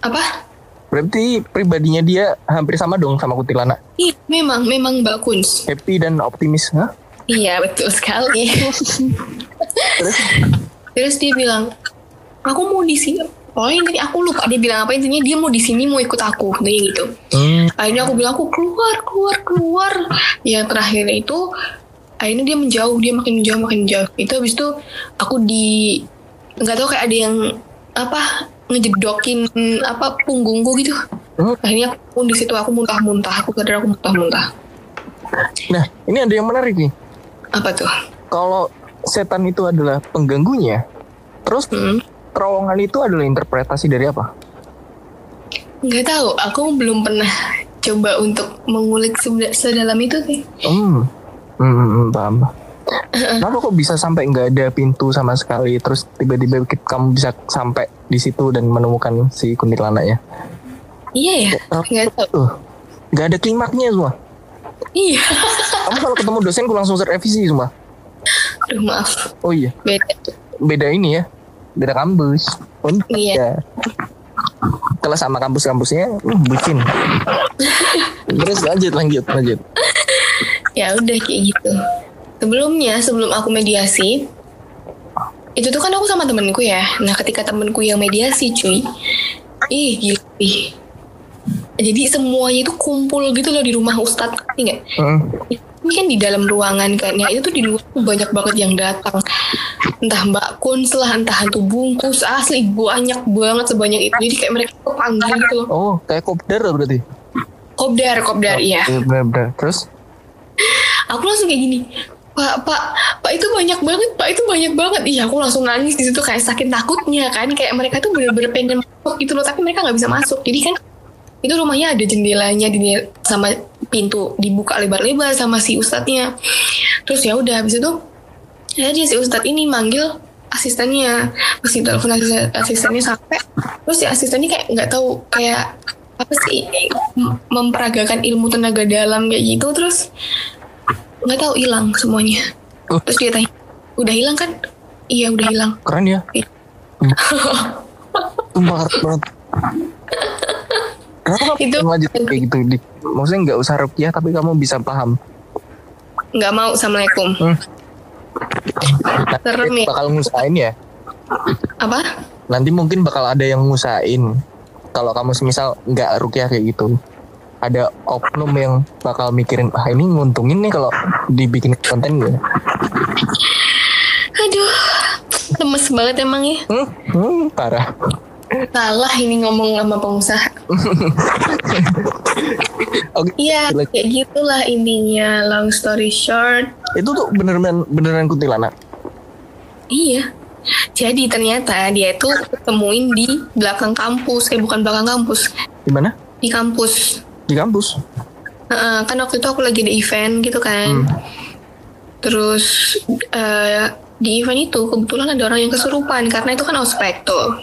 apa? 0.00 0.48
Berarti 0.88 1.44
pribadinya 1.44 2.00
dia 2.00 2.38
hampir 2.48 2.80
sama 2.80 2.96
dong 2.96 3.20
sama 3.20 3.36
kuntilanak. 3.36 3.76
Ih, 4.00 4.16
memang 4.30 4.64
memang 4.64 5.04
Mbak 5.04 5.16
Kunz. 5.20 5.68
Happy 5.68 6.00
dan 6.00 6.16
optimis. 6.22 6.72
Hah? 6.72 6.92
iya 7.26 7.58
betul 7.58 7.90
sekali. 7.90 8.46
Terus? 8.48 8.80
Terus 10.94 11.14
dia 11.20 11.32
bilang 11.36 11.74
aku 12.40 12.60
mau 12.70 12.80
di 12.80 12.96
sini. 12.96 13.20
Oh 13.56 13.72
ini 13.72 13.96
aku 13.96 14.20
lupa 14.20 14.44
dia 14.48 14.60
bilang 14.60 14.84
apa. 14.84 14.92
Intinya 14.96 15.20
dia 15.20 15.36
mau 15.36 15.48
di 15.48 15.60
sini 15.60 15.84
mau 15.84 16.00
ikut 16.00 16.20
aku. 16.20 16.60
Kayak 16.60 16.80
gitu. 16.92 17.04
Hmm, 17.36 17.66
akhirnya 17.76 18.04
aku 18.08 18.14
bilang 18.16 18.32
aku 18.36 18.46
keluar 18.48 18.96
keluar 19.04 19.36
keluar. 19.44 19.92
Yang 20.44 20.64
terakhir 20.72 21.04
itu 21.12 21.38
akhirnya 22.16 22.44
dia 22.44 22.56
menjauh 22.56 22.96
dia 22.98 23.12
makin 23.12 23.32
menjauh 23.40 23.60
makin 23.60 23.78
menjauh 23.84 24.08
itu 24.16 24.32
habis 24.32 24.52
itu 24.52 24.66
aku 25.16 25.34
di 25.42 26.00
nggak 26.56 26.76
tahu 26.76 26.88
kayak 26.88 27.04
ada 27.04 27.16
yang 27.28 27.34
apa 27.92 28.20
ngejedokin 28.66 29.44
apa 29.82 30.16
punggungku 30.24 30.72
gitu 30.78 30.94
Hmm. 31.36 31.52
akhirnya 31.60 31.92
aku 31.92 32.00
pun 32.16 32.24
di 32.24 32.32
situ 32.32 32.48
aku 32.50 32.72
muntah-muntah 32.72 33.44
aku 33.44 33.52
sadar 33.52 33.84
aku 33.84 33.92
muntah-muntah 33.92 34.56
Nah, 35.68 35.84
ini 36.06 36.16
ada 36.16 36.32
yang 36.32 36.48
menarik 36.48 36.72
nih. 36.72 36.88
apa 37.52 37.76
tuh 37.76 37.84
Kalau 38.26 38.72
setan 39.04 39.44
itu 39.44 39.68
adalah 39.68 40.00
pengganggunya, 40.00 40.88
terus 41.44 41.68
hmm. 41.68 42.00
terowongan 42.32 42.78
itu 42.80 43.04
adalah 43.04 43.20
interpretasi 43.20 43.84
dari 43.84 44.08
apa? 44.08 44.32
nggak 45.76 46.04
tahu 46.08 46.28
aku 46.40 46.60
belum 46.72 47.04
pernah 47.04 47.28
coba 47.78 48.16
untuk 48.16 48.48
mengulik 48.64 49.14
sedalam 49.52 49.98
itu 50.00 50.16
sih 50.24 50.40
Hmm, 50.64 51.04
hmm, 51.58 52.10
paham. 52.10 52.34
Kenapa 53.10 53.56
kok 53.58 53.74
bisa 53.74 53.98
sampai 53.98 54.30
nggak 54.30 54.46
ada 54.54 54.66
pintu 54.70 55.10
sama 55.10 55.34
sekali, 55.34 55.74
terus 55.76 56.06
tiba-tiba 56.14 56.62
kamu 56.62 57.12
bisa 57.12 57.34
sampai 57.46 57.90
di 58.06 58.16
situ 58.16 58.54
dan 58.54 58.64
menemukan 58.64 59.26
si 59.28 59.52
kuntilanak 59.52 60.06
ya? 60.06 60.18
iya 61.10 61.48
ya 61.48 61.50
nggak 61.72 62.12
tahu 62.12 62.44
nggak 63.08 63.26
ada 63.26 63.38
klimaknya 63.40 63.88
semua. 63.88 64.12
iya 64.92 65.16
Kamu 65.88 65.98
kalau 65.98 66.14
ketemu 66.14 66.38
dosen, 66.44 66.64
ku 66.68 66.74
langsung 66.76 67.00
revisi 67.00 67.48
semua. 67.48 67.72
aduh 68.68 68.84
maaf 68.84 69.32
Oh 69.40 69.50
iya, 69.50 69.72
beda 69.80 70.12
beda 70.58 70.86
ini 70.92 71.16
ya, 71.16 71.22
beda 71.72 71.96
kampus. 71.96 72.60
Untung 72.84 73.08
Iya. 73.08 73.34
ya. 73.34 73.50
Kalau 75.00 75.16
sama 75.16 75.40
kampus-kampusnya, 75.40 76.20
hmm, 76.20 76.40
bucin. 76.44 76.78
Terus 78.42 78.60
lanjut, 78.60 78.92
lanjut, 78.92 79.24
lanjut. 79.24 79.58
Ya 80.76 80.92
udah 80.92 81.18
kayak 81.18 81.40
gitu 81.46 81.72
sebelumnya 82.36 83.00
sebelum 83.00 83.32
aku 83.32 83.48
mediasi 83.48 84.28
itu 85.52 85.66
tuh 85.66 85.80
kan 85.80 85.88
aku 85.90 86.04
sama 86.04 86.22
temenku 86.22 86.60
ya 86.60 86.84
nah 87.00 87.16
ketika 87.16 87.40
temenku 87.42 87.80
yang 87.80 87.96
mediasi 87.96 88.52
cuy 88.52 88.84
ih 89.66 89.92
gila 89.96 90.20
ih. 90.38 90.76
jadi 91.74 92.02
semuanya 92.10 92.60
itu 92.62 92.72
kumpul 92.74 93.24
gitu 93.32 93.48
loh 93.48 93.60
di 93.60 93.72
rumah 93.72 93.96
ustadz 93.96 94.36
ngerti 94.36 94.60
nggak 94.62 94.80
Hmm. 94.96 95.18
ini 95.80 95.92
kan 95.94 96.06
di 96.06 96.16
dalam 96.16 96.42
ruangan 96.44 96.92
kan 96.94 97.14
ya 97.14 97.30
itu 97.30 97.40
tuh 97.40 97.54
di 97.54 97.62
luar 97.62 97.80
tuh 97.86 98.02
banyak 98.02 98.28
banget 98.28 98.54
yang 98.58 98.72
datang 98.74 99.16
entah 99.96 100.22
mbak 100.24 100.58
Kuns 100.58 100.92
lah 100.92 101.14
entah 101.14 101.32
hantu 101.32 101.62
bungkus 101.62 102.20
asli 102.20 102.66
banyak 102.66 103.22
banget 103.24 103.64
sebanyak 103.66 104.00
itu 104.04 104.16
jadi 104.20 104.34
kayak 104.36 104.52
mereka 104.52 104.72
tuh 104.76 104.92
panggil 104.92 105.30
gitu 105.38 105.54
loh 105.56 105.66
Oh, 105.68 105.94
kayak 106.04 106.20
kopdar 106.20 106.60
berarti. 106.66 106.98
kopdar 107.72 108.16
kopdar 108.20 108.56
iya 108.58 108.82
Iya, 108.84 109.00
benar-benar. 109.00 109.54
Terus? 109.54 109.86
Aku 111.06 111.22
langsung 111.24 111.46
kayak 111.50 111.62
gini 111.62 111.78
pak 112.36 112.68
pak 112.68 112.80
pak 113.24 113.32
itu 113.32 113.48
banyak 113.48 113.80
banget 113.80 114.10
pak 114.20 114.28
itu 114.28 114.42
banyak 114.44 114.72
banget. 114.76 115.02
Iya 115.08 115.24
aku 115.24 115.40
langsung 115.40 115.64
nangis 115.64 115.96
di 115.96 116.04
situ 116.04 116.20
kayak 116.20 116.44
sakit 116.44 116.68
takutnya 116.68 117.32
kan 117.32 117.48
kayak 117.48 117.72
mereka 117.72 117.96
tuh 117.96 118.12
bener-bener 118.12 118.52
pengen 118.52 118.84
masuk 118.84 119.16
gitu 119.16 119.32
loh 119.32 119.40
tapi 119.40 119.64
mereka 119.64 119.80
nggak 119.80 119.96
bisa 119.96 120.08
masuk. 120.12 120.44
Jadi 120.44 120.58
kan 120.68 120.74
itu 121.40 121.54
rumahnya 121.56 121.96
ada 121.96 122.04
jendelanya 122.04 122.68
di 122.68 122.92
sama 123.24 123.56
pintu 123.88 124.36
dibuka 124.36 124.76
lebar-lebar 124.76 125.32
sama 125.32 125.56
si 125.64 125.80
ustadznya. 125.80 126.36
Terus 127.08 127.24
ya 127.24 127.40
udah 127.40 127.64
habis 127.64 127.80
itu 127.80 127.90
ya 128.76 128.92
dia 128.92 129.08
si 129.08 129.16
ustadz 129.16 129.48
ini 129.48 129.64
manggil 129.64 130.20
asistennya. 130.52 131.32
Si 131.64 131.80
telepon 131.80 132.20
asisten- 132.20 132.52
asistennya 132.52 133.00
sampai 133.00 133.40
terus 133.88 133.96
si 133.96 134.04
asistennya 134.04 134.52
kayak 134.52 134.66
nggak 134.76 134.88
tahu 134.92 135.24
kayak 135.32 135.72
apa 136.20 136.32
sih 136.48 136.68
mem- 137.16 137.40
memperagakan 137.48 138.20
ilmu 138.28 138.52
tenaga 138.52 138.84
dalam 138.84 139.32
kayak 139.32 139.56
gitu. 139.56 139.72
Terus 139.72 140.12
nggak 141.26 141.38
tahu 141.38 141.54
hilang 141.56 141.90
semuanya 141.92 142.42
Oh. 142.86 143.02
terus 143.02 143.18
dia 143.18 143.28
tanya 143.28 143.50
udah 143.96 144.14
hilang 144.14 144.32
kan 144.32 144.50
iya 145.06 145.26
udah 145.26 145.42
hilang 145.44 145.72
Keren 145.82 146.06
ya. 146.06 146.20
Iya. 146.30 146.46
Sumpah 148.52 148.78
keren 148.86 149.18
banget. 149.18 149.22
Kenapa 151.20 151.52
Itu- 151.58 151.82
lanjut 151.82 152.10
kayak 152.14 152.40
gitu? 152.40 152.56
Di, 152.64 152.76
maksudnya 153.04 153.40
nggak 153.44 153.58
usah 153.58 153.74
rupiah 153.76 154.10
tapi 154.10 154.30
kamu 154.30 154.54
bisa 154.54 154.78
paham. 154.78 155.18
nggak 156.28 156.52
mau 156.52 156.70
assalamualaikum 156.72 157.28
Hmm. 157.34 157.56
Serem 159.40 159.74
ya. 159.74 159.84
bakal 159.84 160.06
ngusahain 160.10 160.54
ya. 160.54 160.70
apa 161.76 162.00
Nanti 162.46 162.70
mungkin 162.70 163.02
bakal 163.02 163.26
ada 163.26 163.42
yang 163.42 163.58
ngusahain. 163.60 164.38
Kalau 164.92 165.10
kamu 165.10 165.32
semisal 165.32 165.74
nggak 165.82 166.16
rupiah 166.16 166.46
kayak 166.46 166.70
gitu. 166.70 166.94
Ada 167.66 167.90
oknum 168.06 168.50
yang 168.54 168.72
bakal 169.00 169.28
mikirin, 169.28 169.68
ah 169.72 169.86
ini 169.86 170.06
nguntungin 170.06 170.60
nih 170.60 170.70
kalau 170.70 170.90
dibikin 171.26 171.72
konten 171.80 172.20
ya. 172.20 172.36
aduh 174.36 174.72
lemes 175.56 175.86
banget 175.88 176.14
emang 176.20 176.42
ya 176.44 176.58
Hmm, 176.66 176.86
hmm, 177.10 177.40
parah. 177.50 177.90
salah 178.70 179.10
ini 179.16 179.42
ngomong 179.42 179.74
sama 179.74 179.96
pengusaha 179.98 180.48
iya 183.36 183.68
Like- 183.72 183.90
kayak 183.90 184.06
gitulah 184.06 184.62
intinya 184.64 185.44
long 185.44 185.68
story 185.68 186.08
short 186.08 186.70
Itu 186.94 187.10
tuh 187.10 187.26
beneran 187.30 187.82
beneran 187.84 188.24
kuntilanak. 188.24 188.72
Iya. 189.86 190.30
Jadi 190.92 191.26
ternyata 191.26 191.90
dia 191.90 192.10
itu 192.10 192.26
temuin 192.62 193.10
di 193.12 193.26
belakang 193.52 193.92
kampus, 193.92 194.48
eh 194.48 194.56
bukan 194.56 194.80
belakang 194.80 195.04
kampus, 195.06 195.50
Di 195.82 195.90
mana? 195.90 196.14
di 196.36 196.48
kampus. 196.48 197.24
Di 197.46 197.54
kampus. 197.54 197.96
Heeh, 198.66 198.98
kan 199.02 199.16
waktu 199.16 199.38
itu 199.38 199.46
aku 199.46 199.62
lagi 199.62 199.80
di 199.80 199.96
event 199.96 200.42
gitu 200.42 200.58
kan. 200.58 201.06
Terus 202.18 202.96
eh, 203.30 203.86
di 204.16 204.40
event 204.40 204.58
itu 204.60 204.80
kebetulan 204.84 205.30
ada 205.30 205.42
orang 205.44 205.60
yang 205.60 205.70
kesurupan 205.70 206.26
karena 206.26 206.50
itu 206.52 206.64
kan 206.64 206.74
ospek 206.76 207.22
tuh. 207.22 207.62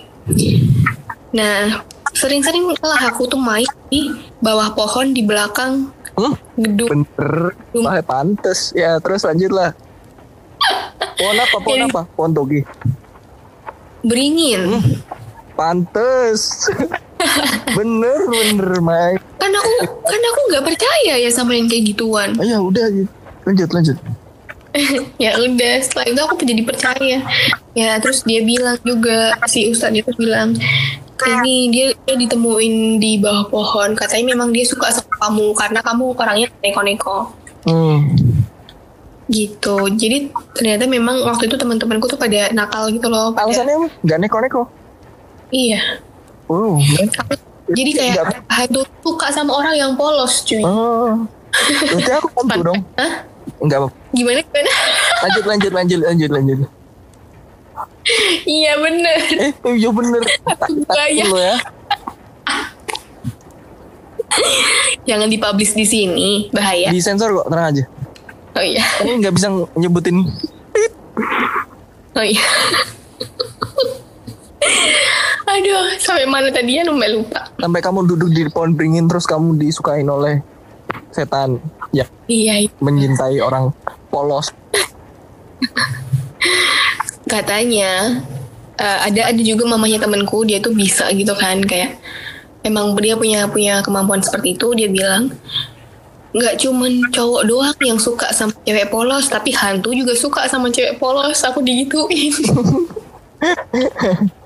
Nah, 1.33 1.83
sering-sering 2.13 2.71
lah 2.77 3.01
aku 3.03 3.25
tuh 3.25 3.35
main 3.35 3.67
di 3.89 4.07
bawah 4.37 4.71
pohon 4.71 5.11
di 5.11 5.21
belakang 5.21 5.89
Hmm, 6.13 6.37
gedung. 6.55 6.89
bener. 7.03 7.57
Wah, 7.73 7.97
pantes. 7.99 8.69
Ya, 8.71 9.01
terus 9.01 9.25
lanjut 9.25 9.49
lah. 9.49 9.73
Pohon 11.17 11.35
apa? 11.35 11.57
Pohon 11.57 11.79
Jadi- 11.79 11.89
apa? 11.89 12.01
Pohon 12.07 12.31
togi. 12.31 12.61
Beringin. 14.01 14.77
pantes. 15.53 16.69
bener 17.77 18.19
bener 18.27 18.69
Mai. 18.79 19.13
Kan 19.39 19.51
aku 19.51 19.71
kan 20.03 20.21
aku 20.21 20.39
nggak 20.51 20.63
percaya 20.67 21.13
ya 21.19 21.29
sama 21.29 21.55
yang 21.55 21.67
kayak 21.67 21.93
gituan. 21.93 22.35
Oh, 22.37 22.45
ya 22.45 22.57
udah 22.59 22.85
lanjut 23.43 23.69
lanjut. 23.71 23.97
ya 25.21 25.37
udah 25.37 25.73
setelah 25.85 26.05
itu 26.09 26.21
aku 26.25 26.33
jadi 26.49 26.63
percaya 26.65 27.17
ya 27.77 27.89
terus 28.01 28.25
dia 28.25 28.41
bilang 28.41 28.73
juga 28.81 29.37
si 29.45 29.69
ustadz 29.69 30.01
itu 30.01 30.09
bilang 30.17 30.57
ini 31.23 31.69
dia, 31.69 31.93
dia 32.03 32.15
ditemuin 32.17 32.97
di 32.97 33.21
bawah 33.21 33.47
pohon 33.47 33.93
katanya 33.93 34.33
memang 34.33 34.49
dia 34.49 34.65
suka 34.65 34.89
sama 34.89 35.13
kamu 35.29 35.45
karena 35.53 35.79
kamu 35.85 36.05
orangnya 36.17 36.47
neko-neko 36.59 37.31
Hmm. 37.63 38.11
gitu 39.31 39.87
jadi 39.93 40.27
ternyata 40.51 40.83
memang 40.83 41.23
waktu 41.23 41.47
itu 41.47 41.55
teman-temanku 41.55 42.11
tuh 42.11 42.19
pada 42.19 42.51
nakal 42.51 42.91
gitu 42.91 43.07
loh 43.07 43.31
pada, 43.31 43.47
Alasannya 43.47 43.77
apa? 43.77 43.87
Gak 44.03 44.19
neko-neko. 44.19 44.61
iya 45.47 45.79
Oh. 46.45 46.75
jadi 47.69 47.91
kayak 47.93 48.15
hantu 48.47 48.83
suka 48.99 49.27
sama 49.29 49.51
orang 49.53 49.73
yang 49.73 49.91
polos 49.93 50.43
cuy 50.43 50.61
Oh. 50.61 51.23
Berarti 51.53 52.11
aku 52.11 52.27
hantu 52.41 52.59
dong. 52.65 52.79
Hah? 52.95 53.13
Enggak 53.59 53.77
apa. 53.79 53.89
gimana 54.11 54.39
gimana 54.41 54.71
Lanjut 55.21 55.43
lanjut 55.45 55.71
lanjut 55.71 55.99
lanjut 56.01 56.29
lanjut. 56.29 56.57
iya 58.43 58.75
bener 58.75 59.17
Eh, 59.33 59.51
iya 59.73 59.89
bener. 59.89 60.21
Bahaya. 60.83 61.23
lo 61.25 61.37
ya. 61.37 61.55
jangan 65.03 65.27
dipublish 65.27 65.71
di 65.71 65.85
sini 65.85 66.29
bahaya 66.49 66.89
Di 66.89 66.99
sensor 66.99 67.31
kok, 67.33 67.47
tenang 67.47 67.69
aja. 67.69 67.83
oh 68.53 68.63
iya 68.63 68.83
Ini 68.99 69.21
nggak 69.21 69.33
bisa 69.33 69.47
nyebutin 69.73 70.25
Oh 72.13 72.21
iya. 72.21 72.45
Aduh, 75.43 75.85
sampai 75.99 76.25
mana 76.25 76.49
tadi 76.49 76.77
ya 76.77 76.83
lupa 76.83 77.05
lupa. 77.05 77.39
sampai 77.59 77.79
kamu 77.79 77.99
duduk 78.07 78.29
di 78.31 78.41
pohon 78.49 78.73
beringin 78.73 79.05
terus 79.05 79.23
kamu 79.23 79.55
disukain 79.55 80.05
oleh 80.05 80.41
setan 81.09 81.57
ya 81.91 82.05
Iya, 82.25 82.69
mencintai 82.79 83.37
orang 83.37 83.69
polos. 84.07 84.49
katanya 87.23 88.19
eh, 88.75 88.99
ada 89.03 89.31
ada 89.31 89.41
juga 89.41 89.63
mamanya 89.65 89.99
temanku 89.99 90.43
dia 90.43 90.59
tuh 90.59 90.73
bisa 90.73 91.07
gitu 91.11 91.31
kan 91.33 91.59
kayak 91.63 91.97
emang 92.61 92.93
dia 92.99 93.15
punya 93.15 93.47
punya 93.47 93.79
kemampuan 93.81 94.19
seperti 94.19 94.55
itu 94.55 94.67
dia 94.73 94.87
bilang 94.87 95.31
nggak 96.33 96.59
cuman 96.59 96.91
cowok 97.13 97.41
doang 97.45 97.77
yang 97.79 97.97
suka 97.97 98.27
sama 98.33 98.51
cewek 98.65 98.89
polos 98.89 99.29
tapi 99.29 99.53
hantu 99.53 99.93
juga 99.93 100.17
suka 100.17 100.49
sama 100.49 100.67
cewek 100.67 100.97
polos 100.97 101.39
aku 101.45 101.61
digituin 101.61 102.33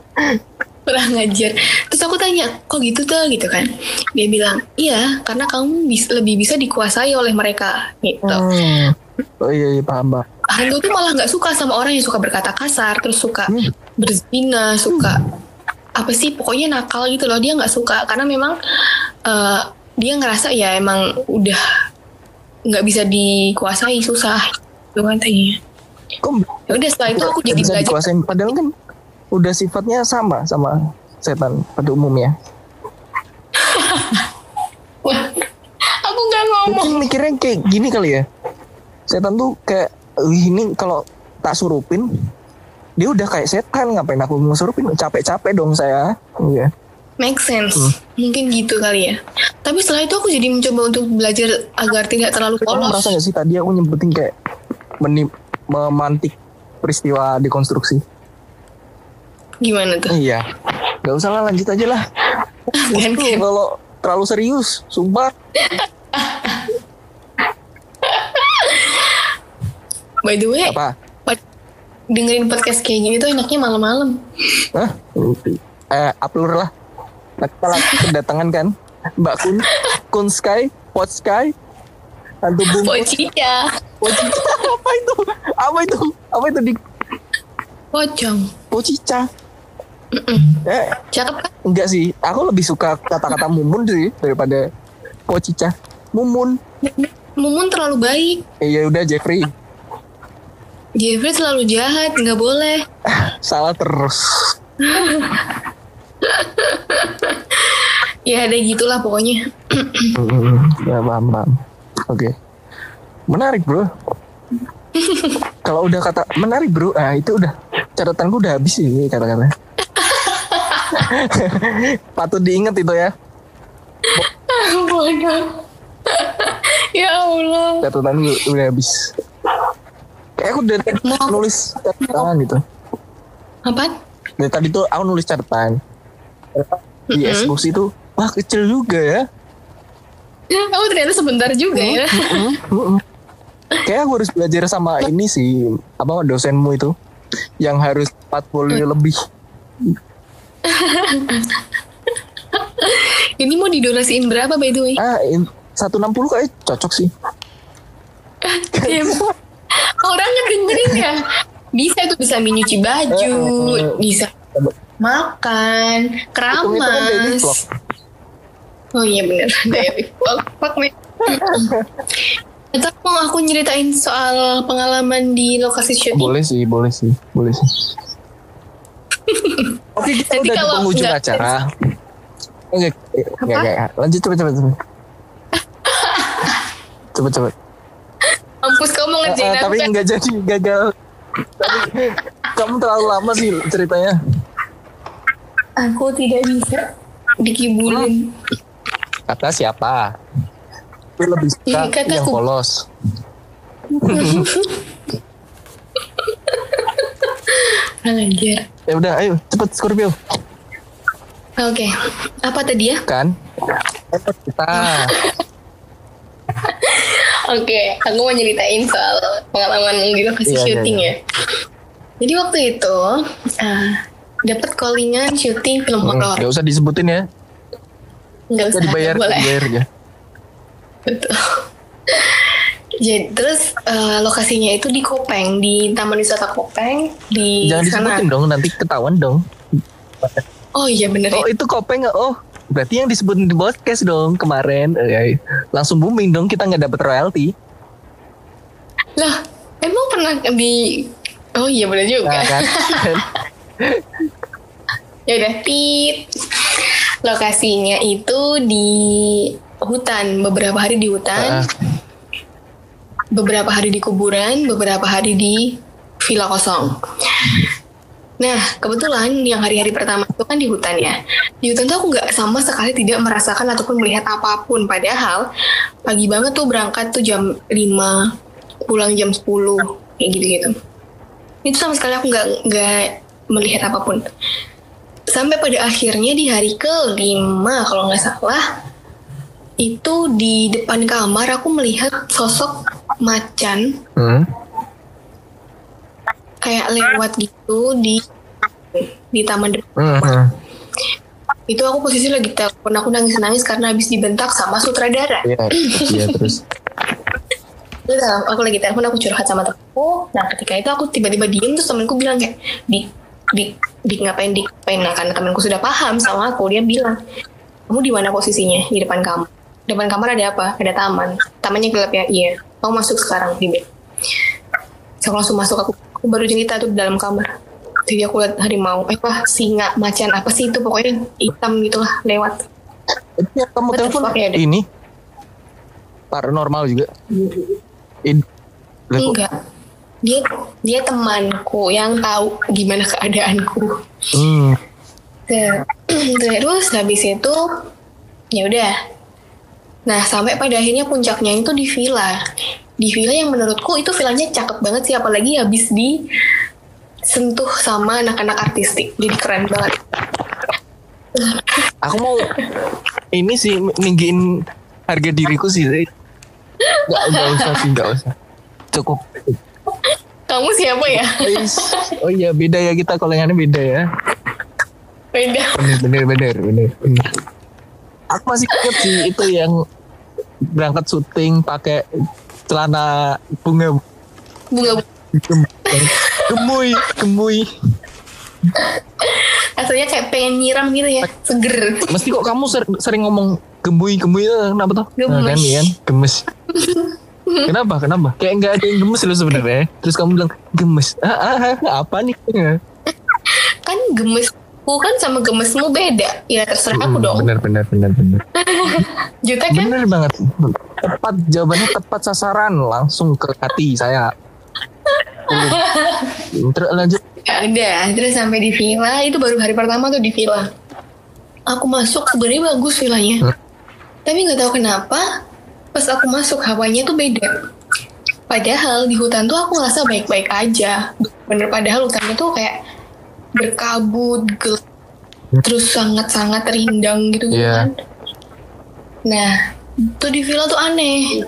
kurang 0.82 1.11
ngajar 1.13 1.51
terus 1.91 1.99
aku 1.99 2.15
tanya 2.15 2.47
kok 2.63 2.80
gitu 2.80 3.03
tuh 3.03 3.28
gitu 3.28 3.43
kan. 3.45 3.68
Dia 4.11 4.28
bilang 4.28 4.63
iya 4.76 5.20
karena 5.22 5.43
kamu 5.43 5.84
bis- 5.86 6.07
lebih 6.07 6.39
bisa 6.39 6.55
dikuasai 6.55 7.11
oleh 7.11 7.36
mereka. 7.36 7.91
Gitu. 7.99 8.24
Hmm. 8.24 8.95
Oh 9.41 9.49
iya, 9.49 9.74
iya 9.74 9.84
paham 9.84 10.13
paham. 10.13 10.26
hantu 10.47 10.80
tuh 10.80 10.89
malah 10.89 11.11
nggak 11.11 11.28
suka 11.28 11.51
sama 11.51 11.76
orang 11.76 11.91
yang 11.91 12.01
suka 12.01 12.18
berkata 12.18 12.49
kasar 12.51 12.95
terus 12.97 13.20
suka 13.20 13.43
Hmm. 13.45 13.68
berzina 13.93 14.80
suka 14.80 15.20
apa 15.91 16.11
sih 16.13 16.32
pokoknya 16.32 16.72
nakal 16.72 17.03
gitu 17.05 17.28
loh. 17.28 17.36
Dia 17.36 17.51
nggak 17.53 17.68
suka 17.68 18.07
karena 18.07 18.24
memang 18.24 18.55
eh, 19.22 19.61
dia 19.97 20.13
ngerasa 20.15 20.53
ya 20.53 20.72
emang 20.74 21.20
udah 21.28 21.61
nggak 22.63 22.84
bisa 22.86 23.03
dikuasai 23.03 23.99
susah. 23.99 24.39
Gitu 24.95 25.59
Kok 26.18 26.32
ya 26.63 26.80
udah 26.80 26.89
setelah 26.89 27.09
itu 27.11 27.24
aku 27.28 27.39
jadi 27.43 27.61
belajar. 27.61 27.84
dikuasain? 27.84 28.18
Padahal 28.24 28.51
kan 28.55 28.68
udah 29.30 29.51
sifatnya 29.51 30.01
sama 30.01 30.43
sama 30.43 30.91
setan 31.17 31.63
pada 31.73 31.89
umumnya. 31.89 32.36
Aku 36.03 36.21
nggak 36.21 36.43
ngomong 36.45 36.73
Mungkin 36.73 36.93
mikirnya 36.99 37.32
kayak 37.38 37.57
gini 37.65 37.88
kali 37.88 38.09
ya. 38.13 38.23
Setan 39.03 39.36
tuh 39.36 39.55
kayak 39.61 39.91
"Wih, 40.19 40.49
ini 40.49 40.73
kalau 40.73 41.03
tak 41.39 41.53
surupin 41.53 42.11
dia 42.93 43.07
udah 43.07 43.23
kayak 43.23 43.45
setan 43.45 43.93
ngapain 43.93 44.17
aku 44.17 44.41
ngesurupin 44.41 44.89
capek-capek 44.91 45.53
dong 45.53 45.71
saya. 45.71 46.17
Iya. 46.39 46.73
make 47.17 47.41
sense 47.41 47.73
Hmm. 47.73 47.89
mungkin 48.13 48.53
gitu 48.53 48.78
kali 48.78 49.09
ya 49.09 49.17
tapi 49.65 49.82
setelah 49.82 50.05
itu 50.05 50.13
aku 50.13 50.30
jadi 50.30 50.53
mencoba 50.53 50.82
untuk 50.86 51.09
belajar 51.09 51.49
agar 51.73 52.05
tidak 52.05 52.30
terlalu 52.30 52.61
Kamu 52.61 52.69
polos 52.69 52.93
merasa 52.93 53.09
gak 53.09 53.25
sih 53.25 53.34
tadi 53.34 53.57
aku 53.57 53.73
nyebutin 53.73 54.13
kayak 54.13 54.38
menim- 54.99 55.34
memantik 55.65 56.38
peristiwa 56.78 57.41
dekonstruksi? 57.41 57.97
Gimana 59.58 59.97
tuh 59.97 60.12
Iya. 60.14 60.41
Gak 61.01 61.16
usah 61.16 61.32
lah 61.32 61.41
lanjut 61.47 61.68
aja 61.68 61.86
lah. 61.88 62.03
Kan, 62.68 63.16
Tuh, 63.16 63.24
kan. 63.24 63.38
kalau 63.39 63.68
terlalu 63.99 64.26
serius, 64.28 64.84
sumpah. 64.88 65.32
by 70.20 70.36
the 70.36 70.47
way 70.47 70.68
Apa? 70.68 70.97
Dengerin 72.08 72.47
podcast 72.47 72.88
kayak 72.88 73.03
gini 73.03 73.16
tuh 73.20 73.28
enaknya 73.28 73.60
malam-malam. 73.60 74.16
Hah? 74.72 74.95
Eh, 75.91 76.12
upload 76.24 76.55
lah. 76.55 76.70
Nah, 77.36 77.47
kita 77.51 77.68
lagi 77.68 77.93
kedatangan 78.08 78.47
kan 78.47 78.68
Mbak 79.20 79.36
Kun, 79.43 79.58
Kun 80.08 80.28
Sky, 80.32 80.72
Pot 80.95 81.12
Sky, 81.12 81.51
Hantu 82.39 82.64
Bungkus, 82.64 83.12
Pocica, 83.12 83.76
Pocica. 83.99 84.39
Apa 84.80 84.89
itu? 84.95 85.16
Apa 85.51 85.78
itu? 85.84 85.99
Apa 86.32 86.45
itu 86.47 86.60
di 86.64 86.74
pocong. 87.91 88.38
Pocica? 88.72 89.28
Eh, 90.68 90.88
Cakep 91.12 91.36
kan? 91.43 91.51
enggak 91.68 91.88
sih. 91.91 92.16
Aku 92.24 92.47
lebih 92.47 92.64
suka 92.64 92.95
kata-kata 92.95 93.51
mumun 93.51 93.84
sih 93.84 94.08
daripada 94.24 94.72
Pocica. 95.28 95.72
Mumun. 96.16 96.55
Mumun 97.36 97.68
terlalu 97.68 97.95
baik. 97.99 98.38
Eh, 98.64 98.72
ya 98.72 98.88
udah 98.88 99.03
Jeffrey. 99.03 99.43
Jeffrey 100.95 101.32
terlalu 101.36 101.68
jahat, 101.68 102.16
nggak 102.16 102.39
boleh. 102.39 102.88
Salah 103.43 103.76
terus. 103.76 104.18
Ya 108.28 108.43
ada 108.43 108.60
gitulah 108.60 108.99
pokoknya. 108.99 109.47
Ya 110.89 110.99
paham 110.99 111.32
paham. 111.32 111.49
Oke. 112.12 112.36
Menarik 113.24 113.64
bro. 113.64 113.88
Kalau 115.68 115.88
udah 115.88 116.03
kata 116.03 116.28
menarik 116.36 116.68
bro, 116.68 116.91
ah 116.91 117.16
itu 117.16 117.39
udah 117.39 117.55
catatanku 117.95 118.43
udah 118.43 118.60
habis 118.60 118.84
ini 118.84 119.08
kata-kata. 119.08 119.47
Patut 122.17 122.41
diingat 122.41 122.75
itu 122.77 122.93
ya. 122.93 123.09
Ya 126.95 127.09
Allah. 127.13 127.83
Catatan 127.83 128.15
gue 128.23 128.35
udah 128.49 128.65
habis. 128.71 129.13
Kayak 130.37 130.51
aku 130.53 130.61
dari 130.65 130.81
tadi 130.85 130.99
nulis 131.29 131.75
catatan 131.81 132.35
gitu. 132.45 132.57
Apaan? 133.65 133.91
Dari 134.37 134.51
tadi 134.53 134.67
tuh 134.69 134.85
aku 134.87 135.03
nulis 135.03 135.25
catatan. 135.25 135.81
Di 137.07 137.21
Mm-mm. 137.21 137.31
eksekusi 137.31 137.69
tuh, 137.71 137.93
wah 138.17 138.29
kecil 138.31 138.65
juga 138.65 138.97
ya. 138.97 139.21
Kamu 140.47 140.85
ternyata 140.89 141.13
sebentar 141.13 141.49
juga 141.53 141.81
ya. 141.81 142.05
Mm-mm. 142.71 142.97
Kayak 143.83 144.07
aku 144.07 144.11
harus 144.23 144.29
belajar 144.31 144.63
sama 144.71 145.03
ini 145.03 145.27
sih, 145.27 145.67
apa 145.99 146.23
dosenmu 146.23 146.71
itu 146.71 146.95
yang 147.59 147.77
harus 147.83 148.07
40 148.31 148.79
lebih. 148.87 149.17
Ini 153.38 153.53
mau 153.55 153.68
didonasiin 153.68 154.26
berapa 154.26 154.55
by 154.55 154.70
the 154.72 154.82
way? 154.82 154.95
Ah, 154.97 155.20
in- 155.24 155.49
160 155.78 156.09
kayak 156.28 156.49
cocok 156.65 156.91
sih. 156.93 157.09
Ya, 158.88 159.03
Orang 159.99 160.30
ngedengerin 160.32 160.91
ya. 160.95 161.13
Bisa 161.74 162.07
tuh 162.07 162.15
bisa 162.15 162.39
menyuci 162.39 162.80
baju, 162.80 163.36
bisa 163.99 164.32
makan, 164.97 166.15
Hitung-hitung 166.32 166.80
kan 166.80 167.01
dari 167.03 167.18
keramas. 167.36 167.68
Oh 168.95 169.03
iya 169.03 169.28
bener 169.28 169.49
vlog. 170.18 170.39
Fuck 170.61 170.74
me. 170.80 170.88
Atau 172.72 172.91
mau 173.03 173.20
aku 173.26 173.43
nyeritain 173.43 173.91
soal 173.91 174.63
pengalaman 174.63 175.36
di 175.36 175.59
lokasi 175.59 175.97
syuting? 175.97 176.22
Boleh 176.22 176.43
sih, 176.45 176.63
boleh 176.63 176.91
sih, 176.93 177.11
boleh 177.36 177.51
sih. 177.51 177.68
Oke, 180.08 180.16
kita 180.16 180.32
Nanti 180.32 180.39
udah 180.39 180.47
di 180.47 180.55
kalau 180.58 180.74
penghujung 180.80 181.03
nggak- 181.03 181.20
acara. 181.20 181.53
Enggak, 182.70 182.93
enggak, 183.43 183.58
enggak. 183.60 183.89
Lanjut 183.93 184.20
cepet 184.24 184.38
cepet 184.39 184.53
cepet. 184.55 184.76
Cepet 187.12 187.32
cepet. 187.34 187.53
Mampus 188.58 188.91
kamu 188.91 189.05
mau 189.05 189.20
Eh, 189.20 189.24
ngerjain 189.28 189.43
eh, 189.45 189.51
aku 189.51 189.64
tapi 189.68 189.78
enggak 189.82 190.05
jadi 190.08 190.32
gagal. 190.47 190.84
Tapi 191.58 192.03
kamu 192.55 192.74
terlalu 192.78 193.05
lama 193.05 193.32
sih 193.34 193.51
ceritanya. 193.68 194.14
Aku 195.76 196.08
tidak 196.10 196.41
bisa 196.47 196.80
dikibulin. 197.38 198.32
Kata 199.24 199.51
siapa? 199.51 200.16
Itu 201.14 201.28
lebih 201.28 201.51
suka 201.51 201.99
yang 202.01 202.24
polos. 202.24 202.88
Anjir. 208.10 208.60
Ya 208.84 208.93
udah, 208.93 209.14
ayo 209.18 209.34
cepet 209.47 209.70
Scorpio. 209.74 210.10
Oke, 211.58 211.89
apa 212.39 212.60
tadi 212.62 212.93
ya? 212.93 212.97
kan? 213.03 213.34
Kita 214.45 214.68
Oke, 217.49 217.80
aku 217.97 218.18
mau 218.18 218.30
nyeritain 218.30 218.84
soal 218.84 219.18
pengalaman 219.49 219.95
di 220.05 220.22
lokasi 220.22 220.51
Iya, 220.51 220.53
iya, 220.53 220.64
syuting 220.66 220.97
ya. 220.97 221.14
Jadi 222.18 222.34
waktu 222.36 222.58
itu 222.74 222.97
uh, 223.58 223.89
dapat 224.43 224.70
callingan 224.74 225.32
syuting 225.34 225.82
film 225.82 226.01
Hmm, 226.01 226.12
horor. 226.14 226.36
nggak 226.36 226.49
usah 226.49 226.62
disebutin 226.62 227.08
ya. 227.08 227.22
Nggak 228.47 228.68
usah 228.70 228.82
dibayar, 228.82 229.14
boleh. 229.16 229.38
dibayar 229.38 229.62
aja. 229.64 229.84
Betul. 231.05 231.36
Jadi 232.89 233.35
terus 233.35 233.75
eh, 233.83 234.19
lokasinya 234.19 234.71
itu 234.71 234.88
di 234.88 234.99
Kopeng, 234.99 235.59
di 235.59 235.91
Taman 235.91 236.15
Wisata 236.15 236.47
Kopeng 236.47 237.11
di 237.27 237.67
Jangan 237.67 237.83
sana. 237.83 237.91
disebutin 238.15 238.27
dong, 238.27 238.43
nanti 238.47 238.67
ketahuan 238.69 239.15
dong. 239.15 239.43
Oh 240.71 240.85
iya 240.85 241.05
bener 241.07 241.29
Oh 241.31 241.43
ya. 241.43 241.51
itu 241.51 241.63
kopeng? 241.63 242.07
Oh 242.07 242.38
berarti 242.67 242.99
yang 242.99 243.07
disebutin 243.07 243.45
di 243.45 243.53
podcast 243.53 244.01
dong 244.01 244.35
kemarin. 244.35 244.95
Eh, 244.95 245.07
ya, 245.07 245.21
langsung 245.69 245.97
booming 245.97 246.31
dong 246.31 246.45
kita 246.45 246.63
nggak 246.63 246.79
dapet 246.81 246.99
royalti. 247.01 247.45
Lah, 249.15 249.41
emang 249.79 250.05
pernah 250.07 250.33
di 250.47 251.03
Oh 251.53 251.65
iya 251.65 251.85
bener 251.85 252.05
juga. 252.05 252.29
Nah, 252.29 252.45
kan? 252.45 252.63
Ya 255.27 255.33
udah 255.35 255.53
tit. 255.59 256.31
Lokasinya 257.19 257.99
itu 257.99 258.39
di 258.63 258.88
hutan, 259.77 260.39
beberapa 260.39 260.79
hari 260.79 260.95
di 260.95 261.11
hutan, 261.11 261.59
Ah, 261.59 261.65
beberapa 263.28 263.67
hari 263.67 263.91
di 263.91 263.99
kuburan, 263.99 264.67
beberapa 264.67 265.03
hari 265.03 265.36
di 265.36 265.75
villa 266.23 266.47
kosong. 266.47 266.99
Nah, 268.38 268.59
kebetulan 268.78 269.34
yang 269.41 269.65
hari-hari 269.65 269.89
pertama 269.89 270.21
itu 270.30 270.43
kan 270.45 270.57
di 270.61 270.69
hutan 270.69 270.93
ya. 271.01 271.25
Di 271.57 271.73
hutan 271.73 271.89
tuh 271.89 271.97
aku 271.97 272.07
nggak 272.13 272.30
sama 272.30 272.61
sekali 272.61 272.93
tidak 272.93 273.17
merasakan 273.25 273.73
ataupun 273.73 273.97
melihat 273.97 274.21
apa 274.30 274.61
pun. 274.69 274.86
Padahal 274.86 275.49
pagi 276.05 276.30
banget 276.30 276.53
tuh 276.53 276.69
berangkat 276.69 277.09
tuh 277.09 277.25
jam 277.25 277.57
5, 277.65 278.86
pulang 278.86 279.17
jam 279.17 279.34
10, 279.34 279.41
kayak 280.21 280.30
gitu-gitu. 280.38 280.69
Itu 281.65 281.78
sama 281.82 281.97
sekali 281.97 282.13
aku 282.13 282.30
nggak 282.30 282.45
nggak 282.69 283.01
melihat 283.49 283.89
apa 283.89 284.05
pun. 284.05 284.21
Sampai 285.25 285.57
pada 285.57 285.89
akhirnya 285.89 286.38
di 286.38 286.45
hari 286.53 286.78
kelima 286.78 287.84
kalau 287.89 288.05
nggak 288.05 288.21
salah, 288.21 288.86
itu 289.82 290.30
di 290.38 290.69
depan 290.73 291.09
kamar 291.09 291.57
aku 291.57 291.73
melihat 291.73 292.30
sosok 292.30 292.96
macan 293.20 293.95
hmm. 294.16 294.41
kayak 296.60 296.88
lewat 296.91 297.32
gitu 297.39 297.95
di 297.99 298.20
di 299.32 299.41
taman 299.43 299.76
depan. 299.76 299.93
Hmm, 299.95 300.20
hmm. 300.20 300.45
Itu 301.68 301.84
aku 301.84 302.08
posisi 302.08 302.32
lagi 302.32 302.55
telepon, 302.55 302.95
aku 302.95 303.12
nangis-nangis 303.12 303.64
karena 303.64 303.91
habis 303.91 304.08
dibentak 304.08 304.51
sama 304.55 304.80
sutradara. 304.80 305.43
Iya, 305.43 305.60
iya 306.16 306.26
terus. 306.32 306.64
Aku 308.47 308.64
lagi 308.64 308.80
telepon, 308.80 309.03
aku 309.03 309.20
curhat 309.20 309.43
sama 309.43 309.68
temanku. 309.68 310.32
Nah 310.32 310.47
ketika 310.55 310.80
itu 310.80 310.88
aku 310.88 311.12
tiba-tiba 311.12 311.43
diem 311.51 311.76
terus 311.76 311.91
temanku 311.91 312.16
bilang 312.16 312.39
kayak 312.39 312.55
di 312.88 313.12
di 313.55 313.76
di 314.03 314.16
ngapain 314.20 314.51
di 314.51 314.64
ngapain 314.64 314.99
nah 314.99 315.14
karena 315.16 315.32
temanku 315.32 315.64
sudah 315.64 315.80
paham 315.80 316.20
sama 316.20 316.51
aku 316.51 316.68
dia 316.68 316.84
bilang 316.84 317.16
kamu 317.88 317.99
di 318.03 318.12
mana 318.12 318.28
posisinya 318.36 318.91
di 318.91 318.99
depan 318.99 319.24
kamar 319.24 319.47
depan 319.88 320.08
kamar 320.12 320.36
ada 320.36 320.51
apa 320.51 320.66
ada 320.76 320.91
taman 320.91 321.39
tamannya 321.64 321.88
gelap 321.95 322.12
ya 322.12 322.28
iya 322.28 322.60
kamu 322.88 323.03
masuk 323.03 323.19
sekarang 323.19 323.59
bed 323.59 323.83
saya 325.27 325.35
langsung 325.43 325.59
masuk 325.59 325.77
aku, 325.81 325.91
aku 326.15 326.25
baru 326.31 326.47
cerita 326.47 326.79
tuh 326.79 326.88
di 326.88 326.95
dalam 326.95 327.19
kamar. 327.19 327.59
Jadi 328.07 328.23
aku 328.23 328.39
lihat 328.39 328.55
harimau 328.63 329.03
eh 329.11 329.19
apa 329.19 329.43
singa 329.43 329.91
macan 329.99 330.31
apa 330.31 330.47
sih 330.47 330.71
itu 330.71 330.79
pokoknya 330.79 331.27
hitam 331.35 331.83
gitulah 331.83 332.23
lewat. 332.23 332.63
Kamu 333.75 333.91
telepon? 333.91 334.23
ini? 334.55 334.88
Paranormal 336.31 336.88
juga. 336.88 337.11
In, 338.23 338.39
enggak. 339.11 339.51
Dia 340.23 340.39
dia 340.79 340.99
temanku 341.03 341.91
yang 341.91 342.23
tahu 342.23 342.55
gimana 342.71 343.03
keadaanku. 343.03 343.99
Hmm. 344.31 344.79
Ter- 345.43 345.83
terus 346.39 346.88
habis 346.95 347.21
itu 347.27 347.55
ya 348.47 348.63
udah 348.63 348.91
nah 350.08 350.24
sampai 350.24 350.55
pada 350.55 350.80
akhirnya 350.80 351.03
puncaknya 351.03 351.51
itu 351.51 351.76
di 351.76 351.84
villa 351.84 352.39
di 352.95 353.12
villa 353.12 353.34
yang 353.36 353.51
menurutku 353.51 353.99
itu 353.99 354.16
villanya 354.16 354.47
cakep 354.55 354.80
banget 354.80 355.03
sih 355.12 355.16
apalagi 355.20 355.60
habis 355.60 355.91
di 355.91 356.32
sentuh 357.20 357.70
sama 357.76 358.24
anak-anak 358.24 358.72
artistik 358.72 359.12
jadi 359.20 359.36
keren 359.36 359.68
banget 359.68 359.99
Aku 362.01 362.16
mau 362.18 362.36
ini 363.30 363.53
sih 363.58 363.78
ninggiin 363.78 364.66
harga 365.05 365.30
diriku 365.30 365.70
sih. 365.70 365.86
Gak, 365.86 367.24
gak 367.34 367.47
usah 367.58 367.74
sih, 367.82 367.89
gak 367.93 368.08
usah. 368.14 368.34
Cukup. 368.93 369.20
kamu 370.47 370.72
siapa 370.80 371.05
ya 371.12 371.28
Oh 372.24 372.32
iya 372.32 372.55
beda 372.55 372.80
ya 372.80 372.95
kita 372.95 373.20
kolengannya 373.20 373.51
beda 373.51 373.82
ya. 373.84 374.01
beda 375.36 375.64
Bener 375.76 375.97
bener 375.99 376.24
bener 376.24 376.55
bener. 376.55 376.89
bener. 377.03 377.28
Aku 378.32 378.43
masih 378.47 378.66
inget 378.66 378.95
sih 379.03 379.16
itu 379.28 379.43
yang 379.51 379.72
berangkat 380.62 381.05
syuting 381.08 381.62
pakai 381.62 382.03
celana 382.68 383.38
bunga 383.64 383.97
bunga 384.68 384.91
gemuy 386.49 386.89
gemuy. 387.20 387.58
rasanya 389.78 390.05
kayak 390.10 390.34
pengen 390.34 390.60
nyiram 390.60 390.89
gitu 390.89 391.05
ya 391.05 391.24
seger 391.45 392.01
Mesti 392.10 392.28
kok 392.34 392.43
kamu 392.43 392.64
ser- 392.66 392.89
sering 392.97 393.22
ngomong 393.24 393.62
gemuy 393.86 394.18
gemuy 394.18 394.43
itu 394.49 394.55
kenapa 394.74 394.91
tuh? 394.91 395.05
Nah, 395.16 395.45
kan, 395.45 395.55
Gemes. 395.55 395.62
iya 395.64 395.80
kan? 395.80 395.88
Gemes. 396.10 396.34
Kenapa? 397.47 397.95
Kenapa? 398.03 398.30
Kayak 398.36 398.53
nggak 398.60 398.74
ada 398.76 398.86
yang 398.91 398.99
gemes 399.08 399.22
loh 399.24 399.38
sebenarnya. 399.39 399.88
Terus 400.03 400.16
kamu 400.20 400.30
bilang 400.36 400.51
gemes. 400.76 401.16
Ah, 401.24 401.55
ah, 401.55 401.55
ah, 401.80 402.03
apa 402.03 402.20
nih? 402.20 402.36
kan 403.88 403.97
gemesku 404.88 405.03
kan 405.03 405.13
sama 405.19 405.43
gemesmu 405.43 405.91
beda 405.91 406.47
ya 406.47 406.63
terserah 406.63 406.95
aku 406.95 407.19
Hmm, 407.19 407.25
dong 407.27 407.38
Bener 407.43 407.59
bener 407.59 407.83
bener 407.91 408.11
bener. 408.15 408.39
juta 409.47 409.65
kan 409.67 409.83
Bener 409.83 410.07
banget. 410.07 410.31
Tepat 410.97 411.35
jawabannya 411.51 411.88
tepat 411.91 412.21
sasaran 412.23 412.71
langsung 412.79 413.35
ke 413.35 413.51
hati 413.59 413.99
saya. 413.99 414.31
Terus 416.75 416.89
lanjut. 416.91 417.21
Ya 417.43 417.63
udah, 417.63 418.11
terus 418.11 418.35
sampai 418.35 418.59
di 418.59 418.75
villa 418.75 419.23
itu 419.23 419.39
baru 419.39 419.55
hari 419.55 419.71
pertama 419.71 420.11
tuh 420.11 420.19
di 420.19 420.31
villa. 420.31 420.67
Aku 421.63 421.88
masuk 421.88 422.27
sebenarnya 422.27 422.75
bagus 422.75 422.99
villanya, 422.99 423.39
Hmm. 423.43 423.55
tapi 424.23 424.43
nggak 424.43 424.59
tahu 424.59 424.71
kenapa 424.75 425.47
pas 425.91 426.05
aku 426.07 426.27
masuk 426.27 426.59
hawanya 426.59 427.03
tuh 427.03 427.15
beda. 427.15 427.71
Padahal 428.47 429.07
di 429.07 429.15
hutan 429.15 429.47
tuh 429.47 429.55
aku 429.55 429.79
ngerasa 429.79 430.03
baik-baik 430.03 430.47
aja. 430.47 431.11
Bener 431.47 431.67
padahal 431.67 432.07
hutannya 432.07 432.35
tuh 432.35 432.51
kayak 432.51 432.83
berkabut, 433.58 434.41
gelap, 434.62 434.84
terus 435.66 435.91
sangat-sangat 435.91 436.64
rindang 436.70 437.34
gitu 437.34 437.49
Iya. 437.49 437.74
kan. 437.74 437.88
Nah, 439.28 439.51
tuh 440.18 440.30
di 440.30 440.45
villa 440.45 440.64
tuh 440.66 440.78
aneh. 440.78 441.43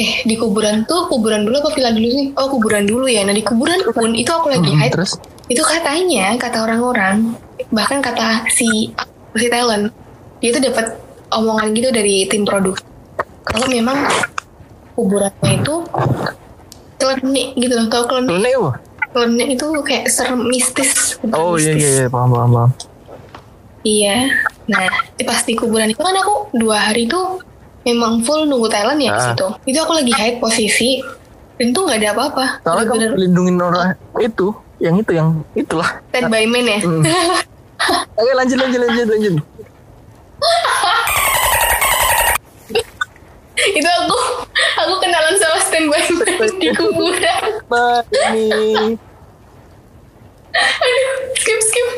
Eh, 0.00 0.24
di 0.24 0.32
kuburan 0.32 0.88
tuh 0.88 1.12
kuburan 1.12 1.44
dulu 1.44 1.60
apa 1.60 1.70
villa 1.76 1.92
dulu 1.92 2.08
sih? 2.08 2.26
Oh, 2.32 2.48
kuburan 2.48 2.88
dulu 2.88 3.04
ya. 3.04 3.20
Nah, 3.20 3.36
di 3.36 3.44
kuburan 3.44 3.84
pun 3.92 4.16
itu 4.16 4.32
aku 4.32 4.48
lagi 4.48 4.72
Hmm, 4.72 4.88
Terus 4.88 5.20
itu 5.50 5.60
katanya 5.60 6.38
kata 6.38 6.62
orang-orang 6.62 7.34
bahkan 7.74 7.98
kata 7.98 8.46
si 8.48 8.94
si 9.34 9.46
talent 9.50 9.90
dia 10.38 10.54
tuh 10.54 10.62
dapat 10.62 10.94
omongan 11.34 11.74
gitu 11.74 11.90
dari 11.90 12.22
tim 12.30 12.46
produksi 12.46 12.86
kalau 13.42 13.66
memang 13.66 13.98
kuburannya 14.94 15.58
itu 15.58 15.74
klenik 16.96 17.48
gitu 17.58 17.74
loh 17.74 17.86
tau 17.90 18.06
apa? 18.06 18.78
Klenik 19.10 19.48
itu 19.52 19.66
kayak 19.80 20.06
serem 20.06 20.44
mistis 20.44 21.18
Oh 21.28 21.54
iya 21.54 21.72
mistis. 21.72 21.82
iya 21.82 21.90
iya 21.96 22.06
paham 22.06 22.30
paham 22.30 22.50
paham. 22.50 22.70
Iya. 23.80 24.16
nah 24.66 24.86
pas 25.20 25.40
di 25.42 25.52
kuburan 25.52 25.88
itu 25.88 25.98
kan 25.98 26.14
aku 26.14 26.52
dua 26.54 26.78
hari 26.80 27.04
tuh 27.04 27.42
memang 27.80 28.20
full 28.20 28.44
nunggu 28.44 28.68
talent 28.68 28.98
ya 28.98 29.10
Ah. 29.10 29.20
situ 29.26 29.46
itu 29.66 29.78
aku 29.78 29.92
lagi 29.94 30.12
hide 30.12 30.36
posisi 30.36 31.00
dan 31.56 31.70
tuh 31.70 31.84
nggak 31.84 31.98
ada 31.98 32.08
apa-apa 32.12 32.44
Soalnya 32.62 32.84
kamu 32.86 33.18
lindungin 33.18 33.56
orang 33.58 33.92
itu, 34.16 34.48
yang 34.78 34.96
itu 34.96 35.12
yang 35.12 35.28
itulah. 35.52 35.90
stand 36.08 36.28
by 36.28 36.44
man 36.44 36.64
ya 36.66 36.78
Hmm. 36.80 37.02
Oke 38.16 38.32
lanjut 38.32 38.56
lanjut 38.58 38.80
lanjut 38.80 39.06
lanjut. 39.08 39.34
itu 43.60 43.88
aku 43.90 44.18
aku 44.76 44.92
kenalan 44.98 45.34
sama 45.36 45.58
standby 45.60 46.00
man 46.12 46.50
di 46.56 46.68
kuburan 46.70 47.42
ini 48.30 48.96
aduh 50.52 51.08
skip 51.36 51.60
skip 51.62 51.88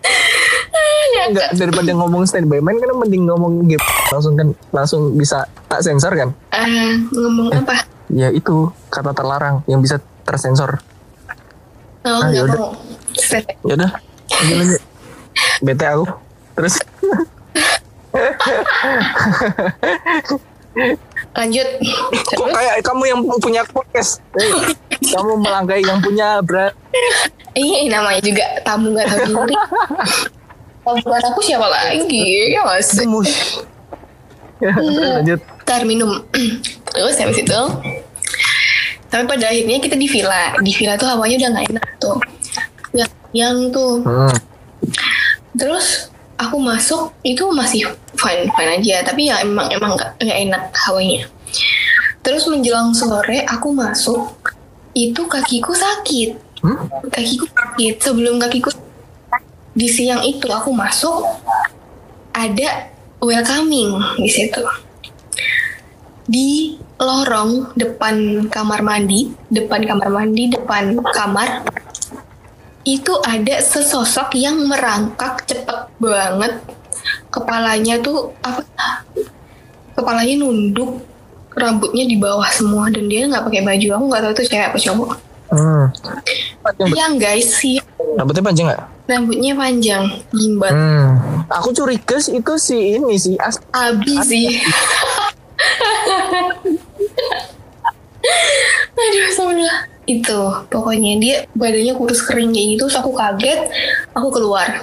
Ah, 0.00 1.28
enggak 1.28 1.48
daripada 1.52 1.90
ngomong 1.92 2.24
standby 2.24 2.58
man 2.58 2.76
kan 2.76 2.88
mending 2.94 3.24
ngomong 3.24 3.66
game 3.66 3.80
langsung 4.08 4.34
kan 4.34 4.48
langsung 4.70 5.12
bisa 5.12 5.44
tak 5.66 5.82
sensor 5.82 6.10
kan? 6.10 6.30
Ah, 6.48 6.64
ngomong 7.10 7.52
apa 7.52 7.84
Ya 8.08 8.30
itu 8.30 8.70
kata 8.88 9.12
terlarang 9.12 9.60
yang 9.66 9.78
bisa 9.78 9.98
tersensor. 10.24 10.80
oh 12.00 12.08
Ah, 12.14 12.30
yaudah. 12.32 12.56
mau 12.56 12.72
Set. 13.12 13.44
Ya 13.60 13.74
udah 13.74 13.90
lanjut 14.30 14.56
lanjut. 14.56 14.80
bete 15.60 15.84
aku 15.84 16.04
terus 16.54 16.74
Lanjut. 21.38 21.68
kok 22.26 22.34
Terus, 22.34 22.54
kayak 22.58 22.74
kamu 22.82 23.02
yang 23.06 23.20
punya 23.38 23.62
podcast 23.70 24.18
Eh, 24.34 24.74
kamu 25.14 25.38
melangkai 25.38 25.86
yang 25.86 26.02
punya 26.02 26.42
berat 26.42 26.74
ini 27.58 27.90
namanya 27.90 28.20
juga 28.22 28.44
tamu 28.62 28.94
gak 28.94 29.06
tahu 29.10 29.46
diri. 29.46 29.56
Tamu 30.84 30.98
bukan 31.04 31.22
aku 31.30 31.40
siapa 31.42 31.66
lagi? 31.66 32.54
Ya 32.54 32.62
gemus 32.98 33.62
Ya, 34.58 34.74
terus 34.74 34.98
lanjut 34.98 35.40
Ntar 35.68 35.84
minum. 35.84 36.24
Terus 36.88 37.20
habis 37.20 37.44
itu, 37.44 37.60
tapi 39.12 39.24
pada 39.28 39.52
akhirnya 39.52 39.84
kita 39.84 40.00
di 40.00 40.08
villa. 40.08 40.56
Di 40.64 40.72
villa 40.72 40.96
tuh 40.96 41.12
hawanya 41.12 41.36
udah 41.44 41.48
nggak 41.52 41.66
enak 41.76 41.86
tuh. 42.00 42.16
Yang, 42.96 43.12
yang 43.36 43.56
tuh. 43.68 44.00
hmm. 44.00 44.34
Terus 45.60 46.08
aku 46.38 46.56
masuk 46.62 47.12
itu 47.26 47.44
masih 47.50 47.84
fine 48.14 48.46
fine 48.54 48.70
aja. 48.78 49.04
Tapi 49.04 49.28
ya 49.28 49.42
emang 49.42 49.66
emang 49.68 49.98
nggak 49.98 50.22
nggak 50.22 50.38
enak 50.48 50.62
hawanya. 50.86 51.26
Terus 52.22 52.46
menjelang 52.46 52.94
sore 52.94 53.44
aku 53.44 53.74
masuk 53.74 54.32
itu 54.94 55.26
kakiku 55.26 55.74
sakit. 55.74 56.38
Hmm? 56.62 56.88
Kakiku 57.10 57.46
sakit. 57.50 57.94
Sebelum 58.00 58.38
kakiku 58.38 58.70
di 59.74 59.86
siang 59.90 60.22
itu 60.22 60.46
aku 60.50 60.74
masuk 60.74 61.22
ada 62.34 62.90
welcoming 63.18 63.98
di 64.18 64.30
situ 64.30 64.62
di 66.28 66.76
lorong 67.00 67.72
depan 67.72 68.46
kamar 68.52 68.84
mandi, 68.84 69.32
depan 69.48 69.80
kamar 69.88 70.12
mandi, 70.12 70.52
depan 70.52 71.00
kamar 71.16 71.64
itu 72.88 73.12
ada 73.20 73.60
sesosok 73.60 74.32
yang 74.34 74.56
merangkak 74.64 75.44
cepet 75.44 75.92
banget. 76.00 76.56
Kepalanya 77.28 78.00
tuh 78.00 78.32
apa? 78.40 78.64
Kepalanya 79.92 80.40
nunduk, 80.40 81.04
rambutnya 81.52 82.08
di 82.08 82.16
bawah 82.16 82.48
semua 82.48 82.88
dan 82.88 83.04
dia 83.04 83.28
nggak 83.28 83.44
pakai 83.44 83.60
baju. 83.60 83.86
Aku 83.92 84.04
nggak 84.08 84.22
tahu 84.24 84.32
itu 84.32 84.42
cewek 84.48 84.68
apa 84.72 84.78
cowok. 84.78 85.10
Hmm. 85.48 85.84
Panjang, 86.60 86.92
Yang 86.92 87.12
guys 87.18 87.48
sih 87.56 87.76
rambutnya 88.16 88.44
panjang 88.44 88.66
nggak? 88.68 88.84
rambutnya 89.08 89.52
panjang, 89.56 90.04
gimbal, 90.28 90.68
Hmm. 90.68 91.08
Aku 91.48 91.72
curiga 91.72 92.20
sih 92.20 92.36
itu 92.36 92.52
si 92.60 93.00
ini 93.00 93.16
si 93.16 93.32
as 93.40 93.56
abi 93.72 94.20
sih. 94.20 94.48
Aduh, 98.98 99.26
sebelah 99.32 99.76
itu 100.08 100.40
pokoknya 100.72 101.12
dia 101.20 101.36
badannya 101.52 101.92
kurus 101.92 102.24
kering 102.24 102.56
kayak 102.56 102.66
gitu 102.74 102.88
terus 102.88 102.96
aku 102.96 103.12
kaget 103.12 103.68
aku 104.16 104.28
keluar. 104.32 104.80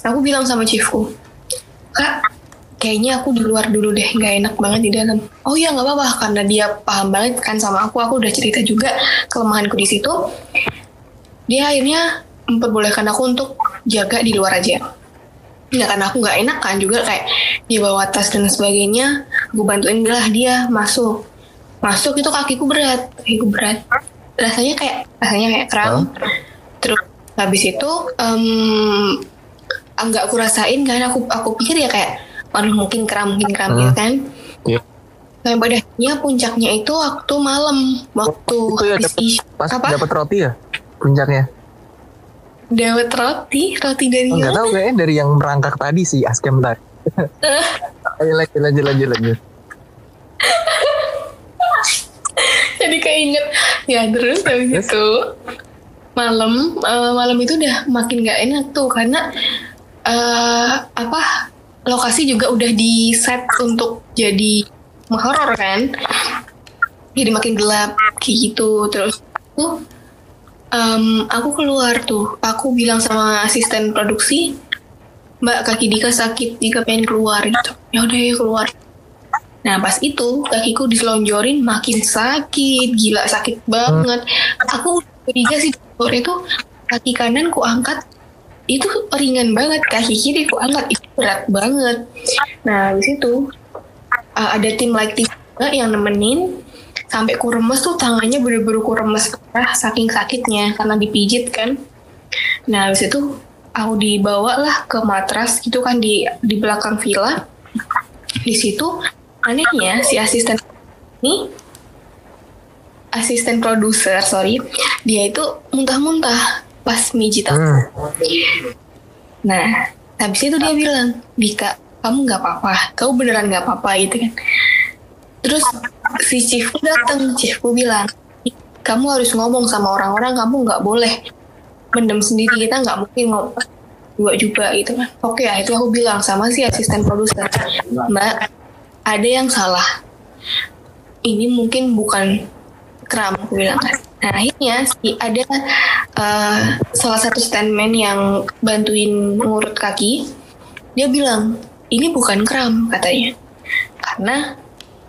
Aku 0.00 0.24
bilang 0.24 0.48
sama 0.48 0.64
chiefku 0.64 1.12
kak 1.94 2.26
kayaknya 2.82 3.22
aku 3.22 3.32
di 3.32 3.40
luar 3.40 3.70
dulu 3.70 3.94
deh 3.94 4.04
nggak 4.04 4.32
enak 4.44 4.54
banget 4.60 4.80
di 4.84 4.90
dalam. 4.92 5.18
Oh 5.46 5.56
ya 5.56 5.72
nggak 5.72 5.86
apa-apa 5.86 6.06
karena 6.20 6.42
dia 6.44 6.64
paham 6.84 7.08
banget 7.14 7.40
kan 7.40 7.56
sama 7.56 7.88
aku 7.88 8.02
aku 8.02 8.20
udah 8.20 8.32
cerita 8.34 8.60
juga 8.60 8.92
kelemahanku 9.32 9.72
di 9.78 9.86
situ. 9.88 10.12
Dia 11.48 11.72
akhirnya 11.72 12.24
memperbolehkan 12.44 13.08
aku 13.08 13.22
untuk 13.32 13.56
jaga 13.88 14.20
di 14.20 14.36
luar 14.36 14.60
aja. 14.60 14.80
Nggak 15.72 15.88
karena 15.88 16.04
aku 16.12 16.16
nggak 16.20 16.36
enak 16.44 16.58
kan 16.60 16.76
juga 16.76 17.00
kayak 17.08 17.24
dia 17.72 17.78
bawa 17.80 18.04
tas 18.12 18.28
dan 18.28 18.44
sebagainya 18.52 19.24
aku 19.54 19.64
bantuin 19.64 20.04
lah 20.04 20.28
dia 20.28 20.68
masuk. 20.68 21.24
Masuk 21.80 22.20
itu 22.20 22.28
kakiku 22.28 22.68
berat 22.68 23.12
kakiku 23.20 23.48
berat 23.48 23.84
rasanya 24.34 24.74
kayak 24.74 24.98
rasanya 25.22 25.48
kayak 25.50 25.68
kram 25.70 26.10
terus 26.82 27.00
habis 27.34 27.62
itu 27.66 27.90
em 28.18 28.42
nggak 29.94 30.26
aku 30.26 30.34
rasain 30.36 30.82
kan 30.82 31.06
aku 31.06 31.26
aku 31.30 31.54
pikir 31.58 31.86
ya 31.86 31.88
kayak 31.88 32.18
waduh 32.54 32.74
mungkin 32.74 33.02
kram 33.06 33.34
mungkin 33.34 33.50
kram 33.50 33.74
gitu 33.74 33.92
kan. 33.94 34.12
Iya. 34.62 34.80
Nah, 35.44 35.60
pada 35.60 35.76
akhirnya 35.76 36.12
puncaknya 36.24 36.70
itu 36.72 36.92
waktu 36.94 37.34
malam, 37.36 38.00
waktu 38.16 38.56
itu 38.56 38.84
ya 38.88 38.94
habis 38.96 39.12
dapat 39.12 39.20
isya. 39.20 39.42
pas 39.60 39.70
apa? 39.74 39.86
dapat 39.92 40.10
roti 40.14 40.36
ya 40.40 40.50
puncaknya? 40.96 41.44
Dawet 42.72 43.10
roti, 43.12 43.62
roti 43.76 44.06
dari 44.08 44.30
Oh, 44.32 44.40
tahu 44.40 44.68
kayaknya 44.72 44.94
dari 45.04 45.14
yang 45.20 45.36
merangkak 45.36 45.76
tadi 45.76 46.02
sih 46.08 46.24
askem 46.24 46.64
tadi 46.64 46.80
Ayo 48.24 48.32
lanjut 48.40 48.60
lanjut 48.62 48.84
lanjut 48.88 49.08
lanjut 49.12 49.38
Jadi 52.84 52.98
keinget. 53.00 53.46
Ya 53.88 54.04
terus 54.12 54.44
habis 54.44 54.68
Terus? 54.68 54.88
itu 54.92 55.06
malam 56.14 56.78
eh, 56.84 57.12
malam 57.16 57.36
itu 57.40 57.56
udah 57.56 57.88
makin 57.90 58.22
nggak 58.22 58.38
enak 58.44 58.64
tuh 58.70 58.86
karena 58.92 59.32
eh 60.04 60.72
apa 60.84 61.50
lokasi 61.88 62.28
juga 62.28 62.52
udah 62.52 62.70
di 62.76 63.16
set 63.16 63.48
untuk 63.60 64.04
jadi 64.12 64.64
horor 65.08 65.56
kan. 65.56 65.90
Jadi 67.14 67.30
makin 67.30 67.54
gelap 67.54 67.94
kayak 68.18 68.36
gitu 68.50 68.90
terus 68.90 69.22
tuh 69.54 69.80
em, 70.74 71.24
aku 71.30 71.54
keluar 71.54 72.02
tuh. 72.02 72.36
Aku 72.42 72.74
bilang 72.74 72.98
sama 72.98 73.46
asisten 73.46 73.94
produksi, 73.94 74.58
Mbak 75.40 75.58
kaki 75.62 75.86
Dika 75.86 76.10
sakit, 76.10 76.58
Dika 76.58 76.82
pengen 76.82 77.06
keluar 77.06 77.44
gitu. 77.46 77.70
Ya 77.94 78.02
udah 78.02 78.18
ya 78.18 78.34
keluar. 78.34 78.66
Nah 79.64 79.80
pas 79.80 79.96
itu 80.04 80.44
kakiku 80.44 80.84
diselonjorin 80.84 81.64
makin 81.64 82.04
sakit, 82.04 82.88
gila 82.94 83.24
sakit 83.24 83.64
banget. 83.64 84.20
Aku 84.68 85.00
curiga 85.24 85.56
sih 85.56 85.72
waktu 85.96 86.20
itu 86.20 86.34
kaki 86.92 87.16
kanan 87.16 87.48
ku 87.48 87.64
angkat 87.64 88.04
itu 88.68 88.88
ringan 89.16 89.56
banget, 89.56 89.80
kaki 89.88 90.12
kiri 90.12 90.44
ku 90.44 90.60
angkat 90.60 90.92
itu 90.92 91.04
berat 91.16 91.48
banget. 91.48 92.04
Nah 92.68 92.92
habis 92.92 93.08
itu 93.08 93.48
uh, 94.36 94.50
ada 94.52 94.68
tim 94.76 94.92
juga 94.92 95.66
yang 95.72 95.96
nemenin 95.96 96.60
sampai 97.08 97.40
ku 97.40 97.48
remes 97.48 97.80
tuh 97.80 97.96
tangannya 97.96 98.42
bener-bener 98.42 98.84
ku 98.84 98.92
remes 98.92 99.32
parah 99.54 99.72
saking 99.72 100.12
sakitnya 100.12 100.76
karena 100.76 101.00
dipijit 101.00 101.48
kan. 101.48 101.80
Nah 102.68 102.92
habis 102.92 103.08
itu 103.08 103.40
aku 103.72 103.96
dibawa 103.96 104.60
lah 104.60 104.76
ke 104.84 105.00
matras 105.00 105.64
gitu 105.64 105.80
kan 105.80 106.04
di 106.04 106.28
di 106.44 106.60
belakang 106.60 107.00
villa. 107.00 107.48
Di 108.44 108.52
situ 108.52 109.00
anehnya 109.44 110.00
si 110.04 110.16
asisten 110.16 110.56
ini 111.20 111.48
asisten 113.14 113.62
produser 113.62 114.18
sorry 114.24 114.58
dia 115.06 115.30
itu 115.30 115.44
muntah-muntah 115.70 116.64
pas 116.84 117.00
mijit 117.16 117.48
aku. 117.48 117.58
hmm. 117.58 118.84
Nah, 119.44 119.92
habis 120.20 120.40
itu 120.44 120.56
dia 120.56 120.72
bilang, 120.76 121.20
Dika, 121.36 121.80
kamu 122.04 122.28
nggak 122.28 122.40
apa-apa, 122.40 122.96
kamu 122.96 123.10
beneran 123.24 123.48
nggak 123.48 123.64
apa-apa 123.64 123.90
gitu 124.04 124.16
kan. 124.20 124.32
Terus 125.44 125.64
si 126.24 126.38
chiefku 126.44 126.80
datang, 126.80 127.36
chiefku 127.36 127.72
bilang, 127.72 128.08
kamu 128.84 129.04
harus 129.20 129.32
ngomong 129.32 129.64
sama 129.68 129.96
orang-orang, 129.96 130.36
kamu 130.36 130.54
nggak 130.64 130.80
boleh 130.84 131.12
mendem 131.96 132.20
sendiri, 132.20 132.68
kita 132.68 132.84
nggak 132.84 132.96
mungkin 133.00 133.24
ngomong 133.32 133.64
dua 134.14 134.32
juga 134.36 134.72
gitu 134.76 134.96
kan. 134.96 135.08
Oke 135.24 135.44
ya, 135.44 135.60
itu 135.60 135.72
aku 135.76 135.92
bilang 135.92 136.20
sama 136.24 136.48
si 136.48 136.64
asisten 136.64 137.04
produser, 137.04 137.48
Mbak, 137.88 138.34
ada 139.04 139.28
yang 139.28 139.46
salah. 139.52 139.84
Ini 141.24 141.52
mungkin 141.52 141.96
bukan 141.96 142.44
kram, 143.08 143.36
aku 143.36 143.56
bilang 143.56 143.80
kan. 143.80 143.96
Nah 144.24 144.32
akhirnya 144.32 144.88
si 144.88 145.16
ada 145.20 145.44
eh, 146.16 146.60
salah 146.96 147.20
satu 147.20 147.40
standman 147.40 147.92
yang 147.92 148.48
bantuin 148.64 149.36
ngurut 149.36 149.76
kaki, 149.76 150.28
dia 150.96 151.08
bilang 151.12 151.60
ini 151.92 152.08
bukan 152.08 152.44
kram 152.48 152.88
katanya, 152.88 153.36
karena 154.00 154.56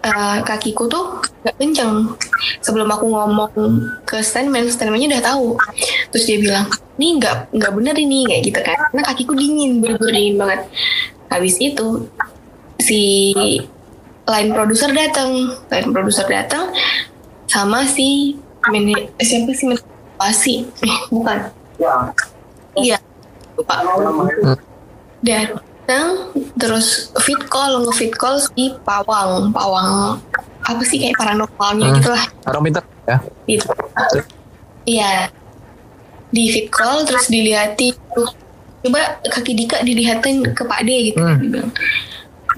eh, 0.04 0.40
kakiku 0.44 0.92
tuh 0.92 1.24
gak 1.44 1.56
kenceng. 1.56 2.16
Sebelum 2.60 2.92
aku 2.92 3.08
ngomong 3.08 3.52
ke 4.04 4.20
standman, 4.20 4.68
standmannya 4.68 5.16
udah 5.16 5.24
tahu. 5.24 5.48
Terus 6.12 6.26
dia 6.28 6.38
bilang 6.40 6.68
ini 7.00 7.20
nggak 7.20 7.56
nggak 7.56 7.72
bener 7.76 7.96
ini 7.96 8.24
kayak 8.28 8.44
gitu 8.44 8.60
kan, 8.64 8.80
karena 8.92 9.04
kakiku 9.04 9.34
dingin, 9.36 9.80
bener-bener 9.84 10.16
dingin 10.16 10.36
banget. 10.40 10.62
Habis 11.32 11.56
itu 11.60 12.08
si 12.80 13.24
line 14.26 14.50
produser 14.52 14.90
datang, 14.90 15.30
line 15.70 15.90
produser 15.90 16.26
datang 16.26 16.74
sama 17.46 17.86
si 17.86 18.34
manajer 18.66 19.14
siapa 19.20 19.52
sih 19.52 19.68
pasti 20.16 20.54
eh 20.82 20.98
bukan? 21.14 21.38
Iya. 22.76 22.98
Lupa. 23.56 23.76
Dan 25.22 25.56
datang 25.86 26.34
terus 26.58 27.14
fit 27.22 27.38
call 27.46 27.86
nge-fit 27.86 28.12
call 28.12 28.42
si 28.42 28.74
pawang. 28.82 29.54
Pawang 29.54 30.18
apa 30.66 30.82
sih 30.82 30.98
kayak 30.98 31.14
paranormalnya 31.16 31.86
Hmm. 31.86 31.96
gitu 31.96 32.10
lah 32.10 32.26
orang 32.48 32.62
pintar 32.66 32.84
ya? 33.06 33.18
Gitu. 33.46 33.70
Iya. 34.84 35.30
Di 36.28 36.44
fit 36.50 36.68
call 36.68 37.06
terus 37.06 37.30
dilihatin 37.30 37.94
coba 38.82 39.02
kaki 39.24 39.54
Dika 39.54 39.82
dilihatin 39.82 40.42
ke 40.48 40.62
Pak 40.62 40.82
D 40.82 40.90
gitu 41.10 41.22
Hmm. 41.22 41.38
dia 41.38 41.50
bilang 41.52 41.72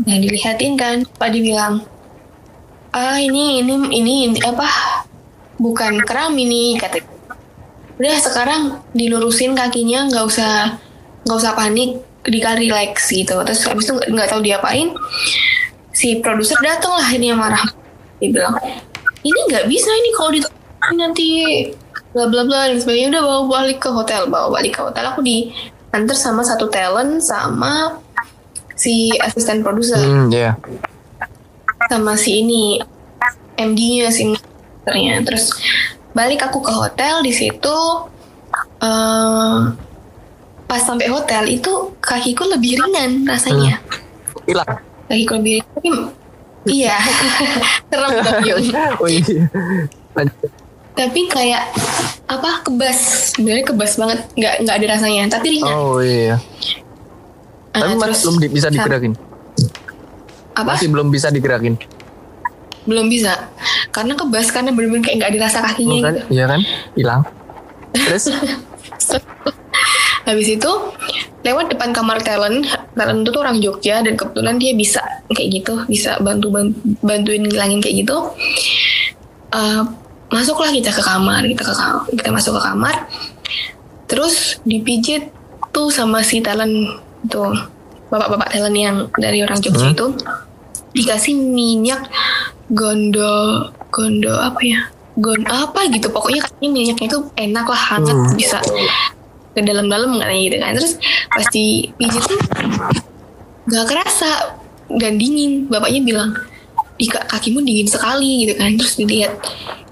nah 0.05 0.17
dilihatin 0.19 0.77
kan 0.77 1.01
Pak 1.17 1.33
D 1.33 1.41
bilang 1.41 1.81
ah 2.93 3.17
ini 3.17 3.61
ini 3.61 3.73
ini, 3.93 4.13
ini 4.29 4.39
apa 4.45 4.67
bukan 5.57 6.01
kram 6.05 6.37
ini 6.37 6.77
kata 6.77 7.01
udah 7.97 8.17
sekarang 8.21 8.61
dilurusin 8.93 9.57
kakinya 9.57 10.05
nggak 10.05 10.25
usah 10.29 10.77
nggak 11.25 11.37
usah 11.37 11.53
panik 11.57 11.97
dikali 12.27 12.69
relax 12.69 13.09
gitu. 13.09 13.39
Terus 13.41 13.65
habis 13.65 13.89
itu 13.89 13.93
nggak- 13.97 14.29
tahu 14.29 14.41
diapain 14.43 14.93
si 15.95 16.21
produser 16.21 16.59
datang 16.61 16.93
lah 16.93 17.09
ini 17.09 17.33
yang 17.33 17.41
marah. 17.41 17.63
Dia 18.21 18.29
bilang 18.29 18.55
ini 19.25 19.39
nggak 19.49 19.65
bisa 19.65 19.89
ini 19.89 20.09
kalau 20.13 20.31
di 20.35 20.39
nanti 20.93 21.27
bla 22.13 22.29
bla 22.29 22.45
bla 22.45 22.69
dan 22.69 22.77
sebagainya. 22.77 23.17
Udah 23.17 23.23
bawa 23.25 23.41
balik 23.49 23.79
ke 23.81 23.89
hotel 23.89 24.29
bawa 24.29 24.47
balik 24.53 24.77
ke 24.77 24.81
hotel. 24.83 25.03
Aku 25.09 25.25
diantar 25.25 26.15
sama 26.15 26.45
satu 26.45 26.69
talent 26.69 27.23
sama 27.23 27.97
si 28.77 29.11
asisten 29.19 29.65
produser. 29.65 29.99
Hmm, 29.99 30.29
ya. 30.29 30.55
sama 31.87 32.19
si 32.19 32.43
ini 32.43 32.83
MD-nya 33.55 34.11
si 34.11 34.35
ternyata 34.83 35.31
terus 35.31 35.55
balik 36.11 36.43
aku 36.43 36.59
ke 36.59 36.73
hotel 36.73 37.23
di 37.23 37.31
situ 37.31 37.77
eh, 38.83 39.59
pas 40.67 40.81
sampai 40.83 41.07
hotel 41.07 41.47
itu 41.47 41.95
kakiku 42.03 42.47
lebih 42.47 42.79
ringan 42.79 43.25
rasanya. 43.27 43.81
Hilang. 44.47 44.83
kakiku 45.07 45.39
lebih 45.39 45.63
ringan 45.79 46.11
tapi 46.67 46.83
iya. 46.83 46.99
Serem 47.89 48.11
tapi. 48.27 48.47
Oh 48.99 49.07
iya. 49.07 49.47
Tapi 50.97 51.21
kayak 51.31 51.63
apa 52.27 52.67
kebas. 52.67 53.31
Sebenarnya 53.31 53.65
kebas 53.71 53.95
banget. 53.95 54.19
Nggak 54.35 54.53
nggak 54.67 54.75
ada 54.75 54.87
rasanya 54.99 55.21
tapi 55.31 55.47
ringan. 55.55 55.71
Oh 55.71 56.03
iya. 56.03 56.35
Eh, 57.77 57.79
Tapi 57.79 57.93
masih 57.93 58.01
terus 58.03 58.19
belum 58.23 58.37
di- 58.39 58.51
bisa 58.51 58.67
sam- 58.67 58.75
digerakin. 58.75 59.13
apa 60.51 60.67
Masih 60.67 60.87
belum 60.89 61.07
bisa 61.07 61.27
digerakin. 61.29 61.75
belum 62.83 63.05
bisa 63.05 63.51
karena 63.91 64.15
kebas 64.15 64.47
karena 64.47 64.71
bener-bener 64.71 65.03
kayak 65.03 65.15
nggak 65.17 65.29
ada 65.29 65.39
rasa 65.43 65.59
kakinya 65.61 65.91
Iya 65.91 66.01
kan? 66.01 66.13
gitu 66.15 66.25
Iya 66.31 66.45
kan? 66.47 66.59
Hilang. 66.95 67.21
Terus? 67.93 68.23
Habis 70.23 70.47
itu 70.49 70.71
lewat 71.41 71.69
depan 71.69 71.91
kamar 71.91 72.19
talent, 72.19 72.67
talent 72.91 73.19
itu 73.21 73.29
tuh 73.29 73.41
orang 73.41 73.59
Jogja 73.59 74.01
dan 74.01 74.15
kebetulan 74.15 74.55
dia 74.55 74.73
bisa 74.73 74.99
kayak 75.29 75.49
gitu, 75.53 75.73
bisa 75.85 76.19
bantu 76.19 76.51
bantuin 76.99 77.39
ngilangin 77.41 77.79
kayak 77.79 78.01
gitu. 78.01 78.17
Eh, 79.49 79.83
masuklah 80.29 80.67
kita 80.69 80.89
ke 80.89 80.99
kamar, 80.99 81.43
kita 81.45 81.63
ke 81.63 81.71
kamar, 81.71 82.03
kita 82.09 82.29
masuk 82.29 82.55
ke 82.55 82.61
kamar. 82.61 82.95
Terus 84.05 84.35
dipijit 84.63 85.31
tuh 85.69 85.87
sama 85.87 86.19
si 86.21 86.39
talent 86.39 86.99
tuh 87.27 87.53
bapak-bapak 88.07 88.55
talent 88.55 88.77
yang 88.77 88.97
dari 89.19 89.43
orang 89.43 89.59
Jogja 89.59 89.91
Hmm. 89.91 89.95
itu 89.95 90.05
dikasih 90.95 91.35
minyak 91.35 92.07
gondo 92.71 93.67
gondo 93.91 94.33
apa 94.35 94.59
ya? 94.63 94.79
Gon 95.17 95.43
apa 95.49 95.89
gitu. 95.89 96.13
Pokoknya 96.13 96.45
katanya 96.45 96.69
minyaknya 96.69 97.07
itu 97.09 97.19
enak 97.35 97.65
lah 97.65 97.81
hangat 97.95 98.15
Hmm. 98.15 98.35
bisa 98.37 98.59
ke 99.53 99.61
dalam-dalam 99.65 100.21
katanya 100.21 100.41
gitu 100.45 100.57
kan. 100.61 100.71
Terus 100.77 100.93
pasti 101.33 101.65
pijit 101.97 102.23
tuh 102.23 102.39
nggak 103.67 103.85
kerasa 103.89 104.55
dan 104.93 105.17
dingin. 105.17 105.65
Bapaknya 105.67 106.01
bilang 106.05 106.31
Ika 106.97 107.29
kakimu 107.29 107.61
dingin 107.61 107.85
sekali 107.89 108.45
gitu 108.45 108.53
kan. 108.57 108.73
Terus 108.77 108.93
dilihat 108.97 109.33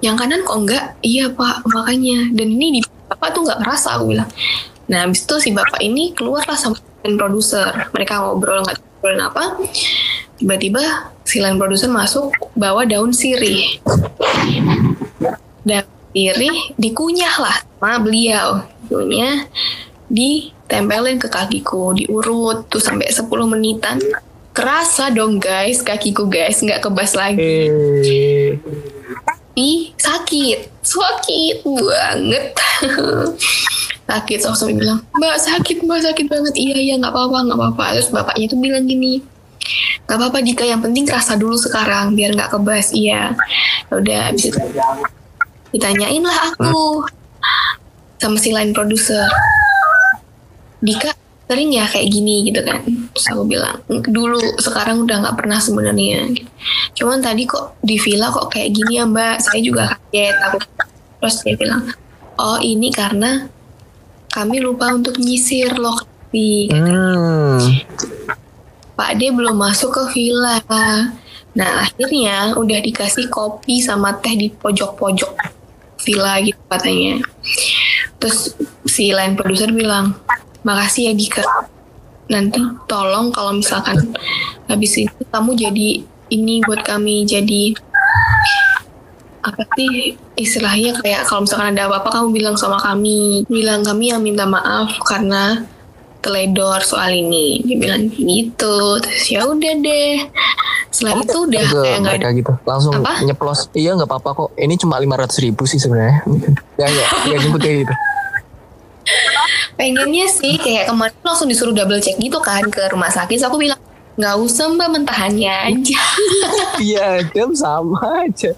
yang 0.02 0.18
kanan 0.18 0.42
kok 0.46 0.58
enggak 0.58 0.94
iya 1.02 1.30
pak 1.30 1.66
makanya. 1.70 2.30
Dan 2.34 2.56
ini 2.56 2.78
di 2.78 2.82
bapak 3.10 3.30
tuh 3.34 3.42
nggak 3.46 3.60
kerasa 3.66 3.98
aku 3.98 4.14
bilang. 4.14 4.30
Nah 4.90 5.06
habis 5.06 5.26
itu 5.26 5.36
si 5.42 5.50
bapak 5.50 5.82
ini 5.82 6.14
keluarlah 6.14 6.58
sama 6.58 6.78
line 7.06 7.22
produser. 7.22 7.70
Mereka 7.94 8.18
ngobrol 8.18 8.66
nggak 8.66 8.82
ngobrolin 8.82 9.22
apa 9.22 9.44
tiba-tiba 10.42 11.14
si 11.22 11.38
line 11.38 11.62
produser 11.62 11.94
masuk 11.94 12.34
bawa 12.58 12.90
daun 12.90 13.14
sirih. 13.14 13.78
Daun 15.62 15.86
sirih 16.12 16.58
dikunyah 16.82 17.36
lah 17.38 17.58
sama 17.78 18.02
beliau. 18.02 18.66
Dikunyah 18.90 19.46
ditempelin 20.10 21.22
ke 21.22 21.30
kakiku 21.30 21.94
diurut 21.94 22.66
tuh 22.66 22.82
sampai 22.82 23.14
10 23.14 23.30
menitan. 23.46 24.02
Kerasa 24.56 25.14
dong 25.14 25.38
guys 25.38 25.86
kakiku 25.86 26.26
guys 26.26 26.66
nggak 26.66 26.82
kebas 26.82 27.14
lagi. 27.14 27.70
Eh, 27.70 28.58
Ih, 29.56 29.96
sakit 29.96 30.76
sakit 30.84 31.64
banget 31.64 32.52
sakit 34.06 34.38
terus 34.38 34.58
sampai 34.62 34.78
bilang 34.78 35.00
mbak 35.18 35.38
sakit 35.42 35.82
mbak 35.82 36.00
sakit 36.06 36.26
banget. 36.30 36.54
Iya 36.54 36.78
iya 36.78 36.94
nggak 37.02 37.14
apa-apa 37.14 37.38
nggak 37.50 37.58
apa-apa. 37.58 37.86
Terus 37.98 38.10
bapaknya 38.14 38.46
tuh 38.50 38.60
bilang 38.62 38.86
gini 38.86 39.36
nggak 40.06 40.18
apa-apa 40.22 40.40
Dika 40.46 40.64
yang 40.66 40.82
penting 40.82 41.10
kerasa 41.10 41.34
dulu 41.34 41.58
sekarang 41.58 42.14
biar 42.14 42.38
nggak 42.38 42.54
kebas. 42.54 42.94
Iya. 42.94 43.34
Ya 43.90 43.94
udah 43.94 44.20
habis 44.30 44.54
itu 44.54 44.60
ditanyain 45.74 46.24
lah 46.24 46.54
aku 46.54 47.04
sama 48.22 48.38
si 48.38 48.54
line 48.54 48.72
produser. 48.72 49.26
Dika 50.86 51.12
sering 51.50 51.74
ya 51.74 51.90
kayak 51.90 52.08
gini? 52.14 52.46
Gitu 52.46 52.62
kan. 52.62 52.86
Terus 52.86 53.26
aku 53.34 53.44
bilang 53.50 53.82
dulu 53.90 54.38
sekarang 54.62 55.02
udah 55.02 55.26
nggak 55.26 55.36
pernah 55.38 55.58
sebenarnya. 55.58 56.30
Cuman 56.94 57.26
tadi 57.26 57.50
kok 57.50 57.82
di 57.82 57.98
villa 57.98 58.30
kok 58.30 58.54
kayak 58.54 58.70
gini 58.70 59.02
ya 59.02 59.10
mbak. 59.10 59.42
Saya 59.42 59.62
juga 59.66 59.98
kaget. 59.98 60.36
Aku 60.46 60.58
terus 61.26 61.42
dia 61.42 61.58
bilang 61.58 61.82
oh 62.38 62.62
ini 62.62 62.94
karena 62.94 63.50
kami 64.36 64.60
lupa 64.60 64.92
untuk 64.92 65.16
nyisir 65.16 65.72
lokasi 65.80 66.68
hmm. 66.68 67.56
Pak 68.96 69.12
D 69.16 69.32
belum 69.32 69.56
masuk 69.56 69.96
ke 69.96 70.04
villa. 70.12 70.60
Nah 71.56 71.72
akhirnya 71.88 72.52
udah 72.60 72.80
dikasih 72.84 73.32
kopi 73.32 73.80
sama 73.80 74.20
teh 74.20 74.36
di 74.36 74.52
pojok-pojok 74.52 75.32
villa 76.04 76.44
gitu 76.44 76.60
katanya. 76.68 77.24
Terus 78.20 78.60
si 78.84 79.16
line 79.16 79.40
produser 79.40 79.72
bilang 79.72 80.20
makasih 80.68 81.12
ya 81.12 81.14
Dika. 81.16 81.44
Nanti 82.28 82.60
tolong 82.92 83.32
kalau 83.32 83.56
misalkan 83.56 84.16
habis 84.68 85.00
itu 85.00 85.22
kamu 85.32 85.56
jadi 85.56 86.04
ini 86.28 86.60
buat 86.68 86.84
kami 86.84 87.24
jadi 87.24 87.72
apa 89.46 89.64
sih 89.78 90.18
istilahnya? 90.34 90.98
Kayak 91.00 91.30
kalau 91.30 91.46
misalkan 91.46 91.78
ada 91.78 91.86
apa-apa 91.86 92.10
kamu 92.10 92.30
bilang 92.34 92.56
sama 92.58 92.82
kami. 92.82 93.46
Bilang 93.46 93.86
kami 93.86 94.10
yang 94.10 94.22
minta 94.26 94.50
maaf 94.50 94.98
karena 95.06 95.62
teledor 96.26 96.82
soal 96.82 97.14
ini. 97.14 97.62
Dia 97.62 97.78
bilang 97.78 98.10
gitu. 98.10 98.98
Terus 99.06 99.26
ya 99.30 99.46
udah 99.46 99.74
deh. 99.78 100.18
Setelah 100.90 101.22
itu 101.22 101.38
udah 101.38 101.64
kayak 101.70 101.98
nggak 102.02 102.16
ada 102.24 102.30
gitu? 102.34 102.54
Langsung 102.66 102.94
Apa? 102.98 103.22
nyeplos. 103.22 103.70
Iya 103.78 103.94
nggak 103.94 104.10
apa-apa 104.10 104.30
kok. 104.34 104.50
Ini 104.58 104.74
cuma 104.82 104.98
lima 104.98 105.16
ratus 105.22 105.38
ribu 105.46 105.70
sih 105.70 105.78
sebenarnya. 105.78 106.26
Ya 106.82 106.92
ya 106.92 107.08
ya 107.32 107.36
jemput 107.40 107.64
kayak 107.64 107.88
gitu. 107.88 107.94
Pengennya 109.80 110.28
sih 110.28 110.60
kayak 110.60 110.92
kemarin 110.92 111.16
langsung 111.24 111.48
disuruh 111.48 111.72
double 111.72 112.04
check 112.04 112.20
gitu 112.20 112.36
kan 112.44 112.68
ke 112.68 112.84
rumah 112.92 113.08
sakit. 113.08 113.40
So 113.40 113.48
aku 113.48 113.64
bilang 113.64 113.80
nggak 114.16 114.36
usah 114.40 114.72
mbak 114.72 114.90
mentahannya 114.96 115.52
aja. 115.52 116.00
Iya 116.80 117.24
jam 117.36 117.52
sama 117.52 118.00
aja. 118.24 118.56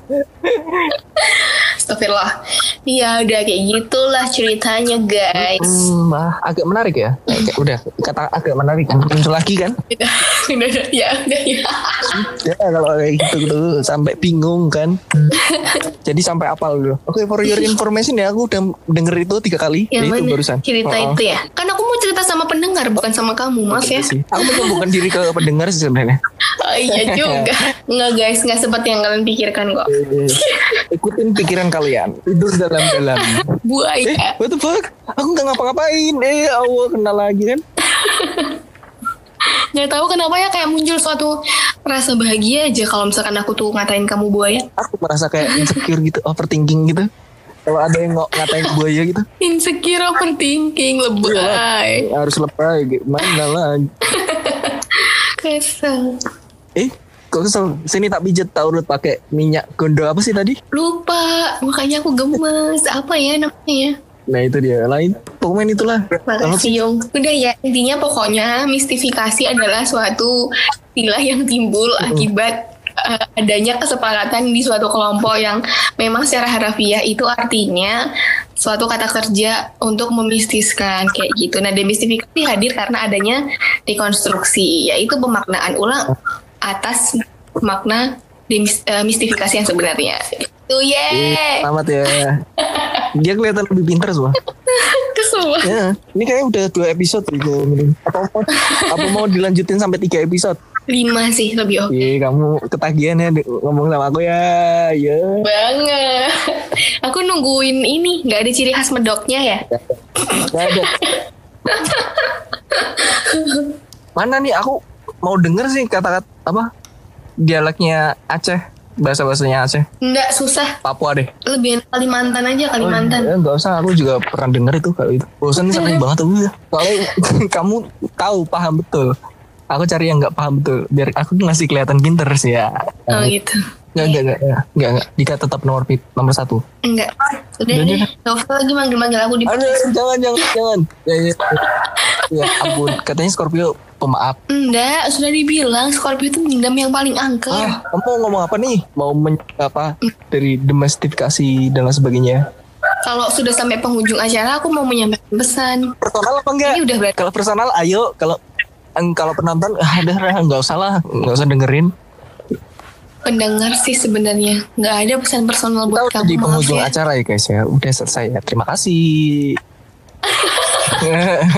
Astagfirullah 1.77 2.45
ya 2.88 3.19
udah 3.19 3.39
kayak 3.43 3.61
gitulah 3.68 4.26
ceritanya 4.27 4.97
guys. 4.97 5.59
Hmm, 5.61 6.07
bah, 6.07 6.39
agak 6.41 6.64
menarik 6.64 6.95
ya. 6.95 7.19
Kayak- 7.22 7.57
udah 7.57 7.77
kata 7.99 8.22
agak 8.31 8.55
menarik 8.55 8.85
kan 8.85 8.97
muncul 8.97 9.30
lagi 9.30 9.55
kan? 9.55 9.76
Udah 9.91 10.11
udah 10.47 10.85
ya 10.89 11.07
udah 11.19 11.41
ya. 11.43 11.61
Ya 12.41 12.55
kalau 12.55 12.95
kayak 12.95 13.14
gitu 13.19 13.38
tuh 13.45 13.65
sampai 13.81 14.15
bingung 14.15 14.68
kan? 14.68 14.95
Jadi 16.01 16.22
sampai 16.22 16.47
apal 16.47 16.80
dulu. 16.80 16.95
Oke 17.03 17.23
for 17.23 17.43
your 17.43 17.59
information 17.59 18.15
ya 18.15 18.31
aku 18.31 18.47
udah 18.47 18.59
denger 18.85 19.15
itu 19.19 19.35
tiga 19.43 19.59
kali. 19.59 19.85
Yang 19.89 20.05
Ya, 20.07 20.15
itu 20.15 20.26
barusan. 20.30 20.57
cerita 20.61 20.95
Oh, 20.95 21.03
oh. 21.03 21.11
itu 21.11 21.23
ya? 21.27 21.39
Kan 21.51 21.68
aku 21.68 21.81
mau 21.81 21.97
cerita 21.97 22.22
sama 22.23 22.47
pendengar 22.47 22.88
bukan 22.89 23.11
sama 23.11 23.34
kamu 23.34 23.68
maaf 23.68 23.84
ya. 23.85 23.99
Sih. 23.99 24.23
aku 24.26 24.41
menyambungkan 24.41 24.88
diri 24.88 25.09
ke 25.09 25.19
pendengar 25.30 25.68
sih 25.68 25.84
sebenarnya. 25.84 26.23
Oh, 26.57 26.76
iya 26.76 27.03
juga. 27.11 27.51
Nggak 27.91 28.11
guys 28.14 28.39
nggak 28.39 28.59
seperti 28.59 28.88
yang 28.89 29.01
kalian 29.01 29.23
pikirkan 29.23 29.65
kok 29.73 29.88
ikutin 30.89 31.35
pikiran 31.35 31.68
kalian. 31.68 32.15
Tidur 32.23 32.51
dalam-dalam. 32.51 33.18
Eh 33.38 33.68
buaya 33.68 34.39
what 34.39 34.47
the 34.47 34.55
fuck? 34.55 34.88
Aku 35.19 35.35
nggak 35.35 35.51
ngapa-ngapain. 35.51 36.15
Eh 36.23 36.47
Allah 36.47 36.85
kenal 36.88 37.15
lagi 37.15 37.43
kan? 37.43 37.59
Nggak 39.68 39.93
tahu 39.93 40.05
kenapa 40.09 40.35
ya 40.39 40.49
kayak 40.49 40.69
muncul 40.72 40.97
suatu 40.97 41.43
rasa 41.84 42.15
bahagia 42.15 42.65
aja 42.65 42.84
kalau 42.88 43.11
misalkan 43.11 43.35
aku 43.38 43.51
tuh 43.53 43.69
ngatain 43.69 44.07
kamu 44.07 44.31
buaya. 44.31 44.64
Aku 44.73 44.97
merasa 44.97 45.27
kayak 45.27 45.53
insecure 45.53 46.01
gitu 46.01 46.19
overthinking 46.23 46.89
gitu. 46.89 47.03
Kalau 47.61 47.80
ada 47.84 47.99
yang 47.99 48.15
ng- 48.15 48.31
ngatain 48.31 48.68
buaya 48.80 49.01
gitu. 49.03 49.22
Insecure 49.47 50.03
overthinking 50.07 51.03
lebay. 51.03 52.07
Harus 52.09 52.39
lebay 52.39 52.88
gimana 52.88 53.43
lagi? 53.45 53.88
Kesel. 55.38 56.15
Eh 56.73 56.89
kesel? 57.29 57.77
Sini 57.85 58.07
tak 58.07 58.23
pijet 58.25 58.49
tak 58.51 58.67
urut 58.67 58.85
pakai 58.85 59.21
minyak 59.31 59.67
gondo 59.75 60.07
apa 60.07 60.19
sih 60.19 60.33
tadi? 60.35 60.57
Lupa 60.71 61.57
makanya 61.61 62.01
aku 62.01 62.11
gemes. 62.15 62.83
Apa 62.89 63.13
ya 63.15 63.37
namanya? 63.37 63.99
Nah 64.27 64.41
itu 64.43 64.57
dia. 64.59 64.83
Lain 64.85 65.15
pokoknya 65.39 65.73
itulah. 65.73 65.99
Makasih 66.27 66.71
Yung. 66.83 66.95
Udah 66.99 67.33
ya 67.33 67.51
intinya 67.63 67.95
pokoknya 67.97 68.67
mistifikasi 68.67 69.47
adalah 69.47 69.87
suatu 69.87 70.51
istilah 70.97 71.21
yang 71.21 71.45
timbul 71.45 71.87
akibat 72.01 72.73
eh, 72.97 73.23
adanya 73.37 73.77
kesepakatan 73.77 74.49
di 74.49 74.65
suatu 74.65 74.89
kelompok 74.89 75.37
yang 75.37 75.61
memang 75.95 76.25
secara 76.25 76.49
harafiah 76.49 77.05
itu 77.05 77.21
artinya 77.23 78.09
suatu 78.57 78.89
kata 78.89 79.05
kerja 79.05 79.77
untuk 79.77 80.09
memistiskan 80.09 81.05
kayak 81.13 81.31
gitu. 81.37 81.61
Nah, 81.61 81.69
demistifikasi 81.69 82.41
hadir 82.41 82.73
karena 82.73 83.05
adanya 83.05 83.45
dekonstruksi, 83.85 84.89
yaitu 84.89 85.13
pemaknaan 85.21 85.77
ulang 85.77 86.17
atas 86.61 87.17
makna 87.61 88.21
eh, 88.49 89.03
mistifikasi 89.03 89.53
yang 89.57 89.67
sebenarnya. 89.67 90.17
Itu 90.31 90.77
ye. 90.84 91.35
Selamat 91.63 91.85
ya. 91.88 92.05
Dia 93.23 93.34
kelihatan 93.34 93.65
lebih 93.71 93.95
pintar 93.95 94.13
semua. 94.13 94.34
Banget. 95.38 95.69
Ya, 95.69 95.85
ini 96.17 96.23
kayaknya 96.25 96.45
udah 96.49 96.65
dua 96.73 96.85
episode 96.91 97.25
gitu. 97.29 97.53
Apa 98.03 98.19
mau, 98.25 98.41
apa 98.89 99.05
mau 99.13 99.25
dilanjutin 99.29 99.77
sampai 99.77 100.01
tiga 100.01 100.25
episode? 100.25 100.57
Lima 100.88 101.27
sih 101.35 101.51
lebih 101.51 101.84
oke 101.84 101.91
Iya, 101.91 102.25
kamu 102.25 102.63
ketagihan 102.71 103.19
ya 103.19 103.29
ngomong 103.43 103.91
sama 103.91 104.07
aku 104.07 104.23
ya. 104.23 104.88
Ya. 104.95 105.19
banget. 105.43 106.31
Aku 107.03 107.19
nungguin 107.21 107.84
ini, 107.84 108.23
nggak 108.23 108.47
ada 108.47 108.51
ciri 108.55 108.71
khas 108.71 108.89
medoknya 108.95 109.39
ya? 109.43 109.59
Gak 110.51 110.63
ada. 110.73 110.84
Mana 114.17 114.39
nih 114.39 114.55
aku 114.55 114.79
mau 115.19 115.35
denger 115.35 115.65
sih 115.68 115.84
kata-kata 115.84 116.26
apa 116.44 116.72
dialeknya 117.34 118.18
Aceh 118.26 118.57
bahasa 118.95 119.22
bahasanya 119.22 119.61
Aceh 119.61 119.84
Nggak 119.98 120.30
susah, 120.31 120.81
Papua 120.81 121.14
deh 121.14 121.27
lebih 121.45 121.77
enak 121.77 121.88
Kalimantan 121.88 122.44
aja 122.44 122.65
Kalimantan. 122.68 123.22
Oh, 123.23 123.38
nggak 123.38 123.56
usah 123.56 123.77
aku 123.77 123.94
juga 123.94 124.18
pernah 124.18 124.49
denger 124.52 124.73
itu 124.76 124.89
kalau 124.91 125.11
itu 125.11 125.26
bosan 125.38 125.69
sering 125.69 125.98
banget 126.02 126.18
tuh 126.18 126.27
ya. 126.35 126.52
soalnya 126.68 126.95
kamu 127.56 127.76
tahu 128.14 128.39
paham 128.44 128.81
betul 128.81 129.14
aku 129.68 129.84
cari 129.84 130.06
yang 130.07 130.18
nggak 130.18 130.34
paham 130.34 130.57
betul 130.57 130.89
biar 130.89 131.14
aku 131.14 131.35
ngasih 131.35 131.65
kelihatan 131.65 131.98
pinter 131.98 132.26
sih 132.34 132.53
ya 132.53 132.73
Oh 133.06 133.22
gitu. 133.23 133.53
Nggak 133.97 134.07
nggak 134.07 134.23
nggak 134.23 134.39
nggak. 134.39 134.61
Nggak 134.77 134.89
nggak. 134.93 135.07
Dika 135.17 135.33
tetap 135.35 135.61
nomor 135.65 135.83
pit 135.83 136.01
nomor 136.13 136.33
satu. 136.33 136.61
Enggak. 136.85 137.09
Udah 137.57 137.73
Udah, 137.73 137.75
deh. 137.81 137.97
udah. 137.97 138.09
Gak 138.21 138.33
usah 138.37 138.53
lagi 138.61 138.73
manggil-manggil 138.77 139.19
aku 139.25 139.35
di 139.41 139.45
Aduh, 139.49 139.73
jangan 139.89 140.17
jangan 140.21 140.39
jangan. 140.53 140.79
Ya, 141.09 141.15
ya, 141.17 141.33
ya. 142.29 142.45
Ampun. 142.61 142.89
Katanya 143.01 143.31
Scorpio 143.33 143.67
pemaaf. 143.97 144.37
Enggak, 144.45 145.09
sudah 145.09 145.29
dibilang 145.33 145.89
Scorpio 145.89 146.29
itu 146.29 146.39
dendam 146.45 146.77
yang 146.77 146.93
paling 146.93 147.17
angker. 147.17 147.49
ah 147.49 147.81
kamu 147.89 148.01
mau 148.05 148.15
ngomong 148.29 148.41
apa 148.45 148.55
nih? 148.61 148.77
Mau 148.93 149.11
men 149.17 149.41
apa? 149.57 149.97
Dari 150.29 150.61
domestifikasi 150.61 151.73
dan 151.73 151.89
lain 151.89 151.97
sebagainya. 151.97 152.37
Kalau 153.01 153.25
sudah 153.33 153.51
sampai 153.51 153.81
penghujung 153.81 154.21
acara, 154.21 154.61
aku 154.61 154.69
mau 154.69 154.85
menyampaikan 154.85 155.33
pesan. 155.33 155.77
personal 155.97 156.39
apa 156.39 156.49
enggak? 156.53 156.71
Ini 156.77 156.81
udah 156.85 156.97
berarti 157.01 157.17
kalau 157.17 157.31
personal 157.33 157.69
ayo. 157.81 158.13
Kalau 158.21 158.37
kalau 159.13 159.33
penonton 159.33 159.77
ah, 159.83 159.93
udah 160.01 160.17
lah, 160.17 160.35
nggak 160.45 160.61
usah 160.61 160.77
lah. 160.77 160.93
Nggak 161.01 161.35
usah 161.41 161.47
dengerin 161.49 161.87
pendengar 163.27 163.75
sih 163.75 163.91
sebenarnya. 163.91 164.63
Nggak 164.79 164.95
ada 165.03 165.13
pesan 165.19 165.43
personal 165.43 165.83
kita 165.85 165.91
buat 165.91 166.03
udah 166.07 166.23
kamu. 166.23 166.31
di 166.31 166.35
penghujung 166.39 166.79
ya. 166.79 166.87
acara 166.87 167.11
ya 167.19 167.23
guys 167.27 167.45
ya 167.51 167.67
udah 167.67 167.91
selesai 167.91 168.31
ya 168.31 168.39
terima 168.39 168.63
kasih 168.63 169.59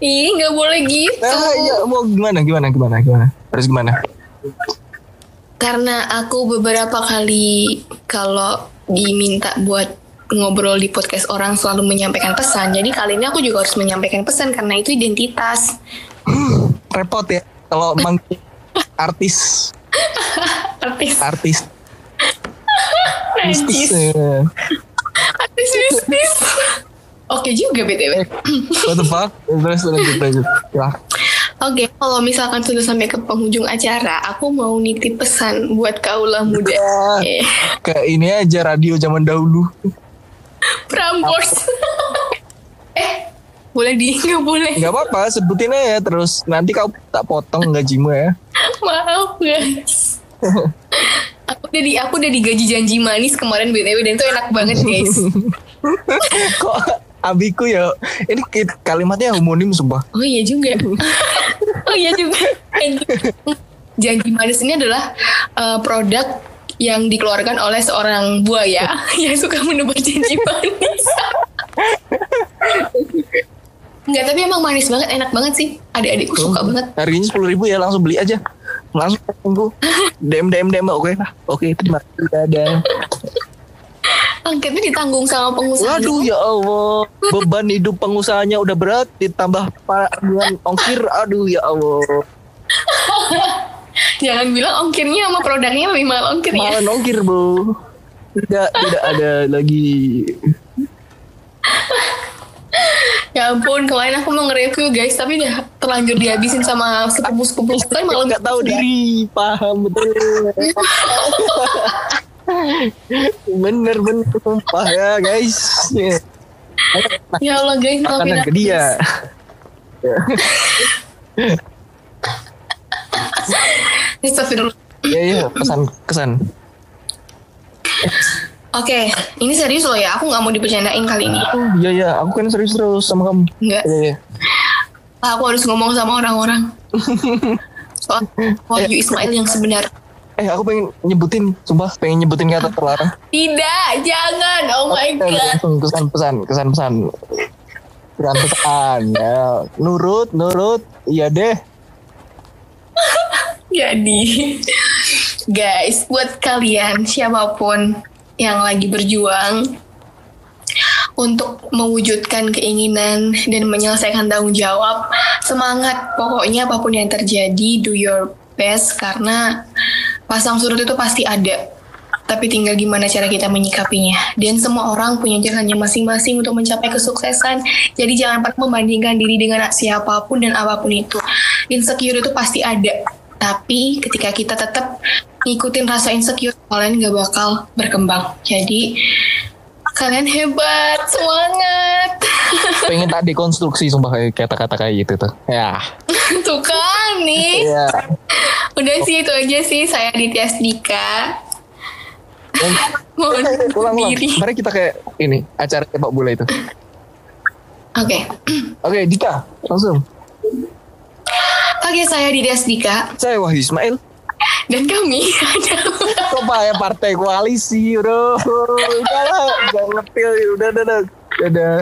Ih, 0.00 0.32
nggak 0.32 0.52
boleh 0.56 0.80
gitu. 0.88 1.28
ah, 1.28 1.52
ya, 1.60 1.84
mau 1.84 2.00
gimana 2.08 2.40
gimana 2.40 2.72
gimana 2.72 2.96
gimana 3.04 3.26
harus 3.52 3.68
gimana 3.68 4.00
Karena 5.60 6.08
aku 6.08 6.56
beberapa 6.56 7.04
kali 7.04 7.84
kalau 8.08 8.64
diminta 8.88 9.52
buat 9.60 9.92
ngobrol 10.32 10.80
di 10.80 10.88
podcast 10.88 11.28
orang 11.28 11.52
selalu 11.52 11.84
menyampaikan 11.84 12.32
pesan. 12.32 12.72
Jadi 12.72 12.96
kali 12.96 13.20
ini 13.20 13.28
aku 13.28 13.44
juga 13.44 13.60
harus 13.60 13.76
menyampaikan 13.76 14.24
pesan 14.24 14.56
karena 14.56 14.80
itu 14.80 14.96
identitas. 14.96 15.76
repot 16.96 17.28
ya 17.28 17.44
kalau 17.68 17.92
artis. 19.02 19.70
Artis, 20.80 21.14
artis. 21.18 21.58
Artis, 23.40 23.88
Eh, 23.90 24.42
artis 25.38 25.70
bisnis. 25.72 26.32
Oke 27.26 27.54
juga 27.54 27.86
btw. 27.86 28.26
what 28.84 28.96
the 28.96 29.06
fuck? 29.06 29.30
Terus 29.46 29.82
lanjut 29.86 30.16
lanjut 30.18 30.46
ya. 30.70 30.88
Oke, 31.60 31.92
kalau 31.94 32.18
misalkan 32.20 32.60
sudah 32.60 32.80
sampai 32.80 33.04
ke 33.04 33.20
penghujung 33.20 33.64
acara, 33.64 34.18
aku 34.26 34.48
mau 34.48 34.74
nitip 34.76 35.14
pesan 35.14 35.76
buat 35.76 36.00
kaulah 36.00 36.40
muda. 36.42 36.72
Ya, 36.72 37.20
Eh, 37.22 37.44
kayak 37.80 38.04
ini 38.08 38.28
aja 38.34 38.64
radio 38.66 38.96
zaman 38.96 39.22
dahulu. 39.22 39.68
Prambors. 40.88 41.68
eh, 42.94 43.29
boleh 43.70 43.94
di 43.94 44.16
nggak 44.22 44.42
boleh. 44.42 44.72
nggak 44.78 44.92
apa-apa 44.92 45.30
sebutin 45.30 45.70
aja 45.70 46.02
terus 46.02 46.42
nanti 46.44 46.74
kau 46.74 46.90
tak 47.10 47.22
potong 47.22 47.70
gajimu 47.70 48.10
ya 48.10 48.28
Maaf 48.86 49.38
guys. 49.38 50.18
aku 51.46 51.62
udah 51.68 51.82
di 51.82 51.92
aku 51.94 52.14
udah 52.18 52.30
digaji 52.30 52.64
janji 52.66 52.96
manis 52.98 53.36
kemarin 53.36 53.70
btw 53.70 53.98
dan 54.02 54.14
itu 54.16 54.24
enak 54.26 54.46
banget 54.50 54.78
guys. 54.80 55.14
kok 56.62 56.76
abiku 57.20 57.68
ya 57.68 57.92
ini 58.24 58.40
kalimatnya 58.80 59.36
homonim 59.36 59.70
sumpah 59.70 60.00
Oh 60.16 60.24
iya 60.24 60.40
juga. 60.40 60.72
oh 61.84 61.96
iya 61.96 62.10
juga. 62.16 62.40
Janji 64.00 64.32
manis 64.32 64.64
ini 64.64 64.80
adalah 64.80 65.12
uh, 65.52 65.76
produk 65.84 66.24
yang 66.80 67.12
dikeluarkan 67.12 67.60
oleh 67.60 67.84
seorang 67.84 68.40
buaya 68.40 68.88
yang 69.20 69.36
suka 69.36 69.60
menebar 69.60 69.92
janji 70.00 70.32
manis. 70.40 71.04
Enggak, 74.10 74.26
tapi 74.26 74.40
emang 74.42 74.58
manis 74.58 74.90
banget, 74.90 75.08
enak 75.14 75.30
banget 75.30 75.52
sih. 75.54 75.68
Adik-adikku 75.94 76.34
suka 76.34 76.66
banget. 76.66 76.84
harganya 76.98 77.26
sepuluh 77.30 77.46
ribu 77.46 77.64
ya 77.64 77.78
langsung 77.78 78.02
beli 78.02 78.18
aja. 78.18 78.42
Langsung 78.90 79.22
tunggu. 79.38 79.70
Dm 80.18 80.50
dm 80.50 80.66
dm 80.66 80.90
oke. 80.90 81.14
Lah 81.14 81.30
oke 81.46 81.66
terima 81.78 82.02
kasih 82.02 82.26
dadah. 82.26 82.82
Angkatnya 84.40 84.82
ditanggung 84.82 85.30
sama 85.30 85.54
pengusaha. 85.54 85.94
waduh 85.94 86.18
ya 86.26 86.34
allah. 86.34 87.06
Beban 87.30 87.70
hidup 87.70 87.94
pengusahanya 88.02 88.58
udah 88.58 88.74
berat 88.74 89.06
ditambah 89.16 89.70
pa- 89.86 90.10
dengan 90.18 90.58
ongkir. 90.66 91.00
Aduh 91.22 91.46
ya 91.46 91.62
allah. 91.62 92.02
Jangan 94.24 94.46
bilang 94.50 94.74
ongkirnya 94.82 95.28
sama 95.28 95.38
produknya 95.38 95.86
lebih 95.94 96.06
mahal 96.08 96.34
ongkirnya. 96.34 96.68
malah 96.72 96.82
ongkir 96.90 97.18
bu. 97.22 97.42
Tidak 98.30 98.68
tidak 98.70 99.02
ada 99.06 99.30
lagi 99.46 100.22
Ya 103.30 103.54
ampun, 103.54 103.86
kemarin 103.86 104.18
aku 104.18 104.34
mau 104.34 104.50
nge-review 104.50 104.90
guys, 104.90 105.14
tapi 105.14 105.38
udah 105.38 105.62
terlanjur 105.78 106.18
dihabisin 106.18 106.66
sama 106.66 107.06
sepupu-sepupu 107.06 107.78
kan 107.86 108.02
malah 108.02 108.26
nggak 108.26 108.42
tahu 108.42 108.58
diri 108.66 109.30
paham 109.30 109.86
betul 109.86 110.10
bener 113.62 113.96
bener 114.02 114.26
sumpah 114.42 114.86
ya 114.90 115.22
guys 115.22 115.56
Ya. 115.94 117.54
Allah 117.60 117.78
guys, 117.78 118.02
maafin 118.02 118.42
ke 118.42 118.50
dia. 118.50 118.98
Astagfirullah. 124.20 124.76
ya 125.06 125.20
ya 125.20 125.40
pesan 125.48 125.80
kesan 126.04 126.30
Oke, 128.70 129.10
ini 129.36 129.50
serius 129.50 129.82
loh 129.82 129.94
ya. 129.94 130.14
Aku 130.14 130.24
nggak 130.24 130.40
mau 130.40 130.48
dipercandain 130.48 131.02
kali 131.02 131.26
ini. 131.26 131.38
oh 131.50 131.66
iya 131.76 131.90
ya 131.90 132.08
aku 132.16 132.30
kan 132.32 132.46
serius 132.46 132.70
terus 132.70 133.02
sama 133.02 133.26
kamu 133.26 133.42
Nggak. 133.58 133.82
Iya, 133.82 133.98
iya. 134.00 134.14
Aku 135.20 135.44
harus 135.44 135.60
ngomong 135.62 135.92
sama 135.92 136.16
orang-orang. 136.16 136.72
Soal 138.00 138.24
Wahyu 138.66 138.96
Ismail 138.96 139.32
yang 139.32 139.44
sebenar. 139.44 139.84
eh 140.34 140.46
aku 140.46 140.62
pengen 140.64 140.84
nyebutin 141.02 141.54
sumpah 141.62 141.90
pengen 141.94 142.18
nyebutin 142.18 142.48
kata 142.48 142.70
terlarang 142.70 143.10
Tidak, 143.28 143.88
jangan. 144.00 144.62
Oh 144.72 144.88
my 144.88 145.04
Eh, 145.04 145.12
god. 145.12 145.28
kesan 145.76 146.08
pesan 146.08 146.34
kesan 146.40 146.66
pesan 146.72 146.92
kesan 148.16 148.36
pesan 148.38 149.00
ya 149.12 149.66
nurut 149.76 150.30
nurut 150.30 150.80
iya 151.04 151.28
deh 151.28 151.52
Jadi, 153.70 154.58
guys, 155.46 156.04
buat 156.04 156.36
kalian 156.38 157.04
siapa 157.04 157.54
pun 157.54 157.94
yang 158.40 158.64
lagi 158.64 158.88
berjuang 158.88 159.76
untuk 161.12 161.68
mewujudkan 161.68 162.48
keinginan 162.48 163.36
dan 163.36 163.62
menyelesaikan 163.68 164.32
tanggung 164.32 164.56
jawab, 164.56 165.12
semangat. 165.44 166.16
Pokoknya 166.16 166.64
apa 166.64 166.80
pun 166.80 166.96
yang 166.96 167.12
terjadi, 167.12 167.70
do 167.84 167.92
your 167.92 168.32
best 168.56 168.96
karena 168.96 169.68
pasang 170.24 170.56
surut 170.56 170.80
itu 170.80 170.96
pasti 170.96 171.28
ada. 171.28 171.68
Tapi 172.24 172.46
tinggal 172.46 172.78
gimana 172.78 173.10
cara 173.10 173.26
kita 173.26 173.50
menyikapinya. 173.50 174.38
Dan 174.38 174.56
semua 174.56 174.94
orang 174.94 175.18
punya 175.18 175.42
jalannya 175.42 175.74
masing-masing 175.74 176.38
untuk 176.38 176.54
mencapai 176.54 176.86
kesuksesan. 176.86 177.58
Jadi 177.98 178.12
jangan 178.14 178.40
pernah 178.40 178.70
membandingkan 178.70 179.18
diri 179.18 179.34
dengan 179.34 179.66
siapa 179.74 180.30
pun 180.30 180.38
dan 180.38 180.54
apa 180.54 180.78
pun 180.78 180.94
itu. 180.94 181.18
Insecure 181.66 182.22
itu 182.22 182.30
pasti 182.30 182.62
ada. 182.62 183.19
Tapi 183.40 184.04
ketika 184.04 184.30
kita 184.36 184.54
tetap 184.54 185.00
ngikutin 185.48 185.88
rasa 185.88 186.12
insecure, 186.12 186.52
kalian 186.68 187.00
gak 187.00 187.16
bakal 187.16 187.64
berkembang. 187.72 188.36
Jadi 188.44 189.00
kalian 189.96 190.28
hebat, 190.28 191.00
semangat. 191.08 192.20
pengen 192.90 193.06
tak 193.06 193.22
dekonstruksi 193.22 193.86
sumpah 193.86 194.10
kayak 194.10 194.34
kata-kata 194.34 194.74
kayak 194.74 195.06
gitu 195.06 195.14
tuh 195.22 195.32
ya 195.46 195.78
Tuh 196.46 196.62
kan 196.62 197.26
nih. 197.26 197.66
Iya. 197.66 197.86
Udah 198.78 198.96
sih 199.02 199.22
itu 199.22 199.32
aja 199.34 199.58
sih 199.66 199.82
saya 199.82 200.14
di 200.14 200.30
Dika. 200.30 201.10
Mohon 203.18 203.44
ulang 203.74 203.94
ulang. 203.98 204.14
Mari 204.38 204.52
kita 204.54 204.70
kayak 204.70 204.94
ini 205.18 205.42
acara 205.58 205.82
sepak 205.90 206.10
bola 206.14 206.30
itu. 206.30 206.46
Oke. 207.98 208.18
Oke, 208.86 208.98
Dika, 209.10 209.42
langsung. 209.66 210.06
Oke, 211.80 212.02
saya 212.04 212.28
Dida 212.28 212.54
Dika 212.54 212.96
Saya 213.16 213.40
Wahyu 213.40 213.60
Ismail. 213.64 213.96
dan 214.70 214.86
kami 214.86 215.20
adalah 215.34 215.98
Kok 216.32 216.42
ya 216.46 216.74
partai 216.78 217.12
koalisi, 217.18 217.98
bro? 217.98 218.38
Udah 218.38 219.22
lah, 219.26 219.50
jangan 219.74 220.00
ngetil, 220.00 220.30
udah, 220.56 220.68
udah, 220.70 220.82
udah. 220.86 221.00
Dadah. 221.40 221.78